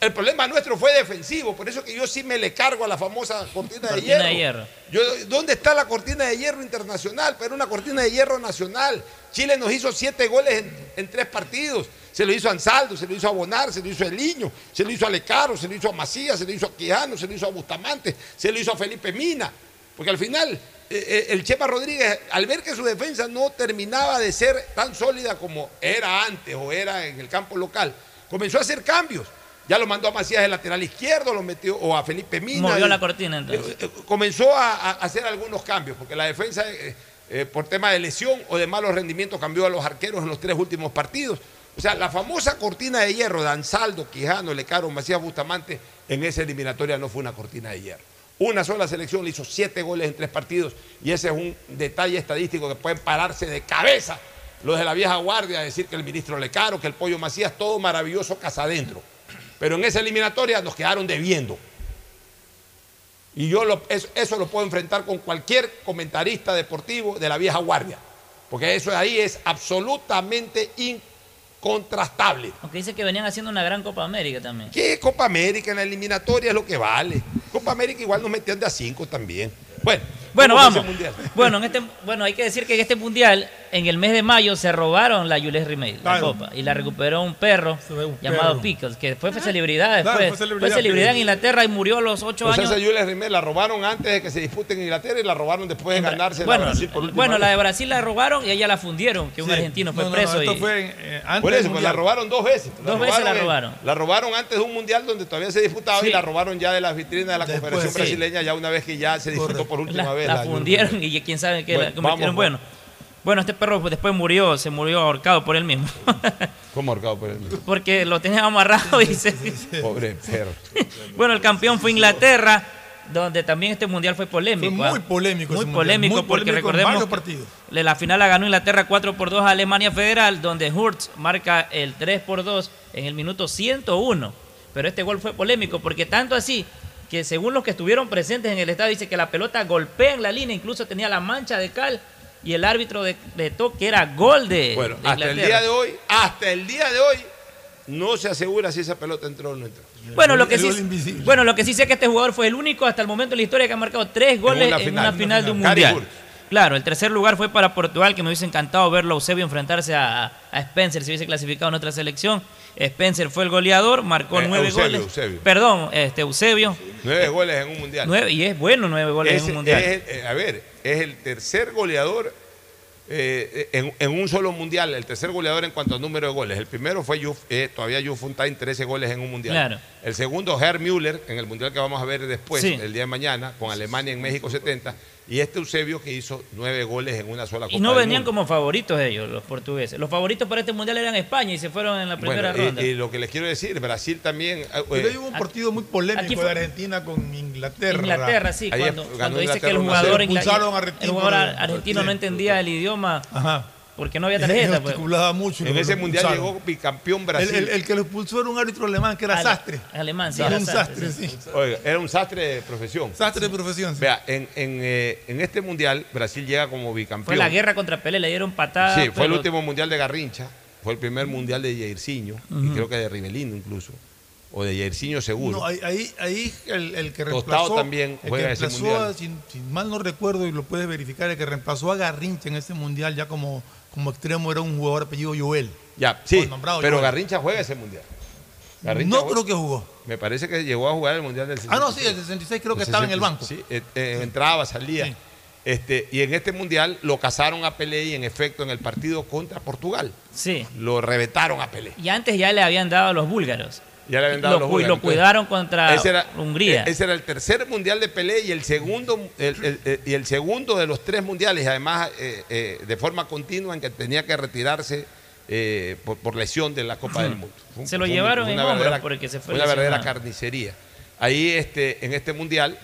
[0.02, 2.98] El problema nuestro fue defensivo, por eso que yo sí me le cargo a la
[2.98, 4.23] famosa cortina, de hierro.
[4.23, 4.68] de hierro.
[4.91, 7.36] Yo, ¿Dónde está la cortina de hierro internacional?
[7.38, 9.03] Pero una cortina de hierro nacional.
[9.32, 11.88] Chile nos hizo siete goles en, en tres partidos.
[12.11, 14.52] Se lo hizo a Ansaldo, se lo hizo a Bonar, se lo hizo a Eliño,
[14.73, 17.15] se lo hizo a Lecaro, se lo hizo a Macías, se lo hizo a Quijano,
[17.15, 19.52] se lo hizo a Bustamante, se lo hizo a Felipe Mina.
[19.95, 20.60] Porque al final, eh,
[20.90, 25.38] eh, el Chepa Rodríguez, al ver que su defensa no terminaba de ser tan sólida
[25.38, 27.94] como era antes o era en el campo local,
[28.32, 29.28] comenzó a hacer cambios.
[29.68, 32.70] Ya lo mandó a Macías de lateral izquierdo, lo metió, o a Felipe Mina.
[32.70, 33.78] Movió la cortina entonces.
[33.80, 36.96] eh, comenzó a, a hacer algunos cambios, porque la defensa, eh,
[37.30, 40.40] eh, por tema de lesión o de malos rendimientos, cambió a los arqueros en los
[40.40, 41.40] tres últimos partidos.
[41.78, 45.80] O sea, la famosa cortina de hierro de Ansaldo, Quijano, Lecaro, Macías Bustamante,
[46.10, 48.04] en esa eliminatoria no fue una cortina de hierro.
[48.40, 50.74] Una sola selección le hizo siete goles en tres partidos
[51.04, 54.20] y ese es un detalle estadístico que pueden pararse de cabeza
[54.64, 57.80] los de la vieja guardia, decir que el ministro Lecaro, que el Pollo Macías, todo
[57.80, 59.02] maravilloso casa adentro.
[59.62, 61.56] Pero en esa eliminatoria nos quedaron debiendo.
[63.36, 67.60] Y yo lo- eso, eso lo puedo enfrentar con cualquier comentarista deportivo de la vieja
[67.60, 68.00] guardia.
[68.50, 72.52] Porque eso de ahí es absolutamente incontrastable.
[72.64, 74.72] Aunque dice que venían haciendo una gran Copa América también.
[74.72, 77.22] ¿Qué Copa América en la eliminatoria es lo que vale?
[77.52, 79.52] Copa América igual nos metían de a cinco también.
[79.84, 81.16] Bueno, Bueno, ¿cómo fue vamos.
[81.36, 84.22] Bueno, en este, bueno, hay que decir que en este mundial, en el mes de
[84.23, 86.34] mayo, se robaron la Jules Rimet, la Claro.
[86.34, 87.77] copa, y la recuperó un perro
[88.22, 88.61] llamado perro.
[88.61, 90.15] Pickles, que fue celebridad después.
[90.18, 91.18] fue fue celebridad, celebridad, en.
[91.19, 92.72] Inglaterra y murió a los ocho Pues años.
[92.72, 95.68] esa Jules Rimet la robaron antes de que se dispute en Inglaterra y la robaron
[95.68, 97.39] después de ganarse bueno, la Brasil por última bueno, vez.
[97.41, 99.53] la de Brasil la robaron y ella la fundieron, que un Sí.
[99.53, 100.34] argentino fue No, no, preso.
[100.35, 102.72] no, esto y- fue eh, antes Por eso, pues la robaron dos veces.
[102.85, 103.73] Dos veces la en- robaron.
[103.85, 106.07] La robaron antes de un mundial donde todavía se disputaba Sí.
[106.07, 108.15] y la robaron ya de las vitrinas de la Después, Confederación sí.
[108.15, 110.27] Brasileña, ya una vez que ya se disputó por última la, vez.
[110.27, 112.35] la fundieron y quién sabe qué Bueno, la convirtieron.
[112.35, 112.60] vamos, Bueno,
[113.23, 115.88] bueno, este perro después murió, se murió ahorcado por él mismo.
[116.73, 117.38] ¿Cómo ahorcado por él?
[117.65, 119.31] Porque lo tenía amarrado y se...
[119.81, 120.52] Pobre perro.
[121.15, 122.64] Bueno, el campeón fue Inglaterra,
[123.14, 124.76] donde también este mundial fue polémico.
[124.76, 125.03] Fue muy ¿ah?
[125.07, 128.88] polémico Muy polémico muy porque polémico en recordemos varios que la final la ganó Inglaterra
[128.88, 133.14] 4 por 2 a Alemania Federal, donde Hurts marca el 3 por 2 en el
[133.14, 134.34] minuto 101.
[134.73, 136.65] Pero este gol fue polémico porque tanto así
[137.10, 140.22] que según los que estuvieron presentes en el estadio dice que la pelota golpea en
[140.22, 141.99] la línea, incluso tenía la mancha de cal
[142.43, 145.68] y el árbitro de, de que era gol de, Bueno, de hasta el día de
[145.68, 147.18] hoy, hasta el día de hoy,
[147.88, 149.84] no se asegura si esa pelota entró o no entró.
[150.15, 151.23] Bueno, lo que sí, invisible.
[151.23, 153.34] bueno, lo que sí sé es que este jugador fue el único hasta el momento
[153.35, 155.59] en la historia que ha marcado tres goles en una final, final, una de un
[155.59, 156.07] mundial.
[156.49, 159.95] Claro, el tercer lugar fue para Portugal, que me hubiese encantado verlo a Eusebio enfrentarse
[159.95, 162.43] a, a Spencer si hubiese clasificado en otra selección.
[162.76, 165.01] Spencer fue el goleador, marcó Eh, nueve Eusebio, goles.
[165.01, 165.39] Eusebio.
[165.43, 166.76] Perdón, este Eusebio.
[167.03, 168.05] Nueve goles en un mundial.
[168.07, 169.81] Nueve, y es bueno nueve goles Es- en un mundial.
[169.81, 172.34] es- eh, a ver, es el tercer goleador
[173.14, 176.58] eh, en, en un solo mundial, el tercer goleador en cuanto a número de goles.
[176.58, 179.53] El primero fue Juf, eh, todavía Jules Fontaine, 13 goles en un mundial.
[179.53, 179.80] Claro.
[180.03, 182.80] El segundo, Herr Müller, en el mundial que vamos a ver después, Sí.
[182.82, 184.95] el día de mañana, con Alemania en México 70.
[185.32, 188.24] Y este Eusebio que hizo nueve goles en una sola Copa Y no del venían
[188.24, 188.32] Mundo.
[188.32, 189.98] como favoritos ellos, los portugueses.
[189.98, 192.66] Los favoritos para este mundial eran España y se fueron en la primera Bueno, y-
[192.68, 192.82] ronda.
[192.82, 194.60] Y, lo que les quiero decir, Brasil también.
[194.60, 197.98] eh, Pero eh, hubo un partido muy polémico de Argentina con Inglaterra.
[197.99, 198.70] Inglaterra, sí,
[199.18, 200.24] cuando, dice que el 1 a jugador, 0.
[200.34, 203.68] ingla- el jugador argentino no entendía el idioma Ajá.
[203.97, 204.68] Porque no había Y tarjeta.
[204.81, 204.84] pues.
[204.93, 205.63] gesticulaba mucho.
[205.65, 207.53] y en ese mundial llegó bicampeón Brasil.
[207.53, 209.81] el- el que lo expulsó era un árbitro alemán que era Ale- sastre.
[209.93, 211.38] Alemán, sí, Era un sastre, sastre, sí.
[211.53, 213.11] Oiga, era un sastre de profesión.
[213.15, 213.93] Sastre de profesión.
[213.95, 214.01] sí.
[214.01, 217.26] Vea, en, en, eh, en este mundial Brasil llega como bicampeón.
[217.26, 219.01] Fue la guerra contra Pelé, le dieron patadas.
[219.03, 220.47] Sí, fue el último mundial de Garrincha,
[220.84, 222.73] fue el primer mundial de Jairzinho, y Ujú.
[222.73, 223.91] creo que de Rivelino incluso,
[224.53, 225.59] o de Jairzinho seguro.
[225.59, 227.34] No, ahí, ahí, el, el que Tostado
[227.68, 227.76] reemplazó.
[227.76, 229.15] también el que ese reemplazó a- mundial.
[229.15, 232.55] si, si mal no recuerdo y lo puedes verificar, el que reemplazó a Garrincha en
[232.55, 233.61] ese mundial ya como,
[233.93, 235.69] como extremo era un jugador apellido Joel.
[235.97, 237.01] ya, sí, pero Joel.
[237.01, 238.03] Garrincha juega ese mundial.
[238.81, 239.85] Garrincha No juega- creo que jugó.
[240.05, 242.76] Me parece que llegó a jugar el mundial del Ah, no, sí, el 66 creo
[242.76, 243.45] que estaba en el banco.
[243.45, 245.05] Sí, eh, eh, entraba, salía.
[245.05, 245.15] Sí.
[245.63, 249.23] Este, y en este mundial lo cazaron a Pelé y en efecto en el partido
[249.23, 250.65] contra Portugal Sí.
[250.80, 251.93] lo reventaron a Pelé.
[252.01, 253.84] Y antes ya le habían dado a los búlgaros.
[254.12, 254.98] Ya le habían dado Lo los búlgaros.
[254.98, 256.82] lo cuidaron contra ese era, Hungría.
[256.84, 260.14] eh, Ese era el tercer mundial de Pelé y el segundo, el, el- el- y
[260.14, 264.26] el segundo de los tres mundiales, además eh, eh, de forma continua en que tenía
[264.26, 265.06] que retirarse
[265.48, 267.56] eh, por, por lesión de la Copa del Mundo.
[267.76, 270.74] Fue Se lo fue llevaron en una hombros verdadera- porque se fue Una verdadera carnicería.
[271.20, 272.78] Ahí este, en este mundial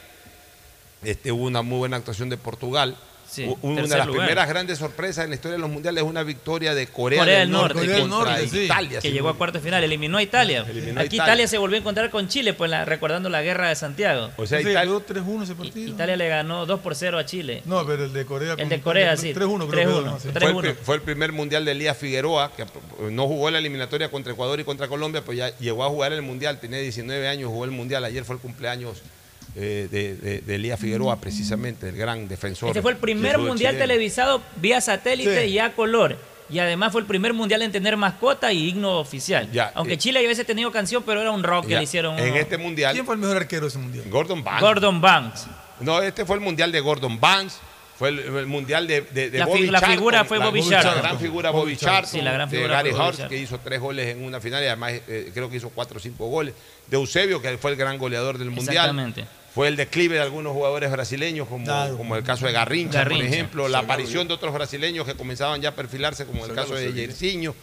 [1.03, 2.95] este, hubo una muy buena actuación de Portugal.
[3.29, 4.21] Sí, una de las lugar.
[4.25, 7.39] primeras grandes sorpresas en la historia de los mundiales es una victoria de Corea, Corea
[7.39, 8.59] del Norte, Norte, Corea del contra Norte, sí.
[8.65, 8.99] Italia.
[9.01, 10.65] que llegó a cuartos final, eliminó a Italia.
[10.69, 11.33] Eliminó a Aquí Italia.
[11.33, 11.47] Italia.
[11.49, 14.29] se volvió a encontrar con Chile, pues la- recordando la guerra de Santiago.
[14.37, 15.89] O sea, Sí, Italia, quedó 3-1 ese partido.
[15.89, 17.61] Italia le ganó 2 por 0 a Chile.
[17.65, 18.55] No, pero el de Corea.
[18.57, 19.33] El de Corea, Italia, sí.
[19.33, 19.87] 3-1 creo que 3-1.
[19.87, 20.19] quedó, ¿no?
[20.19, 20.29] Sí.
[20.33, 20.61] Tres- Fue el, 3-1.
[20.61, 22.65] pri- fue el primer mundial de Elías Figueroa, que
[23.11, 26.21] no jugó la eliminatoria contra Ecuador y contra Colombia, pues ya llegó a jugar el
[26.21, 28.05] mundial, tenía 19 años, jugó el mundial.
[28.05, 29.01] Ayer fue el cumpleaños
[29.57, 32.69] eh, de, de- de Elías Figueroa, precisamente, el gran defensor.
[32.69, 33.79] Este fue el primer mundial chileno.
[33.91, 35.49] televisado vía satélite Sí.
[35.51, 36.15] y a color.
[36.49, 39.51] Y además fue el primer mundial en tener mascota y himno oficial.
[39.51, 41.83] Ya, Aunque eh, Chile a veces tenido canción, pero era un rock que Ya, le
[41.83, 42.17] hicieron.
[42.17, 42.35] En uno.
[42.37, 44.05] este mundial, ¿Quién fue el mejor arquero de ese mundial?
[44.09, 44.61] Gordon Banks.
[44.61, 45.47] Gordon Banks.
[45.81, 47.59] No, este fue el mundial de Gordon Banks.
[47.99, 50.61] Fue el, el mundial de, de, de La Bobby la Charlton, figura fue la- Bobby
[50.61, 51.01] La Charlton.
[51.01, 52.11] gran figura Bobby Charlton.
[52.11, 54.91] Sí, la gran de Gary Hart, que hizo tres goles en una final y además
[55.07, 56.53] eh, creo que hizo cuatro o cinco goles.
[56.85, 58.69] De Eusebio, que fue el gran goleador del mundial.
[58.85, 59.25] Exactamente.
[59.57, 61.97] Fue el declive de algunos jugadores brasileños, como, Claro.
[61.97, 63.23] como el caso de Garrincha, Garrincha.
[63.25, 66.75] por ejemplo, la aparición de otros brasileños que comenzaban ya a perfilarse, como el caso
[66.75, 67.55] de Jairzinho.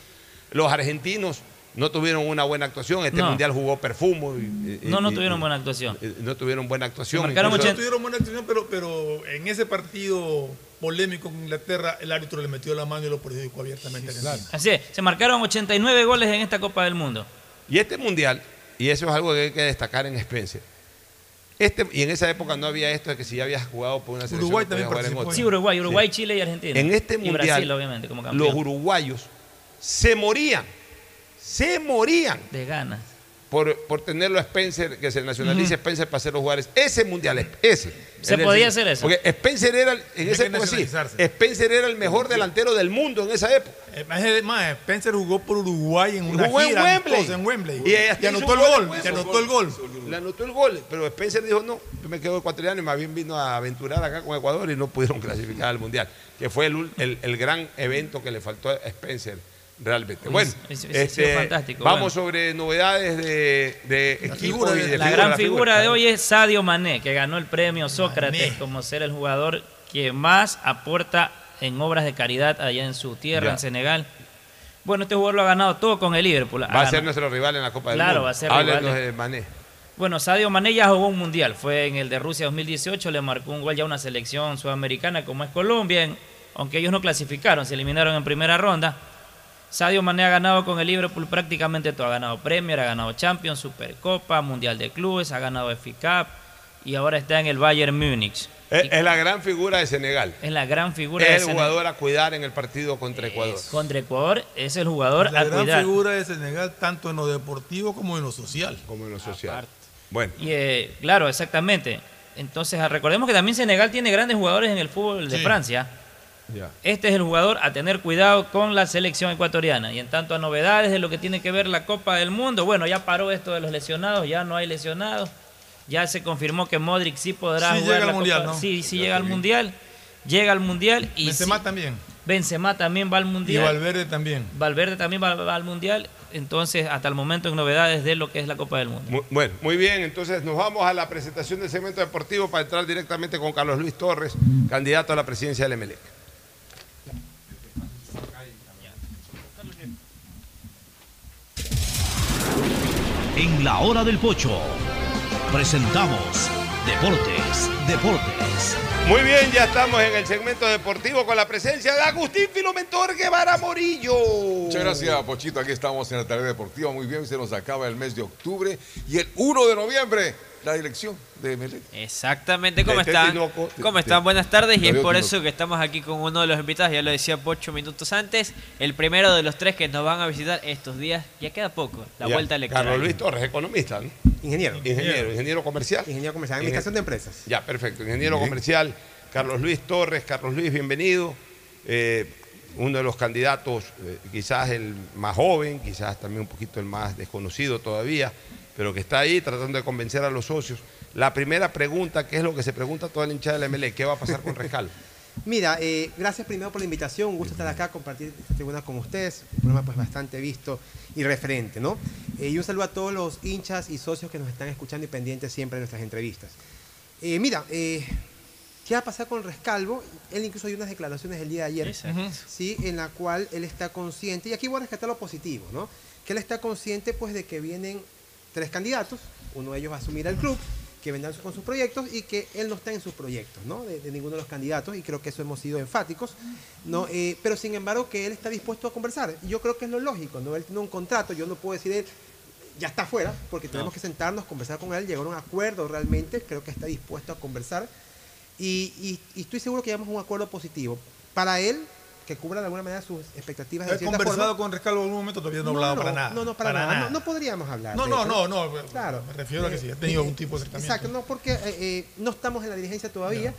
[0.50, 1.38] Los argentinos
[1.76, 3.04] no tuvieron una buena actuación.
[3.06, 3.28] Este No.
[3.28, 4.34] mundial jugó Perfumo.
[4.36, 5.96] y- y- No, no y- tuvieron y- buena actuación.
[6.02, 7.30] eh, No tuvieron buena actuación.
[7.30, 10.48] Incluso- No tuvieron buena actuación, pero, pero en ese partido
[10.80, 14.08] polémico con Inglaterra, el árbitro le metió la mano y lo perjudicó abiertamente.
[14.08, 14.48] a Argentina.
[14.52, 17.24] Así es, se marcaron 89 goles en esta Copa del Mundo.
[17.68, 18.42] Y este mundial,
[18.78, 20.60] y eso es algo que hay que destacar en Spencer,
[21.58, 24.16] este, y en esa época no había esto de que si ya habías jugado por
[24.16, 25.32] una selección Uruguay también jugar en otra.
[25.34, 26.12] Sí, Uruguay, Uruguay, Sí.
[26.12, 26.80] Chile y Argentina.
[26.80, 28.46] En este y mundial, Brasil, obviamente, como campeón.
[28.48, 29.22] los uruguayos
[29.80, 30.64] se morían,
[31.40, 33.00] se morían De ganas.
[33.50, 36.68] por, por tenerlo a Spencer, que se nacionalice Spencer para hacer los jugadores.
[36.74, 37.92] Ese mundial, es- ese.
[38.20, 39.02] Se El podía hacer eso.
[39.02, 40.86] Porque Spencer era, en esa época sí.
[41.18, 43.76] Spencer era el mejor delantero del mundo en esa época.
[43.96, 47.14] Eh, Más, es más, Spencer jugó por Uruguay en una Jugó en gira Wembley.
[47.14, 47.82] amistosa en Wembley.
[47.84, 48.90] Y, ella Y anotó el gol.
[49.08, 49.74] anotó el gol.
[50.08, 53.14] Le anotó el gol, pero Spencer dijo, no, yo me quedo ecuatoriano y más bien
[53.14, 56.08] vino a aventurar acá con Ecuador y no pudieron clasificar al Mundial,
[56.38, 59.38] que fue el, el- el gran evento que le faltó a Spencer
[59.82, 60.28] realmente.
[60.28, 62.28] Bueno, sido este, fantástico, vamos bueno.
[62.28, 65.92] sobre novedades de, de equipos figura y de- de La figura, gran figura de figura.
[65.92, 68.58] hoy es Sadio Mané, que ganó el premio Sócrates Mané.
[68.58, 69.62] como ser el jugador
[69.92, 71.30] que más aporta
[71.60, 73.52] en obras de caridad allá en su tierra, Ya.
[73.52, 74.06] en Senegal.
[74.84, 76.62] Bueno, este jugador lo ha ganado todo con el Liverpool.
[76.64, 78.24] Va a ser nuestro rival en la Copa del Claro, Mundo.
[78.24, 78.94] va a ser Háblenos rival.
[78.96, 79.44] de Mané.
[79.96, 81.54] Bueno, Sadio Mané ya jugó un mundial.
[81.54, 85.24] Fue en el de Rusia 2018, le marcó un gol ya a una selección sudamericana
[85.24, 86.18] como es Colombia, en-
[86.56, 88.96] aunque ellos no clasificaron, se eliminaron en primera ronda.
[89.70, 92.06] Sadio Mané ha ganado con el Liverpool prácticamente todo.
[92.08, 96.32] Ha ganado Premier, ha ganado Champions, Supercopa, Mundial de Clubes, ha ganado FA Cup
[96.84, 98.48] y ahora está en el Bayern Múnich.
[98.70, 100.34] Es, es la gran figura de Senegal.
[100.42, 101.66] Es la gran figura de Es el Senegal.
[101.66, 103.56] jugador a cuidar en el partido contra Ecuador.
[103.70, 105.80] Contra Ecuador es el jugador La a gran cuidar.
[105.82, 108.76] figura de Senegal, tanto en lo deportivo como en lo social.
[108.86, 109.66] Como en lo social.
[110.10, 112.00] Bueno, Y, eh, claro, exactamente.
[112.36, 115.42] Entonces, ah, recordemos que también Senegal tiene grandes jugadores en el fútbol de Sí.
[115.44, 115.86] Francia.
[116.52, 116.68] ya.
[116.82, 119.92] Este es el jugador a tener cuidado con la selección ecuatoriana.
[119.92, 122.64] Y en tanto a novedades de lo que tiene que ver la Copa del Mundo,
[122.64, 125.30] bueno, ya paró esto de los lesionados, ya no hay lesionados.
[125.88, 128.58] Ya se confirmó que Modric sí podrá Sí jugar llega la al Copa- Mundial, ¿no?
[128.58, 129.74] Sí, sí llega al Mundial.
[130.26, 131.94] Llega al Mundial y Benzema sí- también.
[132.24, 133.64] Benzema también va al Y Mundial.
[133.64, 134.46] Valverde también.
[134.56, 136.08] Valverde también va, va al Mundial.
[136.32, 139.08] entonces hasta el momento en novedades de lo que es la Copa del Mundo.
[139.10, 142.86] Mu- Bueno, muy bien, entonces nos vamos a la presentación del segmento deportivo para entrar
[142.86, 144.32] directamente con Carlos Luis Torres,
[144.68, 145.98] candidato a la presidencia del Emelec.
[153.36, 154.60] En la hora del pocho
[155.54, 156.50] presentamos
[156.84, 158.76] Deportes, Deportes.
[159.06, 163.56] Muy bien, ya estamos en el segmento deportivo con la presencia de Agustín Filomentor Guevara
[163.58, 164.16] Morillo.
[164.64, 165.60] Muchas gracias, Pochito.
[165.60, 166.90] Aquí estamos en la tarea deportiva.
[166.90, 168.76] Muy bien, se nos acaba el mes de octubre
[169.08, 170.34] y el 1 de noviembre
[170.64, 171.82] la dirección de Melec.
[171.92, 173.36] Exactamente, ¿cómo De están?
[173.82, 174.20] ¿Cómo están?
[174.20, 175.18] de- Buenas tardes y es por Tinoco.
[175.18, 178.52] eso que estamos aquí con uno de los invitados, ya lo decía Pocho minutos antes,
[178.78, 182.06] el primero de los tres que nos van a visitar estos días, ya queda poco,
[182.18, 182.84] la Ya, vuelta electoral.
[182.84, 184.10] Carlos Luis Torres, economista, ¿no?
[184.42, 184.76] Ingeniero.
[184.78, 186.04] Ingeniero, ingeniero comercial.
[186.06, 187.42] Ingeniero comercial, Ingen- administración de empresas.
[187.46, 188.02] Ya, perfecto.
[188.02, 188.48] Ingeniero Bien.
[188.48, 188.94] comercial,
[189.32, 190.24] Carlos Luis Torres.
[190.24, 191.34] Carlos Luis, bienvenido.
[191.86, 192.30] Eh,
[192.76, 197.16] uno de los candidatos, eh, quizás el más joven, quizás también un poquito el más
[197.16, 198.32] desconocido todavía,
[198.76, 200.80] pero que está ahí tratando de convencer a los socios.
[201.14, 204.04] La primera pregunta, que es lo que se pregunta toda la hinchada del MLE, ¿qué
[204.04, 204.90] va a pasar con Rescal?
[205.46, 208.98] Mira, eh, gracias primero por la invitación, un gusto estar acá, compartir esta tribuna con
[208.98, 210.78] ustedes, un programa pues bastante visto
[211.16, 211.98] y referente, ¿no?
[212.38, 215.08] Eh, y un saludo a todos los hinchas y socios que nos están escuchando y
[215.08, 216.50] pendientes siempre de nuestras entrevistas.
[217.20, 218.04] Eh, mira, eh,
[218.86, 220.02] ¿qué va a pasar con Rescalvo?
[220.30, 222.22] Él incluso dio unas declaraciones el día de ayer, Exacto.
[222.46, 222.76] ¿sí?
[222.82, 225.88] En la cual él está consciente, y aquí voy a rescatar lo positivo, ¿no?
[226.24, 228.00] Que él está consciente pues de que vienen
[228.54, 229.20] tres candidatos,
[229.54, 230.56] uno de ellos va a asumir el club,
[231.02, 233.82] que vendrán con sus proyectos y que él no está en sus proyectos, ¿no?
[233.84, 236.32] De, de ninguno de los candidatos y creo que eso hemos sido enfáticos,
[236.86, 237.06] ¿no?
[237.10, 239.36] Eh, pero sin embargo que él está dispuesto a conversar.
[239.42, 240.56] Yo creo que es lo lógico, ¿no?
[240.56, 242.06] Él tiene un contrato, yo no puedo decir él
[242.78, 246.40] ya está fuera, porque tenemos que sentarnos, conversar con él, llegar a un acuerdo realmente,
[246.42, 247.86] creo que está dispuesto a conversar
[248.58, 250.98] y, y- y estoy seguro que llegamos a un acuerdo positivo.
[251.34, 251.84] Para él,
[252.26, 254.56] que cubra de alguna manera sus expectativas de ¿He cierta conversado forma.
[254.64, 255.40] con Rescalvo en algún momento?
[255.40, 256.30] Todavía no he hablado para nada.
[256.30, 257.00] No, no, para, nada.
[257.00, 257.96] No, no podríamos hablar.
[257.96, 259.22] No, no, no, no, Claro.
[259.26, 260.92] me refiero a que sí, he tenido algún tipo de acercamiento.
[260.94, 263.52] Exacto, no, porque eh, eh, no estamos en la dirigencia todavía.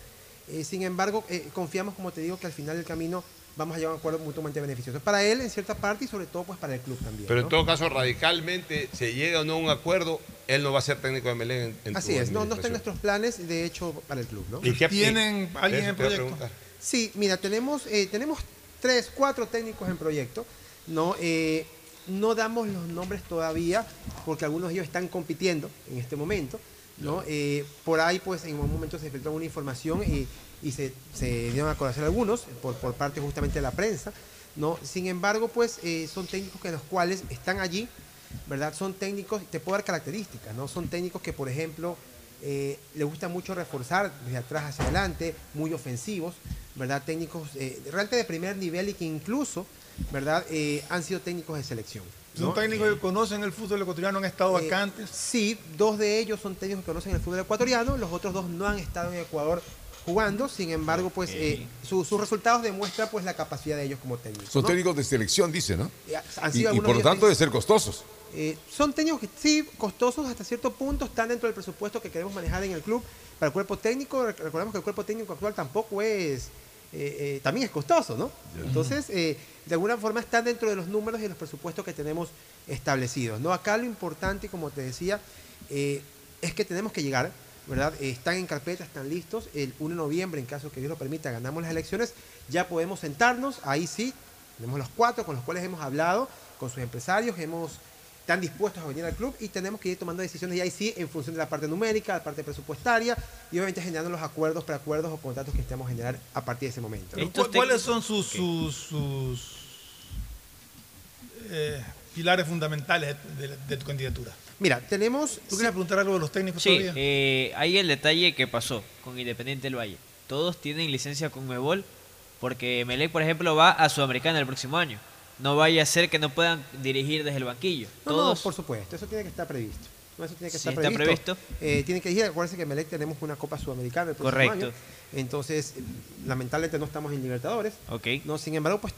[0.47, 3.23] Eh, sin embargo, eh, confiamos, como te digo, que al final del camino
[3.57, 4.99] vamos a llegar a un acuerdo mutuamente beneficioso.
[4.99, 7.25] Para él, en cierta parte, y sobre todo pues para el club también.
[7.27, 10.79] Pero en todo caso, radicalmente, se llega o no a un acuerdo, él no va
[10.79, 12.99] a ser técnico de Melén en, en Así tu es, no, no está en nuestros
[12.99, 14.45] planes, de hecho, para el club.
[14.51, 14.59] ¿no?
[14.61, 16.23] ¿Y qué- ¿Tienen alguien en proyecto?
[16.25, 16.51] preguntar.
[16.79, 18.39] Sí, mira, tenemos, eh, tenemos
[18.85, 20.45] tres, cuatro técnicos en proyecto.
[20.87, 21.65] No, Eh,
[22.07, 23.83] no damos los nombres todavía
[24.27, 26.59] porque algunos de ellos están compitiendo en este momento.
[26.99, 27.23] ¿no?
[27.25, 30.27] Eh, por ahí, pues, en un momento se filtró una información y,
[30.61, 34.13] y se, se dieron a conocer algunos por, por parte justamente de la prensa.
[34.55, 34.77] ¿no?
[34.83, 37.87] Sin embargo, pues, eh, son técnicos que los cuales están allí,
[38.47, 38.73] ¿verdad?
[38.75, 40.67] Son técnicos, te puedo dar características, ¿no?
[40.67, 41.97] Son técnicos que, por ejemplo,
[42.41, 46.35] eh, le gusta mucho reforzar desde atrás hacia adelante, muy ofensivos,
[46.75, 47.01] ¿verdad?
[47.05, 49.65] Técnicos eh, realmente de primer nivel y que incluso,
[50.11, 50.45] ¿verdad?
[50.49, 52.03] Eh, han sido técnicos de selección.
[52.37, 55.09] Son técnicos que conocen el fútbol ecuatoriano, han estado Eh, acá antes.
[55.09, 58.67] Sí, dos de ellos son técnicos que conocen el fútbol ecuatoriano, los otros dos no
[58.67, 59.61] han estado en Ecuador
[60.05, 64.17] jugando, sin embargo, pues eh, su- sus resultados demuestran pues la capacidad de ellos como
[64.17, 64.49] técnicos.
[64.51, 64.67] Son ¿no?
[64.67, 65.89] técnicos de selección, dice, ¿no?
[66.09, 68.03] Eh, han Y, sido y algunos por lo tanto de ser costosos.
[68.35, 72.33] Eh, son técnicos que sí, costosos hasta cierto punto, están dentro del presupuesto que queremos
[72.33, 73.01] manejar en el club.
[73.39, 76.45] Para el cuerpo técnico, rec- recordemos que el cuerpo técnico actual tampoco es,
[76.93, 78.31] eh, eh, también es costoso, ¿no?
[78.63, 79.37] Entonces, de
[79.71, 82.29] alguna forma están dentro de los números y los presupuestos que tenemos
[82.67, 83.51] establecidos, ¿no?
[83.53, 85.19] Acá lo importante, como te decía,
[85.69, 87.31] es que tenemos que llegar,
[87.67, 87.93] ¿verdad?
[87.99, 89.49] Están en carpeta, están listos.
[89.53, 92.13] El 1 de noviembre, en caso que Dios lo permita, ganamos las elecciones,
[92.49, 94.13] ya podemos sentarnos, ahí sí,
[94.57, 96.29] tenemos los cuatro con los cuales hemos hablado,
[96.59, 97.71] con sus empresarios, hemos
[98.25, 100.91] están dispuestos a venir al club y tenemos que ir tomando decisiones y ahí sí
[100.97, 103.15] en función de la parte numérica, la parte presupuestaria
[103.51, 106.71] y obviamente generando los acuerdos, preacuerdos o contratos que estemos a generar a partir de
[106.71, 107.15] ese momento.
[107.17, 107.31] ¿no?
[107.31, 109.39] ¿Cu- ¿Cuáles son sus, sus, sus,
[111.51, 111.83] eh,
[112.15, 114.31] pilares fundamentales de, de- de tu candidatura?
[114.57, 115.39] Mira, tenemos...
[115.49, 116.93] ¿Tú querías preguntar algo de los técnicos Sí, todavía?
[116.95, 119.97] eh, hay el detalle que pasó con Independiente del Valle.
[120.27, 121.83] Todos tienen licencia con Mebol
[122.39, 124.97] porque Melec, por ejemplo, va a Sudamericana el próximo año.
[125.39, 127.87] No vaya a ser que no puedan dirigir desde el banquillo.
[128.05, 129.87] No, no, Todos por supuesto, eso tiene que estar previsto.
[130.17, 131.35] Eso tiene que Sí, estar está previsto.
[131.35, 131.37] previsto.
[131.59, 134.67] Eh, tiene que decir, acuérdense que en Melec tenemos una Copa Sudamericana el próximo Correcto.
[134.67, 134.75] año.
[135.11, 135.73] Entonces,
[136.25, 137.73] lamentablemente no estamos en Libertadores.
[137.89, 138.07] Ok.
[138.23, 138.93] No, sin embargo, pues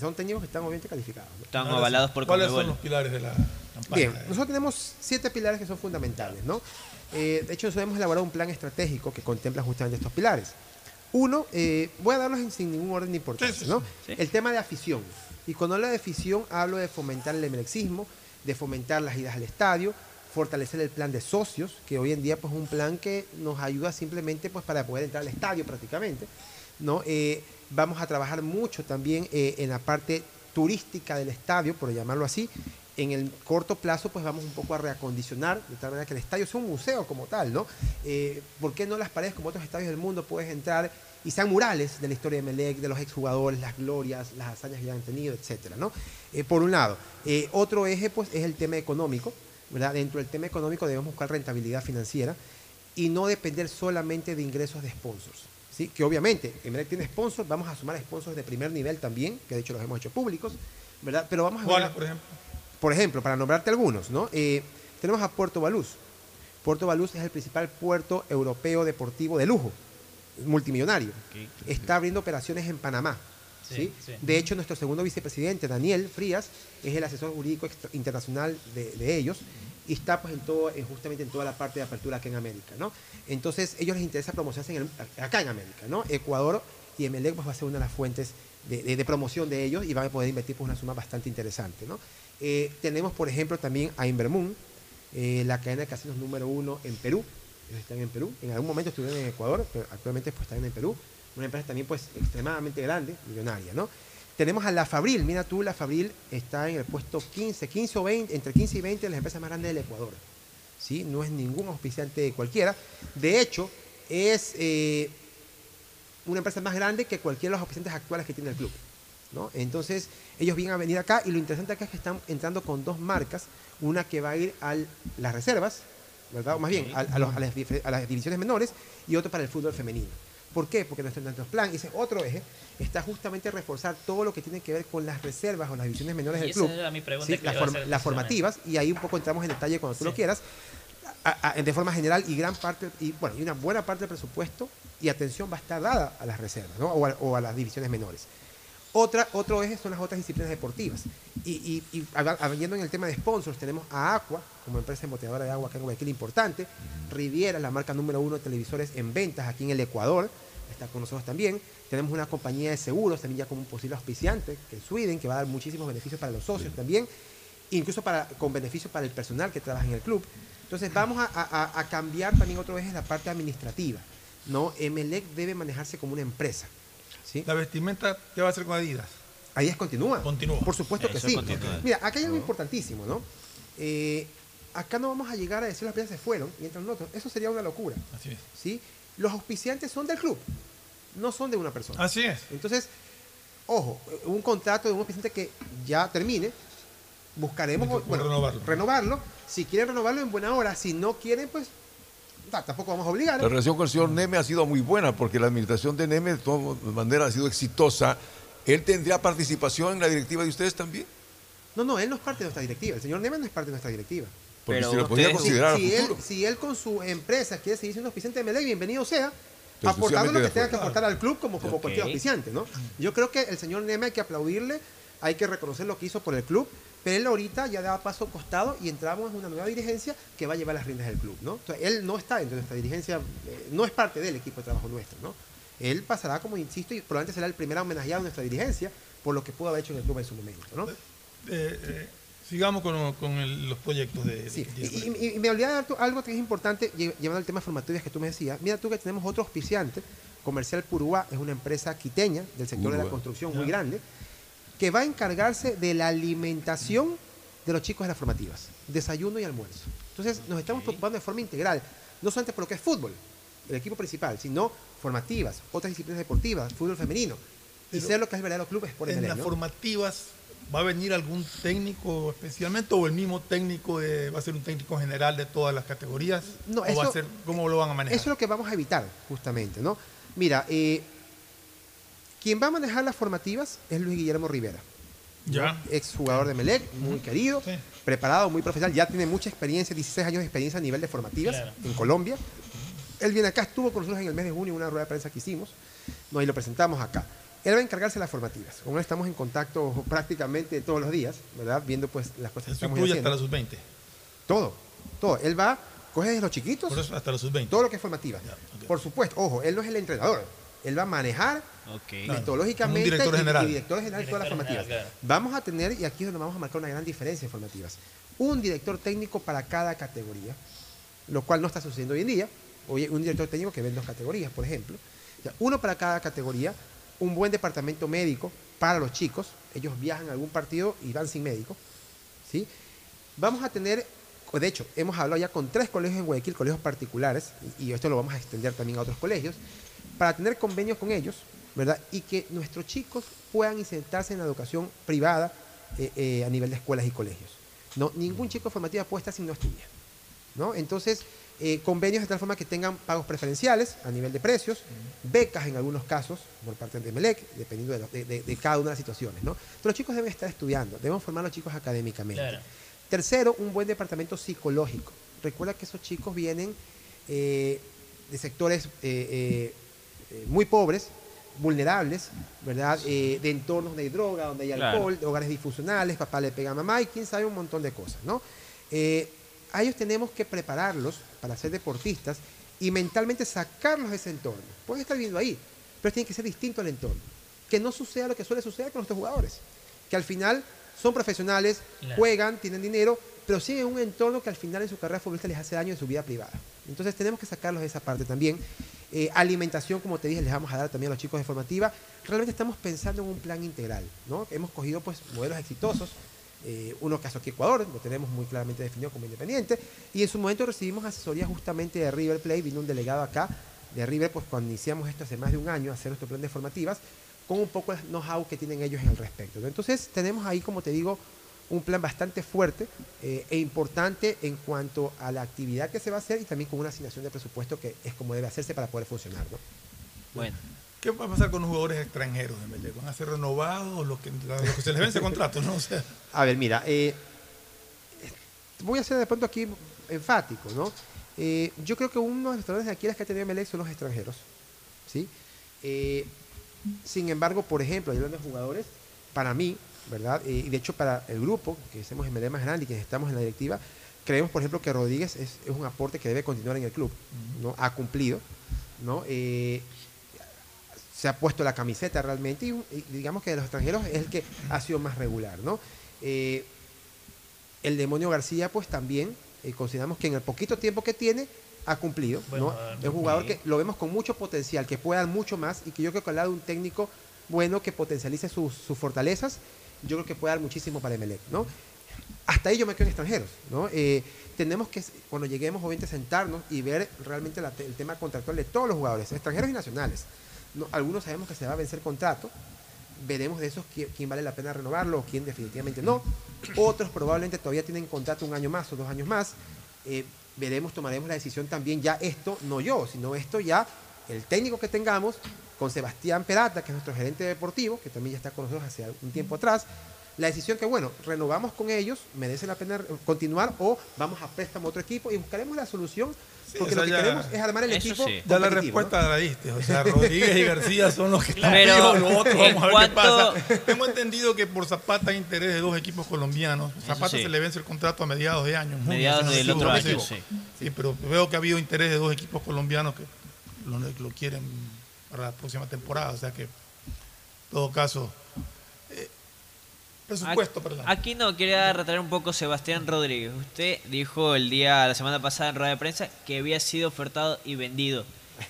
[0.00, 1.28] son técnicos que están obviamente calificados.
[1.38, 1.44] ¿no?
[1.44, 3.32] Están Ahora sí, avalados por ¿Cuáles son los pilares de la
[3.74, 3.96] campaña?
[3.96, 6.60] Bien, nosotros tenemos siete pilares que son fundamentales, ¿no?
[7.14, 10.52] Eh, de hecho, nosotros hemos elaborado un plan estratégico que contempla justamente estos pilares.
[11.12, 13.82] Uno, eh, voy a darlos en- sin ningún orden de importancia, ¿no?
[14.06, 15.02] El tema de afición.
[15.46, 18.06] Y cuando hablo de afición, hablo de fomentar el emelexismo,
[18.44, 19.94] de fomentar las idas al estadio,
[20.32, 23.60] fortalecer el plan de socios, que hoy en día pues, es un plan que nos
[23.60, 26.26] ayuda simplemente pues, para poder entrar al estadio prácticamente.
[26.78, 27.02] ¿no?
[27.06, 30.22] Eh, vamos a trabajar mucho también eh, en la parte
[30.54, 32.48] turística del estadio, por llamarlo así,
[32.96, 36.18] En el corto plazo, pues vamos un poco a reacondicionar, de tal manera que el
[36.18, 37.66] estadio sea un museo como tal, ¿no?
[38.04, 40.90] Eh, ¿Por qué no las paredes como otros estadios del mundo puedes entrar
[41.24, 44.80] y sean murales de la historia de Melec, de los exjugadores, las glorias, las hazañas
[44.80, 45.92] que ya han tenido, etcétera, ¿no?
[46.32, 46.96] Eh, por un lado.
[47.26, 49.32] Eh, otro eje, pues, es el tema económico,
[49.70, 49.92] ¿verdad?
[49.94, 52.34] Dentro del tema económico debemos buscar rentabilidad financiera
[52.94, 55.42] y no depender solamente de ingresos de sponsors.
[55.76, 55.88] ¿sí?
[55.88, 59.60] Que obviamente, Emelec tiene sponsors, vamos a sumar sponsors de primer nivel también, que de
[59.60, 60.54] hecho los hemos hecho públicos,
[61.02, 61.26] ¿verdad?
[61.30, 62.26] Pero vamos a ver- ¿Cuáles, por ejemplo?
[62.80, 64.28] por ejemplo, para nombrarte algunos, ¿no?
[64.32, 64.62] Eh,
[65.00, 65.88] tenemos a Puerto Baluz.
[66.64, 69.70] Puerto Baluz es el principal puerto europeo deportivo de lujo,
[70.46, 71.10] multimillonario.
[71.66, 73.16] Está abriendo operaciones en Panamá.
[73.68, 73.92] Sí.
[74.22, 76.48] De hecho, nuestro segundo vicepresidente, Daniel Frías,
[76.82, 79.38] es el asesor jurídico internacional de, de ellos
[79.86, 82.34] y está pues en todo, en- justamente en toda la parte de apertura acá en
[82.36, 82.92] América, ¿no?
[83.28, 86.04] Entonces, ellos les interesa promocionarse en el- acá en América, ¿no?
[86.08, 86.62] Ecuador
[86.98, 88.30] y Emelec pues, va a ser una de las fuentes
[88.68, 91.28] de, de- de promoción de ellos y van a poder invertir pues, una suma bastante
[91.28, 91.98] interesante, ¿no?
[92.40, 94.56] Eh, tenemos, por ejemplo, también a Invermoon,
[95.14, 97.24] eh, la cadena de casinos número uno en Perú.
[97.70, 98.32] Ellos están en Perú.
[98.42, 100.96] En algún momento estuvieron en Ecuador, pero actualmente pues, están en Perú.
[101.36, 103.88] Una empresa también pues extremadamente grande, millonaria, ¿no?
[104.36, 105.24] Tenemos a La Fabril.
[105.24, 108.80] Mira tú, La Fabril está en el puesto 15, 15 o 20, entre 15 y
[108.80, 110.10] 20 de las empresas más grandes del Ecuador.
[110.80, 111.04] ¿sí?
[111.04, 112.74] No es ningún auspiciante cualquiera.
[113.14, 113.70] De hecho,
[114.08, 115.10] es eh,
[116.26, 118.70] una empresa más grande que cualquiera de los auspiciantes actuales que tiene el club.
[119.32, 119.50] ¿no?
[119.54, 120.08] Entonces,
[120.40, 122.98] ellos vienen a venir acá y lo interesante acá es que están entrando con dos
[122.98, 123.44] marcas,
[123.80, 124.76] una que va a ir a
[125.18, 125.82] las reservas,
[126.32, 126.56] ¿verdad?
[126.56, 128.70] O más bien, a, a los- a las, dife- a las divisiones menores
[129.08, 130.06] y otro para el fútbol femenino.
[130.54, 130.84] ¿Por qué?
[130.84, 132.42] Porque nuestro, nuestro plan, ese otro eje,
[132.80, 136.16] está justamente reforzar todo lo que tiene que ver con las reservas o las divisiones
[136.16, 136.70] menores Y del club.
[136.70, 139.96] era mi pregunta Sí, las, form- formativas, y ahí un poco entramos en detalle cuando
[139.96, 140.40] tú lo quieras,
[141.62, 144.68] de forma general y gran parte, y bueno, y una buena parte del presupuesto
[145.00, 146.86] y atención va a estar dada a las reservas, ¿no?
[146.88, 148.22] o, a, o a las divisiones menores.
[148.92, 151.02] Otra, otro eje son las otras disciplinas deportivas.
[151.44, 155.04] Y, y, y hab- habiendo en el tema de sponsors, tenemos a Aqua, como empresa
[155.04, 156.66] embotelladora de agua acá en Guayaquil importante,
[157.10, 160.28] Riviera, la marca número uno de televisores en ventas aquí en el Ecuador,
[160.70, 161.60] está con nosotros también.
[161.88, 165.28] Tenemos una compañía de seguros, también ya como un posible auspiciante, que es Sweden, que
[165.28, 167.08] va a dar muchísimos beneficios para los socios también,
[167.70, 170.22] incluso para, con beneficios para el personal que trabaja en el club.
[170.64, 174.00] Entonces vamos a, cambiar también otro eje, la parte administrativa.
[174.46, 174.72] ¿no?
[174.78, 176.66] Emelec debe manejarse como una empresa.
[177.24, 177.44] ¿Sí?
[177.46, 179.06] La vestimenta, ¿qué va a hacer con Adidas?
[179.54, 180.22] Adidas continúa.
[180.22, 180.60] Continúa.
[180.60, 181.34] Por supuesto que sí.
[181.34, 181.80] continúa.
[181.82, 183.20] Mira, acá hay algo importantísimo, ¿no?
[183.78, 184.26] Eh,
[184.74, 187.08] acá no vamos a llegar a decir las piezas se fueron y entran otros.
[187.12, 187.96] Eso sería una locura.
[188.14, 188.38] Así es.
[188.60, 188.80] ¿sí?
[189.16, 190.38] Los auspiciantes son del club,
[191.16, 192.02] no son de una persona.
[192.02, 192.38] Así es.
[192.50, 192.88] Entonces,
[193.66, 195.50] ojo, un contrato de un auspiciante que
[195.86, 196.52] ya termine,
[197.36, 198.60] buscaremos bueno, renovarlo.
[198.64, 199.20] renovarlo.
[199.48, 201.68] Si quieren renovarlo en buena hora, si no quieren, pues
[202.50, 203.40] ta, tampoco vamos a obligar.
[203.40, 206.32] La relación con el señor Neme ha sido muy buena porque la administración de Neme
[206.32, 208.18] de todas maneras ha sido exitosa.
[208.66, 211.06] ¿Él tendría participación en la directiva de ustedes también?
[211.76, 212.96] No, no, él no es parte de nuestra directiva.
[212.96, 214.26] El señor Neme no es parte de nuestra directiva.
[214.66, 216.20] Porque se lo podría considerar a si, él, futuro.
[216.22, 219.32] si él con su empresa quiere seguir siendo auspiciante de Melec, bienvenido sea,
[219.80, 221.82] Pero aportando lo que tenga que aportar al club como, como Ok.
[221.82, 222.66] cualquier auspiciante, ¿no?
[222.98, 224.80] Yo creo que el señor Neme hay que aplaudirle,
[225.22, 226.68] hay que reconocer lo que hizo por el club,
[227.04, 230.46] pero él ahorita ya da paso al costado y entramos en una nueva dirigencia que
[230.46, 231.54] va a llevar las riendas del club, ¿no?
[231.54, 233.16] Entonces, él no está dentro de nuestra dirigencia,
[233.46, 235.34] eh, no es parte del equipo de trabajo nuestro, ¿no?
[235.80, 238.90] Él pasará, como insisto, y probablemente será el primer homenajeado de nuestra dirigencia
[239.24, 240.88] por lo que pudo haber hecho en el club en su momento, ¿no?
[240.90, 240.94] Eh,
[241.48, 242.08] eh,
[242.48, 244.50] sigamos con, con el- los proyectos de...
[244.50, 247.38] Sí, de- y, y- y me olvidé de dar algo que es importante, lle- llevando
[247.38, 248.60] al tema formatorias que tú me decías.
[248.60, 250.02] Mira tú que tenemos otro auspiciante,
[250.44, 253.58] Comercial Purúa, es una empresa quiteña del sector de la construcción Ya.
[253.58, 254.00] muy grande,
[254.80, 257.16] que va a encargarse de la alimentación
[257.66, 259.80] de los chicos de las formativas, desayuno y almuerzo.
[260.16, 261.82] Entonces nos estamos preocupando de forma integral,
[262.22, 263.12] no solamente por lo que es fútbol,
[263.68, 267.36] el equipo principal, sino formativas, otras disciplinas deportivas, fútbol femenino,
[267.92, 269.44] y ser lo que es el verdadero club es por en las ¿no?
[269.44, 270.24] formativas
[270.74, 274.62] va a venir algún técnico especialmente o el mismo técnico de- va a ser un
[274.62, 277.90] técnico general de todas las categorías No, o va a eso- ser cómo lo van
[277.90, 279.98] a manejar Eso es lo que vamos a evitar, justamente, ¿no?
[280.36, 281.02] Mira, eh,
[282.42, 284.78] quien va a manejar las formativas es Luis Guillermo Rivera.
[285.46, 285.80] Ya.
[285.90, 287.62] Exjugador de Melec, muy querido,
[288.04, 291.56] preparado, muy profesional, ya tiene mucha experiencia, 16 años de experiencia a nivel de formativas
[291.56, 291.72] Claro.
[291.84, 292.36] en Colombia.
[293.20, 295.08] Él viene acá, estuvo con nosotros en el mes de junio en una rueda de
[295.08, 295.70] prensa que hicimos,
[296.30, 297.26] no, y lo presentamos acá.
[297.64, 298.76] Él va a encargarse de las formativas.
[298.84, 301.82] Con él estamos en contacto prácticamente todos los días, ¿verdad?
[301.86, 303.30] Viendo pues las cosas que eso estamos incluye haciendo.
[303.30, 303.76] hasta la sub-20
[304.46, 304.72] Todo,
[305.20, 305.36] todo.
[305.38, 305.78] Él va,
[306.14, 306.88] coge desde los chiquitos.
[306.90, 308.38] por eso hasta la sub-20 Todo lo que es formativa.
[308.88, 310.42] Por supuesto, ojo, él no es el entrenador.
[310.84, 311.62] Él va a manejar
[312.28, 313.64] metodológicamente Un director y- general.
[313.64, 314.84] y director general de todas las Director formativas.
[314.86, 315.16] general, claro.
[315.22, 317.96] Vamos a tener, y aquí es donde vamos a marcar una gran diferencia en formativas,
[318.38, 320.54] un director técnico para cada categoría,
[321.28, 322.48] lo cual no está sucediendo hoy en día.
[322.88, 324.96] Hoy un director técnico que ve en dos categorías, por ejemplo.
[325.38, 326.74] O sea, uno para cada categoría,
[327.20, 329.48] un buen departamento médico para los chicos.
[329.74, 331.76] Ellos viajan a algún partido y van sin médico.
[332.50, 332.66] ¿sí?
[333.36, 334.04] Vamos a tener,
[334.52, 338.08] de hecho, hemos hablado ya con tres colegios en Guayaquil, colegios particulares, y, y esto
[338.08, 339.54] lo vamos a extender también a otros colegios,
[340.20, 341.36] para tener convenios con ellos,
[341.74, 341.98] ¿verdad?
[342.12, 345.50] Y que nuestros chicos puedan insertarse en la educación privada
[345.96, 347.48] eh, eh, a nivel de escuelas y colegios.
[347.96, 349.86] No, ningún chico de formativa puede estar si no estudia.
[350.56, 350.74] ¿no?
[350.74, 351.20] Entonces,
[351.58, 354.80] eh, convenios de tal forma que tengan pagos preferenciales a nivel de precios,
[355.22, 358.76] becas en algunos casos por parte de MELEC, dependiendo de, lo- de- de- de cada
[358.76, 359.42] una de las situaciones.
[359.42, 359.56] ¿no?
[359.82, 362.42] Los chicos deben estar estudiando, debemos formar a los chicos académicamente.
[362.42, 362.58] Claro.
[363.08, 365.12] Tercero, un buen departamento psicológico.
[365.42, 366.74] Recuerda que esos chicos vienen
[367.26, 367.80] eh,
[368.30, 369.74] de sectores eh,
[370.30, 371.08] eh, muy pobres,
[371.58, 372.28] vulnerables,
[372.64, 372.98] ¿verdad?
[373.04, 374.96] Eh, de entornos de droga, donde hay Claro.
[374.98, 377.92] alcohol, de hogares disfuncionales, papá le pega a mamá y quién sabe un montón de
[377.92, 378.40] cosas, ¿no?
[378.90, 379.28] Eh,
[379.72, 382.38] a ellos tenemos que prepararlos para ser deportistas
[382.80, 384.62] y mentalmente sacarlos de ese entorno.
[384.86, 385.56] Pueden estar viviendo ahí,
[386.02, 387.20] pero tiene que ser distinto al entorno.
[387.68, 389.58] Que no suceda lo que suele suceder con nuestros jugadores,
[390.08, 390.64] que al final
[391.00, 392.16] son profesionales, Claro.
[392.16, 395.46] juegan, tienen dinero, pero siguen en un entorno que al final en su carrera futbolista
[395.48, 396.52] les hace daño en su vida privada.
[396.88, 398.58] Entonces tenemos que sacarlos de esa parte también.
[399.12, 401.92] Eh, alimentación, como te dije, les vamos a dar también a los chicos de formativa.
[402.24, 404.46] Realmente estamos pensando en un plan integral, ¿no?
[404.50, 406.10] Hemos cogido pues modelos exitosos.
[406.64, 409.78] eh, uno caso aquí Ecuador, lo tenemos muy claramente definido como independiente,
[410.12, 413.48] y en su momento recibimos asesoría justamente de River Plate, vino un delegado acá
[413.94, 416.48] de River, pues cuando iniciamos esto hace más de un año, hacer nuestro plan de
[416.48, 416.98] formativas,
[417.48, 419.66] con un poco el know-how que tienen ellos el respecto.
[419.66, 421.18] Entonces tenemos ahí, como te digo,
[421.70, 422.86] un plan bastante fuerte
[423.22, 426.68] eh, e importante en cuanto a la actividad que se va a hacer y también
[426.68, 429.46] con una asignación de presupuesto que es como debe hacerse para poder funcionar.
[429.50, 429.58] ¿no?
[430.34, 430.56] Bueno.
[431.00, 432.94] ¿Qué va a pasar con los jugadores extranjeros de Melec?
[432.94, 435.62] ¿Van a ser renovados los que, los que se les vence el contrato?
[435.62, 435.74] ¿no?
[435.76, 437.14] O sea, A ver, mira, eh,
[438.82, 439.66] voy a ser de pronto aquí
[440.10, 440.92] enfático, ¿no?
[441.38, 443.78] Eh, yo creo que uno de los talores de Aquiles que ha tenido Melec son
[443.78, 444.36] los extranjeros,
[445.10, 445.26] ¿sí?
[445.82, 446.26] Eh,
[447.04, 448.86] sin embargo, por ejemplo, hablando de jugadores,
[449.32, 449.76] para mí,
[450.10, 450.42] ¿verdad?
[450.44, 453.28] Y de hecho para el grupo, que somos en Melec más grande y que estamos
[453.28, 453.78] en la directiva,
[454.24, 457.10] creemos, por ejemplo, que Rodríguez es, es un aporte que debe continuar en el club,
[457.62, 457.74] ¿no?
[457.78, 458.40] Ha cumplido,
[459.04, 459.24] ¿no?
[459.26, 459.82] Eh,
[461.14, 464.26] se ha puesto la camiseta realmente y, y digamos que de los extranjeros es el
[464.26, 465.78] que ha sido más regular, ¿no?
[466.22, 466.64] Eh,
[467.82, 471.46] el demonio García, pues también eh, consideramos que en el poquito tiempo que tiene
[471.86, 472.74] ha cumplido, ¿no?
[473.00, 475.90] Es un jugador que lo vemos con mucho potencial, que puede dar mucho más y
[475.90, 477.08] que yo creo que al lado de un técnico
[477.48, 479.58] bueno que potencialice sus, sus fortalezas,
[480.02, 481.66] yo creo que puede dar muchísimo para Emelec, ¿no?
[482.46, 483.88] Hasta ahí yo me quedo en extranjeros, ¿no?
[483.92, 484.22] Eh,
[484.56, 488.88] tenemos que, cuando lleguemos, obviamente, sentarnos y ver realmente la- el tema contractual de todos
[488.88, 490.24] los jugadores, extranjeros y nacionales.
[490.74, 492.50] No, algunos sabemos que se va a vencer contrato,
[493.26, 496.22] veremos de esos qui- quién vale la pena renovarlo o quién definitivamente no.
[496.76, 499.52] Otros probablemente todavía tienen contrato un año más o dos años más.
[500.04, 500.24] Eh,
[500.56, 503.86] veremos, tomaremos la decisión también, ya esto, no yo, sino esto ya,
[504.28, 505.36] el técnico que tengamos,
[505.80, 509.06] con Sebastián Perata, que es nuestro gerente deportivo, que también ya está con nosotros hace
[509.22, 509.86] un tiempo atrás,
[510.36, 514.86] la decisión que, bueno, renovamos con ellos, merece la pena continuar o vamos a préstamo
[514.86, 516.34] a otro equipo y buscaremos la solución,
[516.78, 518.24] porque lo que ya- queremos es armar el equipo.
[518.26, 518.42] sí.
[518.46, 519.28] Ya la respuesta ¿no?
[519.30, 519.72] la diste.
[519.72, 522.86] O sea, Rodríguez y García son los que están Pero, vivos, los otros vamos a
[522.86, 523.78] ver cuanto- qué pasa.
[523.86, 526.92] Tengo entendido que por Zapata hay interés de dos equipos colombianos.
[527.06, 527.42] Zapata sí.
[527.42, 528.98] se le vence el contrato a mediados de año.
[528.98, 530.36] Mediados del otro año, sí.
[530.78, 533.24] Sí, pero veo que ha habido interés de dos equipos colombianos que
[533.86, 534.62] lo, lo quieren
[535.30, 536.30] para la próxima temporada.
[536.30, 536.68] O sea que, en
[537.70, 538.32] todo caso,
[539.10, 539.28] eh,
[540.26, 541.04] presupuesto, perdón.
[541.06, 543.52] Aquí no, quería retraer un poco Sebastián Rodríguez.
[543.54, 547.58] Usted dijo el día, la semana pasada en rueda de prensa, que había sido ofertado
[547.64, 548.24] y vendido.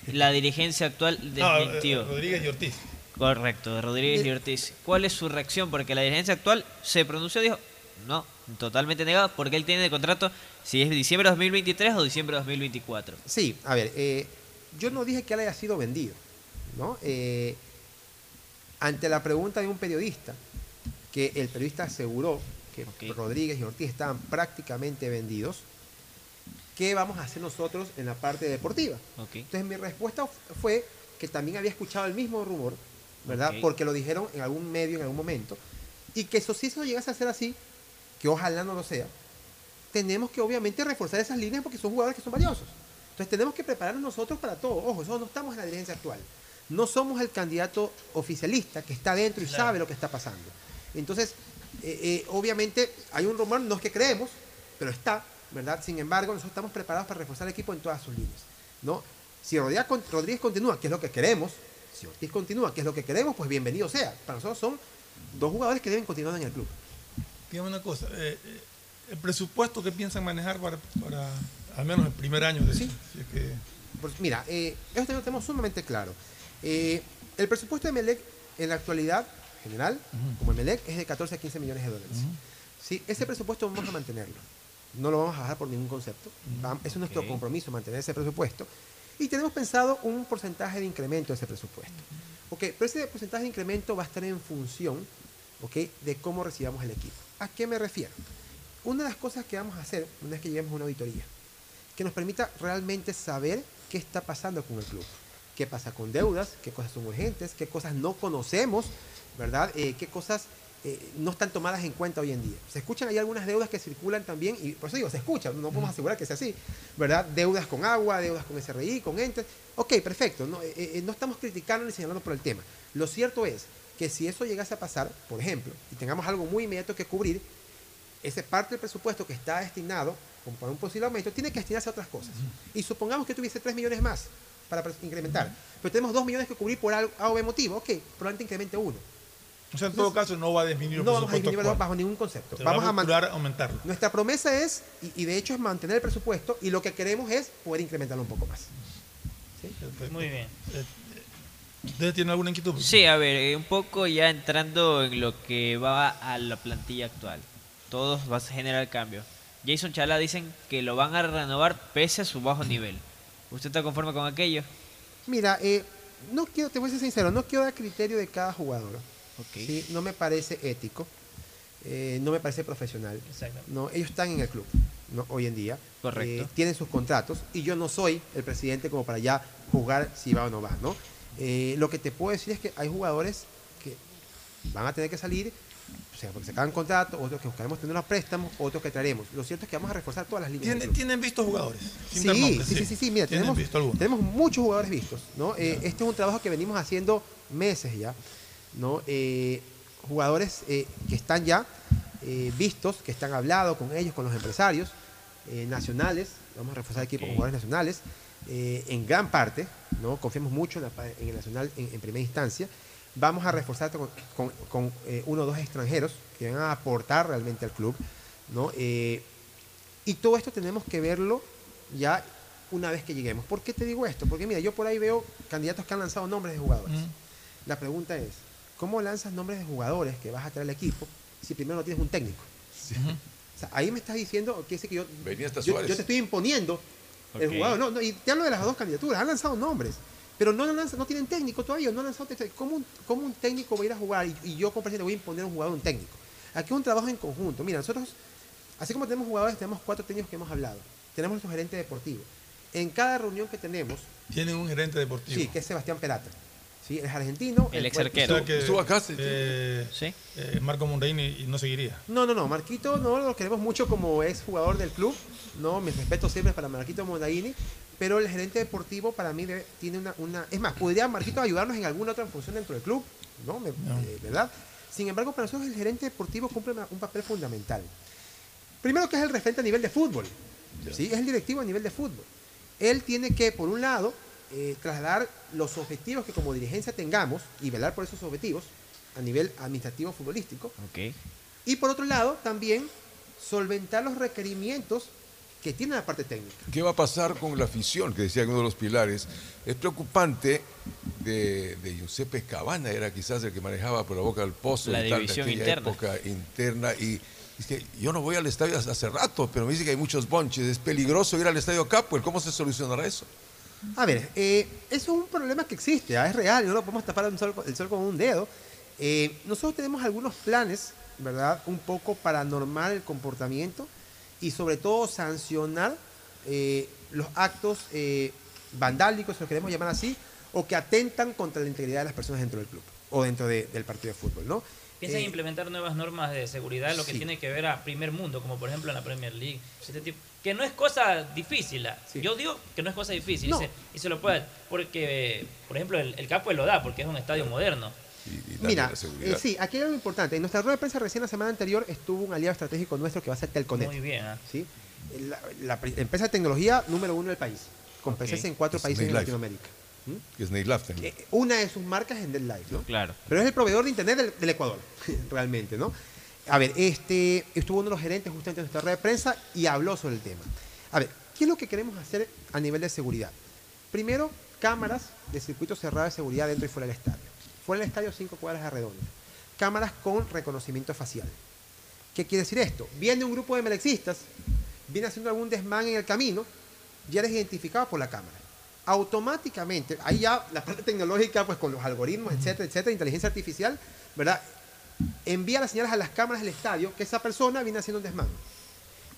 [0.07, 2.05] La dirigencia actual No, eh, desmintió.
[2.05, 2.75] Rodríguez y Ortiz.
[3.17, 4.73] Correcto, de Rodríguez y Ortiz.
[4.85, 5.69] ¿Cuál es su reacción?
[5.69, 7.59] Porque la dirigencia actual se pronunció y dijo,
[8.07, 8.25] no,
[8.57, 10.31] totalmente negado, porque él tiene de contrato
[10.63, 13.17] si es diciembre de 2023 o diciembre de 2024.
[13.25, 14.27] Sí, a ver, eh,
[14.79, 16.15] yo no dije que él haya sido vendido,
[16.77, 16.97] ¿no?
[17.01, 17.55] Eh,
[18.79, 20.33] ante la pregunta de un periodista,
[21.11, 22.39] que el periodista aseguró
[22.75, 25.59] que Rodríguez y Ortiz estaban prácticamente vendidos,
[26.77, 28.97] ¿qué vamos a hacer nosotros en la parte deportiva?
[29.33, 30.25] Entonces mi respuesta
[30.61, 30.85] fue
[31.19, 32.73] que también había escuchado el mismo rumor,
[33.25, 33.53] ¿verdad?
[33.61, 35.57] Porque lo dijeron en algún medio, en algún momento,
[36.15, 37.53] y que eso si eso llegase a ser así,
[38.19, 39.05] que ojalá no lo sea,
[39.91, 42.67] tenemos que obviamente reforzar esas líneas porque son jugadores que son valiosos.
[43.11, 44.77] Entonces tenemos que prepararnos nosotros para todo.
[44.77, 46.19] Ojo, eso no estamos en la dirigencia actual.
[46.71, 49.63] No somos el candidato oficialista que está dentro y Claro.
[49.65, 50.39] sabe lo que está pasando.
[50.95, 51.33] Entonces,
[51.83, 54.29] eh, eh, obviamente hay un rumor, no es que creemos,
[54.79, 55.83] pero está, ¿verdad?
[55.83, 58.41] Sin embargo, nosotros estamos preparados para reforzar el equipo en todas sus líneas.
[58.81, 59.03] ¿no?
[59.43, 61.51] Si Rodríguez, con- Rodríguez continúa, que es lo que queremos,
[61.93, 64.15] si Ortiz continúa, que es lo que queremos, pues bienvenido sea.
[64.25, 64.79] Para nosotros son
[65.39, 66.67] dos jugadores que deben continuar en el club.
[67.51, 68.37] Dígame una cosa, eh,
[69.09, 71.29] el presupuesto que piensan manejar para, para
[71.75, 73.53] al menos el primer año de si es que
[73.99, 76.13] Pues mira, eh, esto tenemos- tenemos sumamente claro.
[76.63, 77.01] Eh,
[77.37, 78.19] el presupuesto de Melec
[78.57, 79.25] en la actualidad
[79.63, 79.99] general,
[80.39, 82.17] como el Melec, es de 14 a 15 millones de dólares.
[82.81, 83.01] ¿Sí?
[83.07, 84.35] Ese presupuesto vamos a mantenerlo.
[84.95, 86.29] No lo vamos a bajar por ningún concepto.
[86.61, 88.67] Vam- Eso es nuestro compromiso, mantener ese presupuesto.
[89.19, 91.93] Y tenemos pensado un porcentaje de incremento de ese presupuesto.
[92.49, 95.05] Ok, pero ese porcentaje de incremento va a estar en función
[95.61, 97.13] ok, de cómo recibamos el equipo.
[97.39, 98.11] ¿A qué me refiero?
[98.83, 101.23] Una de las cosas que vamos a hacer una vez que lleguemos a una auditoría,
[101.95, 105.05] que nos permita realmente saber qué está pasando con el club.
[105.55, 108.85] Qué pasa con deudas, qué cosas son urgentes, qué cosas no conocemos,
[109.37, 109.71] ¿verdad?
[109.75, 110.45] Eh, qué cosas
[110.83, 112.57] eh, no están tomadas en cuenta hoy en día.
[112.71, 115.69] Se escuchan ahí algunas deudas que circulan también, y por eso digo, se escuchan, no
[115.69, 116.55] podemos asegurar que sea así,
[116.97, 117.25] ¿verdad?
[117.25, 119.45] Deudas con agua, deudas con SRI, con entes.
[119.75, 122.63] Ok, perfecto, no, eh, no estamos criticando ni señalando por el tema.
[122.93, 123.65] Lo cierto es
[123.99, 127.41] que si eso llegase a pasar, por ejemplo, y tengamos algo muy inmediato que cubrir,
[128.23, 131.89] ese parte del presupuesto que está destinado como para un posible aumento tiene que destinarse
[131.89, 132.33] a otras cosas.
[132.73, 134.25] Y supongamos que tuviese 3 millones más
[134.71, 137.89] para incrementar, pero tenemos 2 millones que cubrir por algo, A o B motivo, ok,
[138.17, 138.97] probablemente incremente uno.
[139.73, 141.95] O sea, en todo caso, no va a disminuir el No vamos a disminuirlo bajo
[141.95, 142.57] ningún concepto.
[142.57, 143.79] Se va Vamos a a man- procurar aumentarlo.
[143.85, 147.31] Nuestra promesa es, y, y de hecho es mantener el presupuesto, y lo que queremos
[147.31, 148.67] es poder incrementarlo un poco más.
[150.11, 150.47] Muy bien.
[151.83, 152.75] ¿Ustedes tienen alguna inquietud?
[152.79, 157.07] Sí, a ver, eh, un poco ya entrando en lo que va a la plantilla
[157.07, 157.39] actual.
[157.89, 159.23] Todos va a generar cambio.
[159.65, 162.97] Jason Chala dicen que lo van a renovar pese a su bajo nivel.
[163.51, 164.63] ¿Usted está conforme con aquello?
[165.27, 165.83] Mira, eh,
[166.31, 168.99] no quiero, te voy a ser sincero, no quiero dar criterio de cada jugador.
[169.53, 169.85] ¿sí?
[169.89, 171.05] No me parece ético,
[171.85, 173.19] eh, no me parece profesional.
[173.67, 174.65] No, ellos están en el club
[175.13, 175.25] ¿no?
[175.29, 175.77] hoy en día.
[176.01, 176.43] Correcto.
[176.43, 180.33] eh, tienen sus contratos y yo no soy el presidente como para ya jugar si
[180.33, 180.71] va o no va.
[180.81, 180.95] ¿no?
[181.37, 183.43] Eh, lo que te puedo decir es que hay jugadores
[183.83, 183.95] que
[184.73, 185.51] van a tener que salir,
[186.21, 189.27] sea, porque se acaban contrato, otros que buscaremos tener los préstamos, otros que traeremos.
[189.35, 190.63] Lo cierto es que vamos a reforzar todas las líneas.
[190.63, 190.95] ¿Tienen, club.
[190.95, 191.81] ¿Tienen vistos jugadores?
[192.11, 193.53] Sí, sí, sí, sí, sí, mira, ¿Tienen
[193.97, 195.55] tenemos, muchos jugadores vistos, ¿no?
[195.57, 198.13] Eh, este es un trabajo que venimos haciendo meses ya,
[198.73, 199.01] ¿no?
[199.07, 199.61] Eh,
[200.07, 201.65] jugadores eh, que están ya
[202.21, 204.89] eh, vistos, que están hablados con ellos, con los empresarios
[205.67, 208.01] nacionales, vamos a reforzar equipos con jugadores nacionales,
[208.47, 209.67] en gran parte,
[210.01, 210.17] ¿no?
[210.17, 212.67] Confiamos mucho en, la en el nacional en, en primera instancia,
[213.15, 217.27] vamos a reforzar con, con- con, eh, uno o dos extranjeros que van a aportar
[217.27, 217.95] realmente al club,
[218.53, 218.71] ¿no?
[218.77, 219.21] Eh,
[220.05, 221.41] y todo esto tenemos que verlo
[221.97, 222.23] ya
[222.71, 223.45] una vez que lleguemos.
[223.45, 224.25] ¿Por qué te digo esto?
[224.25, 226.97] Porque mira, yo por ahí veo candidatos que han lanzado nombres de jugadores.
[227.65, 228.29] La pregunta es,
[228.77, 231.05] ¿cómo lanzas nombres de jugadores que vas a traer al equipo
[231.45, 232.41] si primero no tienes un técnico?
[233.55, 235.89] O sea, ahí me estás diciendo que, que yo, Venía hasta yo, Suárez.
[235.89, 236.79] yo te estoy imponiendo
[237.35, 237.55] el Ok.
[237.55, 237.77] jugador.
[237.79, 239.21] No, no, y te hablo de las dos candidaturas.
[239.21, 239.95] Han lanzado nombres,
[240.41, 241.91] pero no, lanzan- no tienen técnico todavía.
[241.91, 242.55] No han lanzado técnico.
[242.57, 245.03] ¿Cómo, un, cómo un técnico va a ir a jugar y, y yo como presidente
[245.03, 246.09] voy a imponer a un jugador un técnico?
[246.55, 247.63] Aquí es un trabajo en conjunto.
[247.63, 248.09] Mira, nosotros,
[248.79, 250.79] así como tenemos jugadores, tenemos cuatro técnicos que hemos hablado.
[251.15, 252.23] Tenemos nuestro gerente deportivo.
[252.73, 253.99] En cada reunión que tenemos,
[254.33, 255.39] Tienen un gerente deportivo.
[255.39, 256.31] sí, que es Sebastián Perata.
[256.87, 256.97] ¿sí?
[256.97, 257.69] Es argentino.
[257.71, 258.33] El él ex arquero.
[258.33, 259.13] O sea que, Estuvo acá, sí.
[259.19, 260.11] eh, Sí.
[260.37, 261.95] eh, Marco Mondaini y no seguiría.
[262.07, 262.47] No, no, no.
[262.47, 265.13] Marquito no lo queremos mucho como ex jugador del club.
[265.59, 267.53] No, mis respetos siempre para Marquito Mondaini.
[268.01, 270.47] Pero el gerente deportivo para mí debe- tiene una, una.
[270.49, 273.03] Es más, podría Marquito ayudarnos en alguna otra función dentro del club,
[273.45, 273.59] ¿no?
[273.59, 274.51] Me- eh, ¿Verdad?
[274.91, 277.83] Sin embargo, para nosotros el gerente deportivo cumple un papel fundamental.
[278.81, 280.25] Primero que es el referente a nivel de fútbol.
[280.91, 281.09] ¿sí?
[281.11, 282.25] Es el directivo a nivel de fútbol.
[282.79, 284.15] Él tiene que, por un lado,
[284.51, 288.63] eh, trasladar los objetivos que como dirigencia tengamos y velar por esos objetivos
[289.15, 290.73] a nivel administrativo futbolístico.
[290.89, 291.13] Ok.
[291.67, 292.89] Y por otro lado, también
[293.39, 295.09] solventar los requerimientos
[295.61, 296.55] que tiene la parte técnica.
[296.71, 298.13] ¿Qué va a pasar con la afición?
[298.13, 299.27] Que decía uno de los pilares.
[299.65, 300.61] Es preocupante
[301.19, 305.05] de, de Giuseppe Cabana, era quizás el que manejaba por la boca del pozo La
[305.05, 305.89] y tal, de división aquella interna.
[305.89, 306.93] época interna.
[306.95, 307.21] Y
[307.59, 310.27] es que yo no voy al estadio hace- rato, pero me dice que hay muchos
[310.27, 310.65] bonches.
[310.65, 312.23] Es peligroso ir al estadio Capuel.
[312.23, 313.25] ¿Cómo se solucionará eso?
[313.97, 317.03] A ver, eh, eso es un problema que existe, ah, es real, no lo podemos
[317.03, 318.47] tapar el sol, el sol con un dedo.
[318.99, 321.61] Eh, nosotros tenemos algunos planes, ¿verdad?
[321.65, 323.87] Un poco para normar el comportamiento
[324.41, 325.95] y sobre todo sancionar
[326.47, 328.31] eh, los actos eh,
[328.73, 330.15] vandálicos, si lo queremos llamar así,
[330.53, 332.81] o que atentan contra la integridad de las personas dentro del club
[333.11, 334.63] o dentro de- del partido de fútbol, ¿no?
[334.99, 337.17] ¿Piensan Eh, implementar nuevas normas de seguridad en lo que sí.
[337.17, 339.59] tiene que ver a primer mundo, como por ejemplo en la Premier League?
[339.81, 341.85] Este tipo, que no es cosa difícil.
[341.87, 341.97] ah.
[342.13, 343.57] Yo digo que no es cosa difícil No.
[343.61, 344.43] y, se, y se lo puede.
[344.69, 347.91] Porque, por ejemplo, el, el Capo lo da, porque es un estadio moderno.
[348.61, 348.91] Mira,
[349.21, 350.35] eh, sí, aquí hay algo importante.
[350.35, 353.29] En nuestra rueda de prensa recién la semana anterior estuvo un aliado estratégico nuestro que
[353.29, 353.87] va a ser Telconet.
[353.87, 354.23] Muy bien.
[354.23, 354.37] ah.
[354.51, 354.65] ¿sí?
[355.63, 357.59] La, empresa de tecnología número uno del país,
[358.03, 359.13] con presencia en cuatro Es países Life.
[359.13, 359.67] Latinoamérica.
[360.05, 360.37] ¿Mm?
[360.37, 360.51] Que es.
[361.01, 362.81] Eh, Una de sus marcas es Net Life, ¿no?
[362.83, 363.13] Claro.
[363.27, 364.79] Pero es el proveedor de internet del, del Ecuador,
[365.31, 365.91] realmente, ¿no?
[366.47, 369.65] A ver, este, estuvo uno de los gerentes justamente en nuestra red de prensa y
[369.67, 370.41] habló sobre el tema.
[370.91, 373.31] A ver, ¿qué es lo que queremos hacer a nivel de seguridad?
[373.91, 377.30] Primero, cámaras de circuito cerrado de seguridad dentro y fuera del estadio.
[377.65, 379.03] Fuera del estadio, cinco cuadras a redonda.
[379.57, 381.29] Cámaras con reconocimiento facial.
[382.15, 382.89] ¿Qué quiere decir esto?
[382.99, 384.17] Viene un grupo de melexistas,
[384.87, 386.45] viene haciendo algún desmán en el camino,
[387.09, 388.37] ya eres identificado por la cámara.
[388.85, 393.79] Automáticamente, ahí ya la parte tecnológica, pues con los algoritmos, etcétera, etcétera, inteligencia artificial,
[394.15, 394.41] ¿verdad?
[395.25, 398.27] Envía las señales a las cámaras del estadio que esa persona viene haciendo un desmán.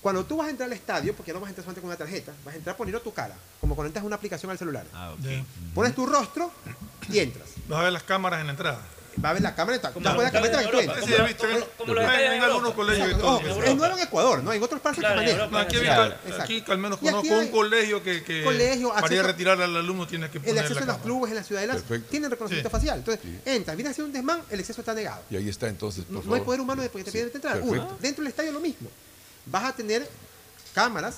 [0.04, 1.88] Cuando tú vas a entrar al estadio, porque ya no vas a entrar solamente con
[1.90, 4.58] una tarjeta, vas a entrar poniendo tu cara, como cuando entras a una aplicación al
[4.58, 4.86] celular.
[5.22, 5.44] Ya.
[5.74, 6.52] Pones tu rostro
[7.10, 7.48] y entras.
[7.70, 8.82] Vas a ver las cámaras en la entrada.
[9.24, 11.02] Va a ver la cámara, de en Europa, cuenta.
[11.06, 13.36] sí, he visto en- Como en- en de algunos colegios y todo.
[13.38, 14.52] Ojo, Es nuevo en Ecuador, ¿no?
[14.52, 15.76] En otros países Claro, que en manejan.
[15.86, 19.62] Europa, aquí, aquí al menos conozco un colegio que, que colegio, para ir a retirar
[19.62, 21.68] al alumno tiene que El poner acceso la a los clubes en la ciudad de
[21.68, 22.10] las Perfecto.
[22.10, 22.72] tienen reconocimiento Sí.
[22.72, 22.98] facial.
[23.00, 25.22] Entonces, entras, viene haciendo un desmán, el exceso está negado.
[25.30, 26.38] Y ahí está entonces, por No, favor.
[26.40, 27.62] hay poder humano después que te piden entrar.
[27.62, 28.90] Uno, dentro del estadio lo mismo.
[29.46, 30.10] Vas a tener
[30.74, 31.18] cámaras,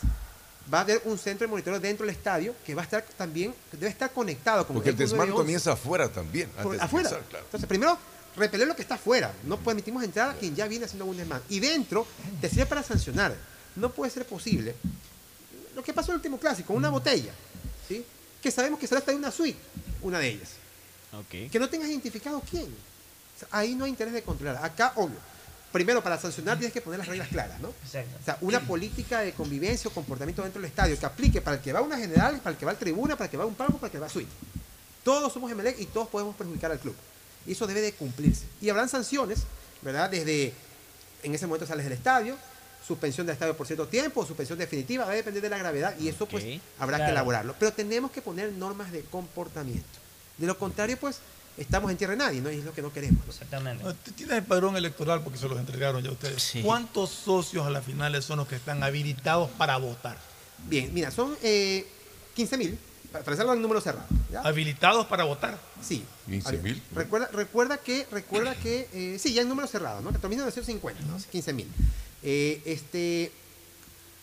[0.73, 3.53] va a haber un centro de monitoreo dentro del estadio que va a estar también,
[3.71, 5.43] debe estar conectado con Porque el desmán 911.
[5.43, 6.49] comienza afuera también.
[6.49, 7.09] Por antes de afuera.
[7.09, 7.45] empezar, claro.
[7.45, 7.97] Entonces, primero,
[8.35, 9.33] repeler lo que está afuera.
[9.43, 11.41] No permitimos entrar a quien ya viene haciendo un desmán.
[11.49, 12.07] Y dentro,
[12.41, 13.35] te sirve para sancionar.
[13.75, 14.75] No puede ser posible.
[15.75, 17.33] Lo que pasó en el último clásico, una botella,
[17.87, 18.05] ¿sí?
[18.41, 19.59] que sabemos que sale hasta de una suite,
[20.01, 20.49] una de ellas.
[21.29, 22.65] Que no tengas identificado quién.
[22.65, 24.63] O sea, ahí no hay interés de controlar.
[24.63, 25.17] Acá, obvio.
[25.75, 27.67] Primero, para sancionar tienes que poner las reglas claras, ¿no?
[27.83, 28.17] Exacto.
[28.21, 31.61] O sea, una política de convivencia o comportamiento dentro del estadio que aplique para el
[31.61, 33.43] que va a una general, para el que va a tribuna, para el que va
[33.43, 34.31] a un palco, para el que va a suite.
[35.03, 36.95] Todos somos Emelec y todos podemos perjudicar al club.
[37.45, 38.45] Y eso debe de cumplirse.
[38.61, 39.39] Y habrán sanciones,
[39.81, 40.09] ¿verdad?
[40.09, 40.53] Desde,
[41.23, 42.37] en ese momento sales del estadio,
[42.87, 46.07] suspensión del estadio por cierto tiempo, suspensión definitiva, va a depender de la gravedad y
[46.07, 46.45] eso pues
[46.79, 47.53] habrá que elaborarlo.
[47.59, 49.99] Pero tenemos que poner normas de comportamiento.
[50.37, 51.19] De lo contrario, pues,
[51.57, 52.51] estamos en tierra de nadie, ¿no?
[52.51, 53.25] Y es lo que no queremos.
[53.25, 53.31] ¿no?
[53.31, 53.87] Exactamente.
[53.87, 56.53] Usted tiene el padrón electoral porque se los entregaron ya a ustedes.
[56.63, 60.17] ¿Cuántos socios a las finales son los que están habilitados para votar?
[60.67, 61.85] Bien, mira, son eh,
[62.35, 62.77] 15 mil,
[63.11, 64.07] para hacerlo en número cerrado.
[64.31, 64.41] ¿ya?
[64.41, 65.57] ¿Habilitados para votar?
[65.81, 66.03] Sí.
[66.27, 66.81] 15 mil.
[66.93, 70.11] Recuerda, recuerda que, recuerda que, eh, sí, ya en número cerrado, ¿no?
[70.11, 71.17] 14.950, ¿no?
[71.31, 71.67] 15 mil.
[72.23, 73.31] Eh, este,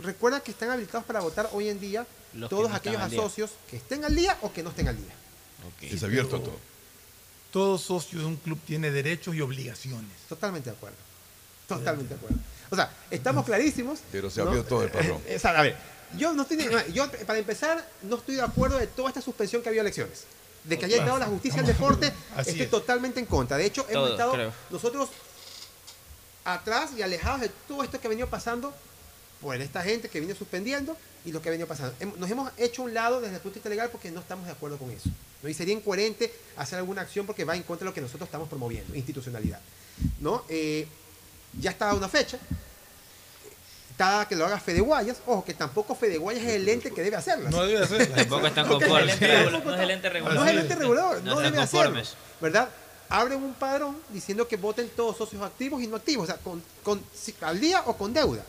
[0.01, 3.51] recuerda que están habilitados para votar hoy en día Los que todos no aquellos asocios
[3.71, 5.15] que estén al día o que no estén al día.
[5.81, 6.72] Es abierto a todo.
[7.53, 10.11] Todo socio de un club tiene derechos y obligaciones.
[10.29, 10.97] Totalmente de acuerdo.
[11.69, 12.37] Totalmente de acuerdo.
[12.70, 14.01] O sea, estamos clarísimos.
[14.11, 14.49] Pero se ¿no?
[14.49, 14.91] abrió todo el.
[15.27, 15.77] Eh, o sea, a ver,
[16.16, 16.59] yo no estoy,
[16.93, 20.24] yo para empezar no estoy de acuerdo de toda esta suspensión que había elecciones.
[20.65, 22.70] De que haya entrado la justicia al deporte, así estoy es.
[22.70, 23.57] totalmente en contra.
[23.57, 24.53] De hecho, hemos estado creo.
[24.70, 25.11] nosotros
[26.45, 28.73] atrás y alejados de todo esto que ha venido pasando
[29.41, 31.95] por esta gente que viene suspendiendo y lo que ha venido pasando.
[32.16, 34.53] Nos hemos hecho un lado desde el punto de vista legal porque no estamos de
[34.53, 35.11] acuerdo con eso.
[35.43, 35.48] ¿No?
[35.48, 38.48] Y sería incoherente hacer alguna acción porque va en contra de lo que nosotros estamos
[38.48, 39.60] promoviendo, institucionalidad.
[40.20, 40.44] ¿no?
[40.48, 40.86] Eh,
[41.60, 42.39] ya está dada una fecha.
[43.90, 45.19] Está que lo haga Fede Guayas.
[45.27, 47.52] Ojo, que tampoco Fede Guayas es el ente que debe hacerlas.
[47.52, 48.09] No debe hacerlas.
[48.16, 49.20] Tampoco están conformes.
[49.20, 50.40] No es el ente regulador.
[50.40, 51.85] No es el ente regulador, no, No debe están hacerlo.
[51.86, 52.14] conformes.
[52.40, 52.69] ¿Verdad?
[53.10, 56.62] Abren un padrón diciendo que voten todos socios activos y no activos, o sea, con,
[56.82, 58.43] con- si- al día o con deuda.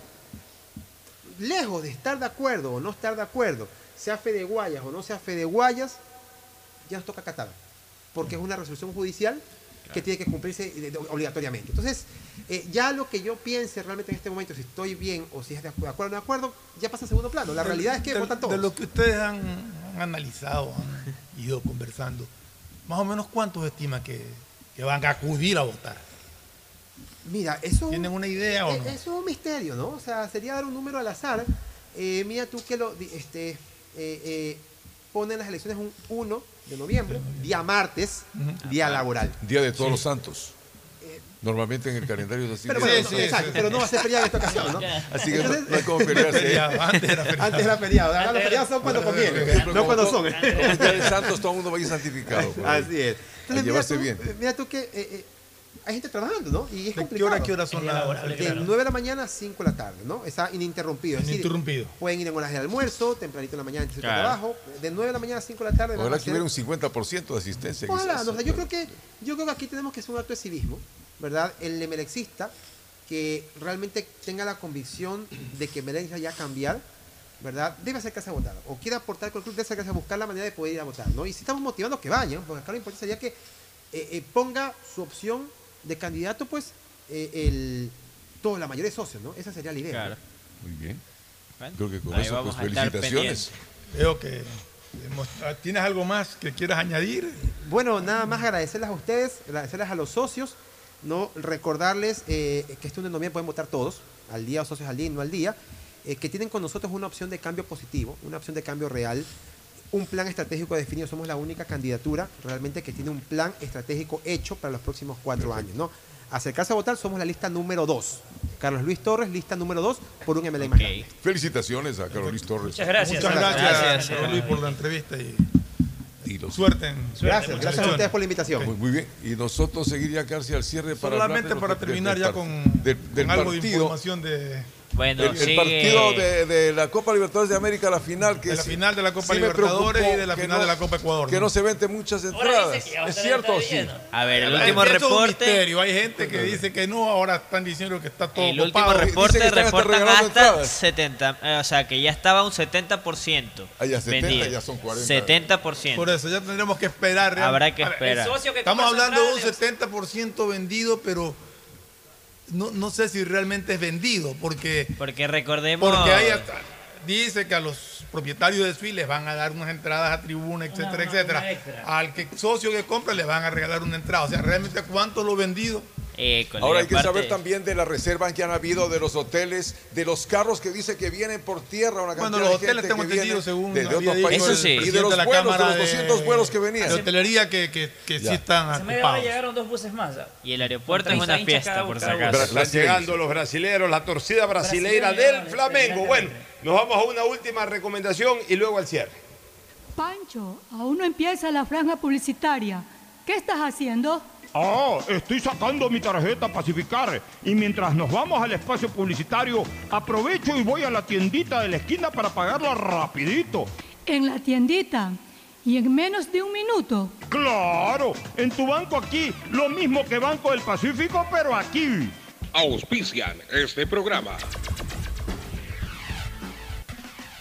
[1.40, 3.68] Lejos de estar de acuerdo o no estar de acuerdo,
[3.98, 5.98] sea Fede Guayas o no sea Fede Guayas,
[6.90, 7.50] ya nos toca acatar.
[8.14, 9.42] Porque es una resolución judicial
[9.94, 11.72] que tiene que cumplirse de- obligatoriamente.
[11.72, 12.06] Entonces,
[12.50, 15.56] eh, ya lo que yo piense realmente en este momento, si estoy bien o si
[15.56, 17.54] es de acu- de acuerdo o no de acuerdo, ya pasa a segundo plano.
[17.54, 18.54] La realidad es que de, votan todos.
[18.54, 19.42] De lo que ustedes han,
[19.96, 22.26] han analizado, han ido conversando,
[22.88, 24.22] más o menos cuántos estiman que,
[24.76, 25.98] que van a acudir a votar.
[27.32, 27.90] Mira, eso.
[27.90, 28.86] ¿Tienen una idea o eh, no?
[28.86, 29.90] Eso es un misterio, ¿no?
[29.90, 31.46] O sea, sería dar un número al azar.
[31.96, 32.94] Eh, mira tú que lo.
[33.00, 33.58] Este, eh,
[33.98, 34.58] eh,
[35.14, 38.23] ponen las elecciones un 1 de noviembre, día martes,
[38.69, 39.31] día laboral.
[39.44, 40.53] Día de todos los santos.
[41.41, 42.69] Normalmente en el calendario es así.
[42.69, 44.80] Pero bueno, no, exacto, pero no va a ser feriado en esta ocasión, ¿no?
[45.11, 46.40] Así que no- Entonces- no hay como pelearse.
[46.40, 47.44] Feriado, antes era feriado.
[47.44, 48.14] Antes era feriado.
[48.18, 50.23] Ahora los feriados son cuando conviene, no cuando son.
[50.23, 52.53] De Santos, todo el mundo va a ir santificado.
[52.65, 53.18] Así es.
[53.18, 54.35] A Entonces, llevarse mira tú, bien.
[54.40, 55.26] mira tú que eh, eh,
[55.86, 56.68] hay gente trabajando, ¿no?
[56.72, 57.28] Y es ¿De qué complicado.
[57.28, 59.76] hora a qué hora son las De 9 de la mañana a 5 de la
[59.76, 60.24] tarde, ¿no?
[60.26, 61.18] Está ininterrumpido.
[61.20, 61.86] Es decir, Ininterrumpido.
[62.00, 64.22] pueden ir en horas de almuerzo, tempranito en la mañana, antes de Claro.
[64.22, 64.56] trabajo.
[64.82, 65.96] De 9 de la mañana a 5 de la tarde.
[65.98, 67.88] Ojalá que hubiera un 50% de asistencia.
[67.92, 68.88] Ojalá, no, o sea, yo creo que
[69.22, 70.80] yo creo que aquí tenemos que hacer un acto de civismo,
[71.20, 71.52] ¿verdad?
[71.60, 72.50] El emelexista
[73.10, 75.28] que realmente tenga la convicción
[75.60, 76.80] de que merece ya cambiar,
[77.42, 77.76] ¿verdad?
[77.84, 78.56] Debe acercarse a votar.
[78.68, 80.80] O quiere aportar con el club, debe acercarse a buscar la manera de poder ir
[80.80, 81.26] a votar, ¿no?
[81.26, 84.74] Y si estamos motivando que vayan, porque acá lo importante sería que eh, eh, ponga
[84.96, 85.48] su opción
[85.84, 86.72] de candidato, pues,
[87.10, 87.92] eh, el,
[88.42, 89.34] todo, la mayoría de socios, ¿no?
[89.36, 89.92] Esa sería la idea.
[89.92, 90.16] Claro.
[90.62, 91.00] Muy bien.
[91.60, 93.52] Bueno, Creo que con ahí eso, pues vamos a estar felicitaciones.
[93.96, 94.42] Veo que
[95.44, 97.32] ah, ¿Tienes algo más que quieras añadir?
[97.70, 100.56] Bueno, nada más agradecerles a ustedes, agradecerles a los socios,
[101.04, 104.02] no recordarles eh, que este 1 de noviembre pueden votar todos,
[104.32, 105.56] al día o socios al día y no al día,
[106.06, 109.24] eh, que tienen con nosotros una opción de cambio positivo, una opción de cambio real,
[109.94, 111.07] un plan estratégico definido.
[111.07, 115.53] Somos la única candidatura realmente que tiene un plan estratégico hecho para los próximos cuatro
[115.53, 115.76] años.
[115.76, 115.90] ¿no?
[116.32, 118.20] Acercarse a votar, somos la lista número dos.
[118.60, 121.06] Carlos Luis Torres, lista número 2 por un más grande.
[121.22, 122.65] Felicitaciones a Carlos Luis Torres.
[122.68, 123.24] Muchas gracias.
[123.24, 124.10] Muchas gracias, Gracias.
[124.10, 125.18] Carlos Luis, por la entrevista
[126.26, 128.65] y los- suerte en Gracias, gracias a ustedes por la invitación.
[128.65, 129.07] Muy, muy bien.
[129.24, 133.28] Y nosotros seguir ya casi al cierre para Solamente para terminar ya con, del, del
[133.28, 134.64] con algo de información de,
[134.94, 138.56] Bueno, el, el partido de, de la Copa Libertadores de América, la final que de
[138.57, 140.78] la sí- final de la Copa sí Libertadores y de la final no- de la
[140.78, 141.30] Copa Ecuador.
[141.30, 142.76] Que no se venden muchas entradas.
[143.07, 143.88] ¿Es cierto o sí?
[144.11, 145.45] A ver, el Eso último es un reporte.
[145.45, 145.82] misterio.
[145.82, 148.99] Hay gente que dice que no, ahora están diciendo que está todo El último copado.
[148.99, 150.68] reporte hasta reportan hasta entradas.
[150.70, 154.45] 70, eh, o sea que ya estaba un 70% Ah, ya 70, vendido.
[154.52, 155.07] ya son 40.
[155.61, 155.95] 70%.
[155.95, 157.40] Por eso ya tendremos que esperar.
[157.40, 158.28] Habrá que ver, esperar.
[158.28, 159.57] El socio que Estamos hablando de un entrada,
[159.91, 161.34] 70% vendido, pero
[162.52, 165.90] no, no sé si realmente es vendido, porque, Porque recordemos.
[165.95, 166.61] porque hay hasta-
[167.07, 170.66] dice que a los propietarios de desfiles les van a dar unas entradas a tribuna,
[170.66, 171.40] etcétera, una- etcétera.
[171.84, 171.98] una.
[171.98, 174.26] Al que socio que compra le van a regalar una entrada.
[174.26, 175.82] O sea, realmente cuánto lo vendido.
[176.16, 179.74] eh, Ahora hay que saber también de las reservas que han habido de los hoteles,
[179.94, 182.76] de los carros que dice que vienen por tierra, una cantidad Bueno, los de hoteles
[182.84, 184.70] gente tengo entendido, según desde había otros dicho países Eso sí.
[184.74, 186.88] y de los de la vuelos, de Cámara los 200 vuelos que venían.
[186.90, 189.24] de hotelería que, que, que sí están hora ocupados.
[189.24, 190.16] llegaron dos buses más.
[190.20, 190.28] ¿ah?
[190.44, 192.44] Y el aeropuerto es una 30 hinchas fiesta, por si acaso.
[192.44, 196.06] Están llegando los brasileros, la torcida brasileira Brasileño, del Flamengo.
[196.06, 196.30] Bueno,
[196.62, 197.93] nos vamos a una última recomendación
[198.49, 199.11] y luego al cierre.
[199.95, 202.84] Pancho, aún no empieza la franja publicitaria.
[203.26, 204.22] ¿Qué estás haciendo?
[204.56, 210.64] Ah, estoy sacando mi tarjeta Pacificar y mientras nos vamos al espacio publicitario, aprovecho y
[210.64, 213.65] voy a la tiendita de la esquina para pagarla rapidito.
[214.06, 215.11] En la tiendita.
[215.65, 217.10] Y en menos de un minuto.
[217.30, 222.10] Claro, en tu banco aquí, lo mismo que Banco del Pacífico, pero aquí.
[222.52, 224.38] Auspician este programa.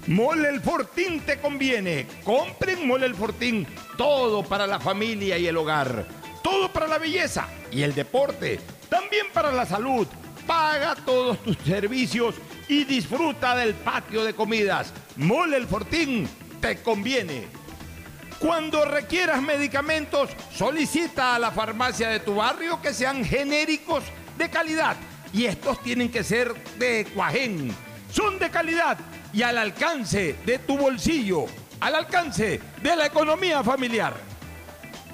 [0.06, 2.06] Mole el Fortín te conviene.
[2.22, 3.66] Compren Mole el Fortín.
[3.96, 6.04] Todo para la familia y el hogar.
[6.42, 8.60] Todo para la belleza y el deporte.
[8.90, 10.06] También para la salud.
[10.46, 12.34] Paga todos tus servicios
[12.68, 14.92] y disfruta del patio de comidas.
[15.16, 16.28] Mole el Fortín
[16.60, 17.48] te conviene.
[18.38, 24.04] Cuando requieras medicamentos, solicita a la farmacia de tu barrio que sean genéricos
[24.36, 24.98] de calidad.
[25.34, 27.74] Y estos tienen que ser de Cuajén.
[28.10, 28.96] Son de calidad
[29.32, 31.46] y al alcance de tu bolsillo,
[31.80, 34.14] al alcance de la economía familiar.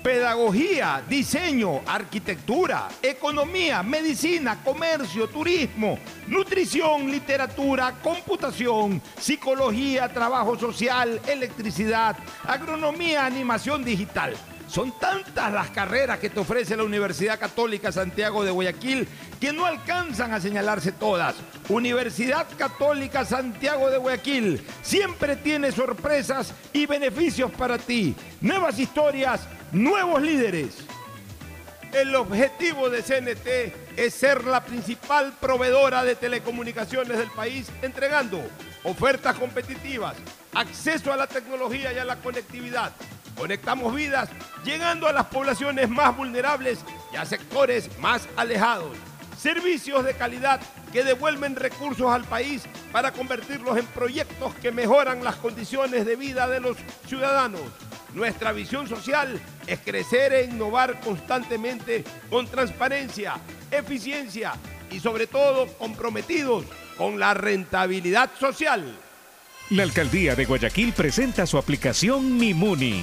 [0.03, 13.25] Pedagogía, diseño, arquitectura, economía, medicina, comercio, turismo, nutrición, literatura, computación, psicología, trabajo social, electricidad, agronomía,
[13.25, 14.37] animación digital.
[14.71, 19.09] Son tantas las carreras que te ofrece la Universidad Católica Santiago de Guayaquil
[19.41, 21.35] que no alcanzan a señalarse todas.
[21.69, 28.15] Universidad Católica Santiago de Guayaquil siempre tiene sorpresas y beneficios para ti.
[28.41, 29.41] Nuevas historias,
[29.73, 30.77] nuevos líderes.
[31.93, 38.41] El objetivo de CNT es ser la principal proveedora de telecomunicaciones del país, entregando
[38.85, 40.15] ofertas competitivas,
[40.55, 42.93] acceso a la tecnología y a la conectividad.
[43.41, 44.29] Conectamos vidas,
[44.67, 48.95] llegando a las poblaciones más vulnerables y a sectores más alejados.
[49.39, 50.61] Servicios de calidad
[50.93, 56.49] que devuelven recursos al país para convertirlos en proyectos que mejoran las condiciones de vida
[56.49, 57.63] de los ciudadanos.
[58.13, 63.37] Nuestra visión social es crecer e innovar constantemente con transparencia,
[63.71, 64.53] eficiencia
[64.91, 66.67] y sobre todo comprometidos
[66.99, 68.95] con la rentabilidad social.
[69.71, 73.03] La alcaldía de Guayaquil presenta su aplicación Mimuni.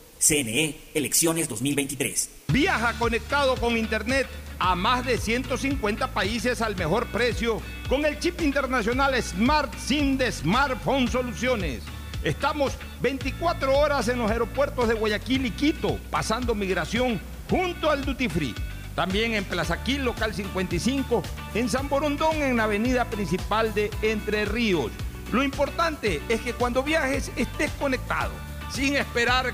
[0.21, 2.29] CNE, elecciones 2023.
[2.49, 4.27] Viaja conectado con Internet
[4.59, 7.59] a más de 150 países al mejor precio
[7.89, 11.81] con el chip internacional Smart SIM de Smartphone Soluciones.
[12.23, 17.19] Estamos 24 horas en los aeropuertos de Guayaquil y Quito, pasando migración
[17.49, 18.55] junto al Duty Free.
[18.93, 21.23] También en Plaza Quil, local 55,
[21.55, 24.91] en San Borondón, en la avenida principal de Entre Ríos.
[25.31, 28.31] Lo importante es que cuando viajes estés conectado,
[28.71, 29.53] sin esperar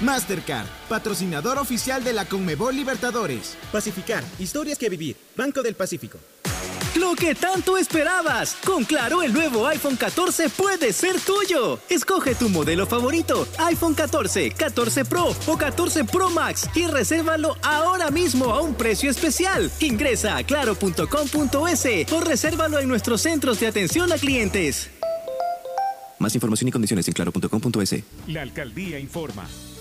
[0.00, 3.56] Mastercard, patrocinador oficial de la Conmebol Libertadores.
[3.72, 5.16] Pacificar, historias que vivir.
[5.36, 6.18] Banco del Pacífico.
[6.96, 8.56] Lo que tanto esperabas.
[8.64, 11.78] Con Claro, el nuevo iPhone 14 puede ser tuyo.
[11.88, 18.10] Escoge tu modelo favorito, iPhone 14, 14 Pro o 14 Pro Max y resérvalo ahora
[18.10, 19.70] mismo a un precio especial.
[19.80, 24.90] Ingresa a claro.com.es o resérvalo en nuestros centros de atención a clientes.
[26.18, 28.02] Más información y condiciones en claro.com.es.
[28.26, 29.46] La alcaldía informa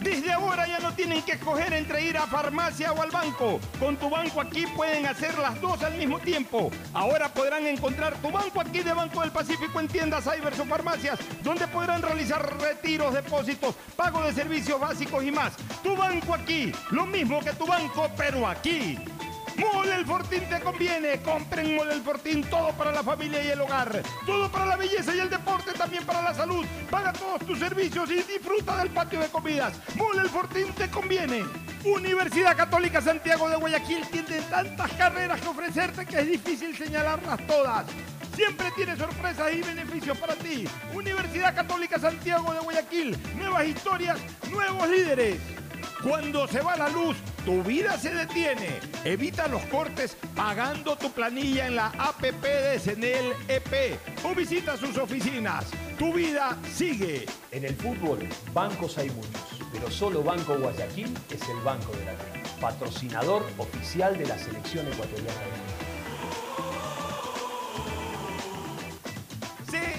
[0.00, 3.60] Desde ahora ya no tienen que escoger entre ir a farmacia o al banco.
[3.78, 6.70] Con tu banco aquí pueden hacer las dos al mismo tiempo.
[6.94, 11.18] Ahora podrán encontrar tu banco aquí de Banco del Pacífico en tiendas, cybers o farmacias,
[11.42, 15.52] donde podrán realizar retiros, depósitos, pago de servicios básicos y más.
[15.82, 18.98] Tu banco aquí, lo mismo que tu banco, pero aquí.
[19.60, 21.20] Mole el Fortín te conviene.
[21.20, 24.02] Compren Mole el Fortín, todo para la familia y el hogar.
[24.24, 26.64] Todo para la belleza y el deporte, también para la salud.
[26.90, 29.74] Paga todos tus servicios y disfruta del patio de comidas.
[29.96, 31.44] Mole el Fortín te conviene.
[31.84, 37.86] Universidad Católica Santiago de Guayaquil tiene tantas carreras que ofrecerte que es difícil señalarlas todas.
[38.34, 40.66] Siempre tiene sorpresas y beneficios para ti.
[40.94, 43.18] Universidad Católica Santiago de Guayaquil.
[43.36, 44.18] Nuevas historias,
[44.50, 45.38] nuevos líderes.
[46.02, 48.80] Cuando se va la luz, tu vida se detiene.
[49.04, 54.96] Evita los cortes pagando tu planilla en la APP de Senel EP o visita sus
[54.96, 55.66] oficinas.
[55.98, 57.26] Tu vida sigue.
[57.50, 62.14] En el fútbol, bancos hay muchos, pero solo Banco Guayaquil es el banco de la
[62.14, 65.79] tierra, patrocinador oficial de la selección ecuatoriana de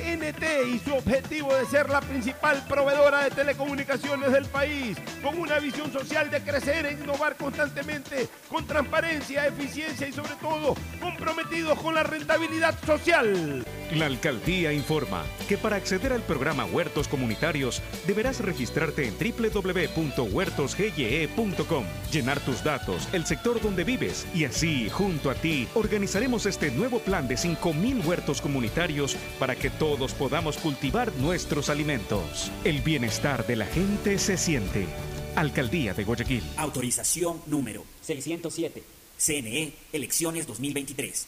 [0.01, 5.59] CNT y su objetivo de ser la principal proveedora de telecomunicaciones del país, con una
[5.59, 11.93] visión social de crecer e innovar constantemente, con transparencia, eficiencia y sobre todo comprometidos con
[11.93, 13.63] la rentabilidad social.
[13.91, 22.39] La alcaldía informa que para acceder al programa Huertos Comunitarios deberás registrarte en www.huertosgye.com, llenar
[22.39, 27.27] tus datos, el sector donde vives y así, junto a ti, organizaremos este nuevo plan
[27.27, 32.51] de 5.000 huertos comunitarios para que todos podamos cultivar nuestros alimentos.
[32.63, 34.87] El bienestar de la gente se siente.
[35.35, 36.43] Alcaldía de Guayaquil.
[36.57, 38.83] Autorización número 607.
[39.17, 41.27] CNE, elecciones 2023.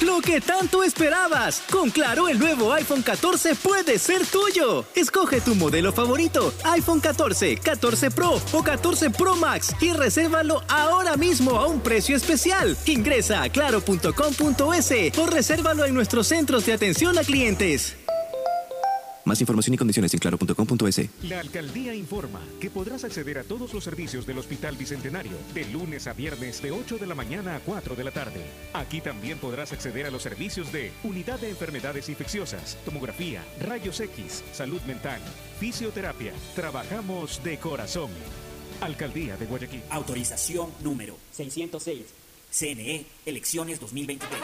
[0.00, 1.62] Lo que tanto esperabas.
[1.70, 4.84] Con Claro, el nuevo iPhone 14 puede ser tuyo.
[4.94, 11.16] Escoge tu modelo favorito, iPhone 14, 14 Pro o 14 Pro Max y resérvalo ahora
[11.16, 12.76] mismo a un precio especial.
[12.86, 17.96] Ingresa a claro.com.es o resérvalo en nuestros centros de atención a clientes.
[19.28, 21.10] Más información y condiciones en claro.com.es.
[21.24, 26.06] La alcaldía informa que podrás acceder a todos los servicios del Hospital Bicentenario de lunes
[26.06, 28.40] a viernes de 8 de la mañana a 4 de la tarde.
[28.72, 34.42] Aquí también podrás acceder a los servicios de Unidad de Enfermedades Infecciosas, Tomografía, Rayos X,
[34.54, 35.20] Salud Mental,
[35.60, 36.32] Fisioterapia.
[36.54, 38.10] Trabajamos de corazón.
[38.80, 39.82] Alcaldía de Guayaquil.
[39.90, 42.00] Autorización número 606.
[42.50, 44.40] CNE, elecciones 2023.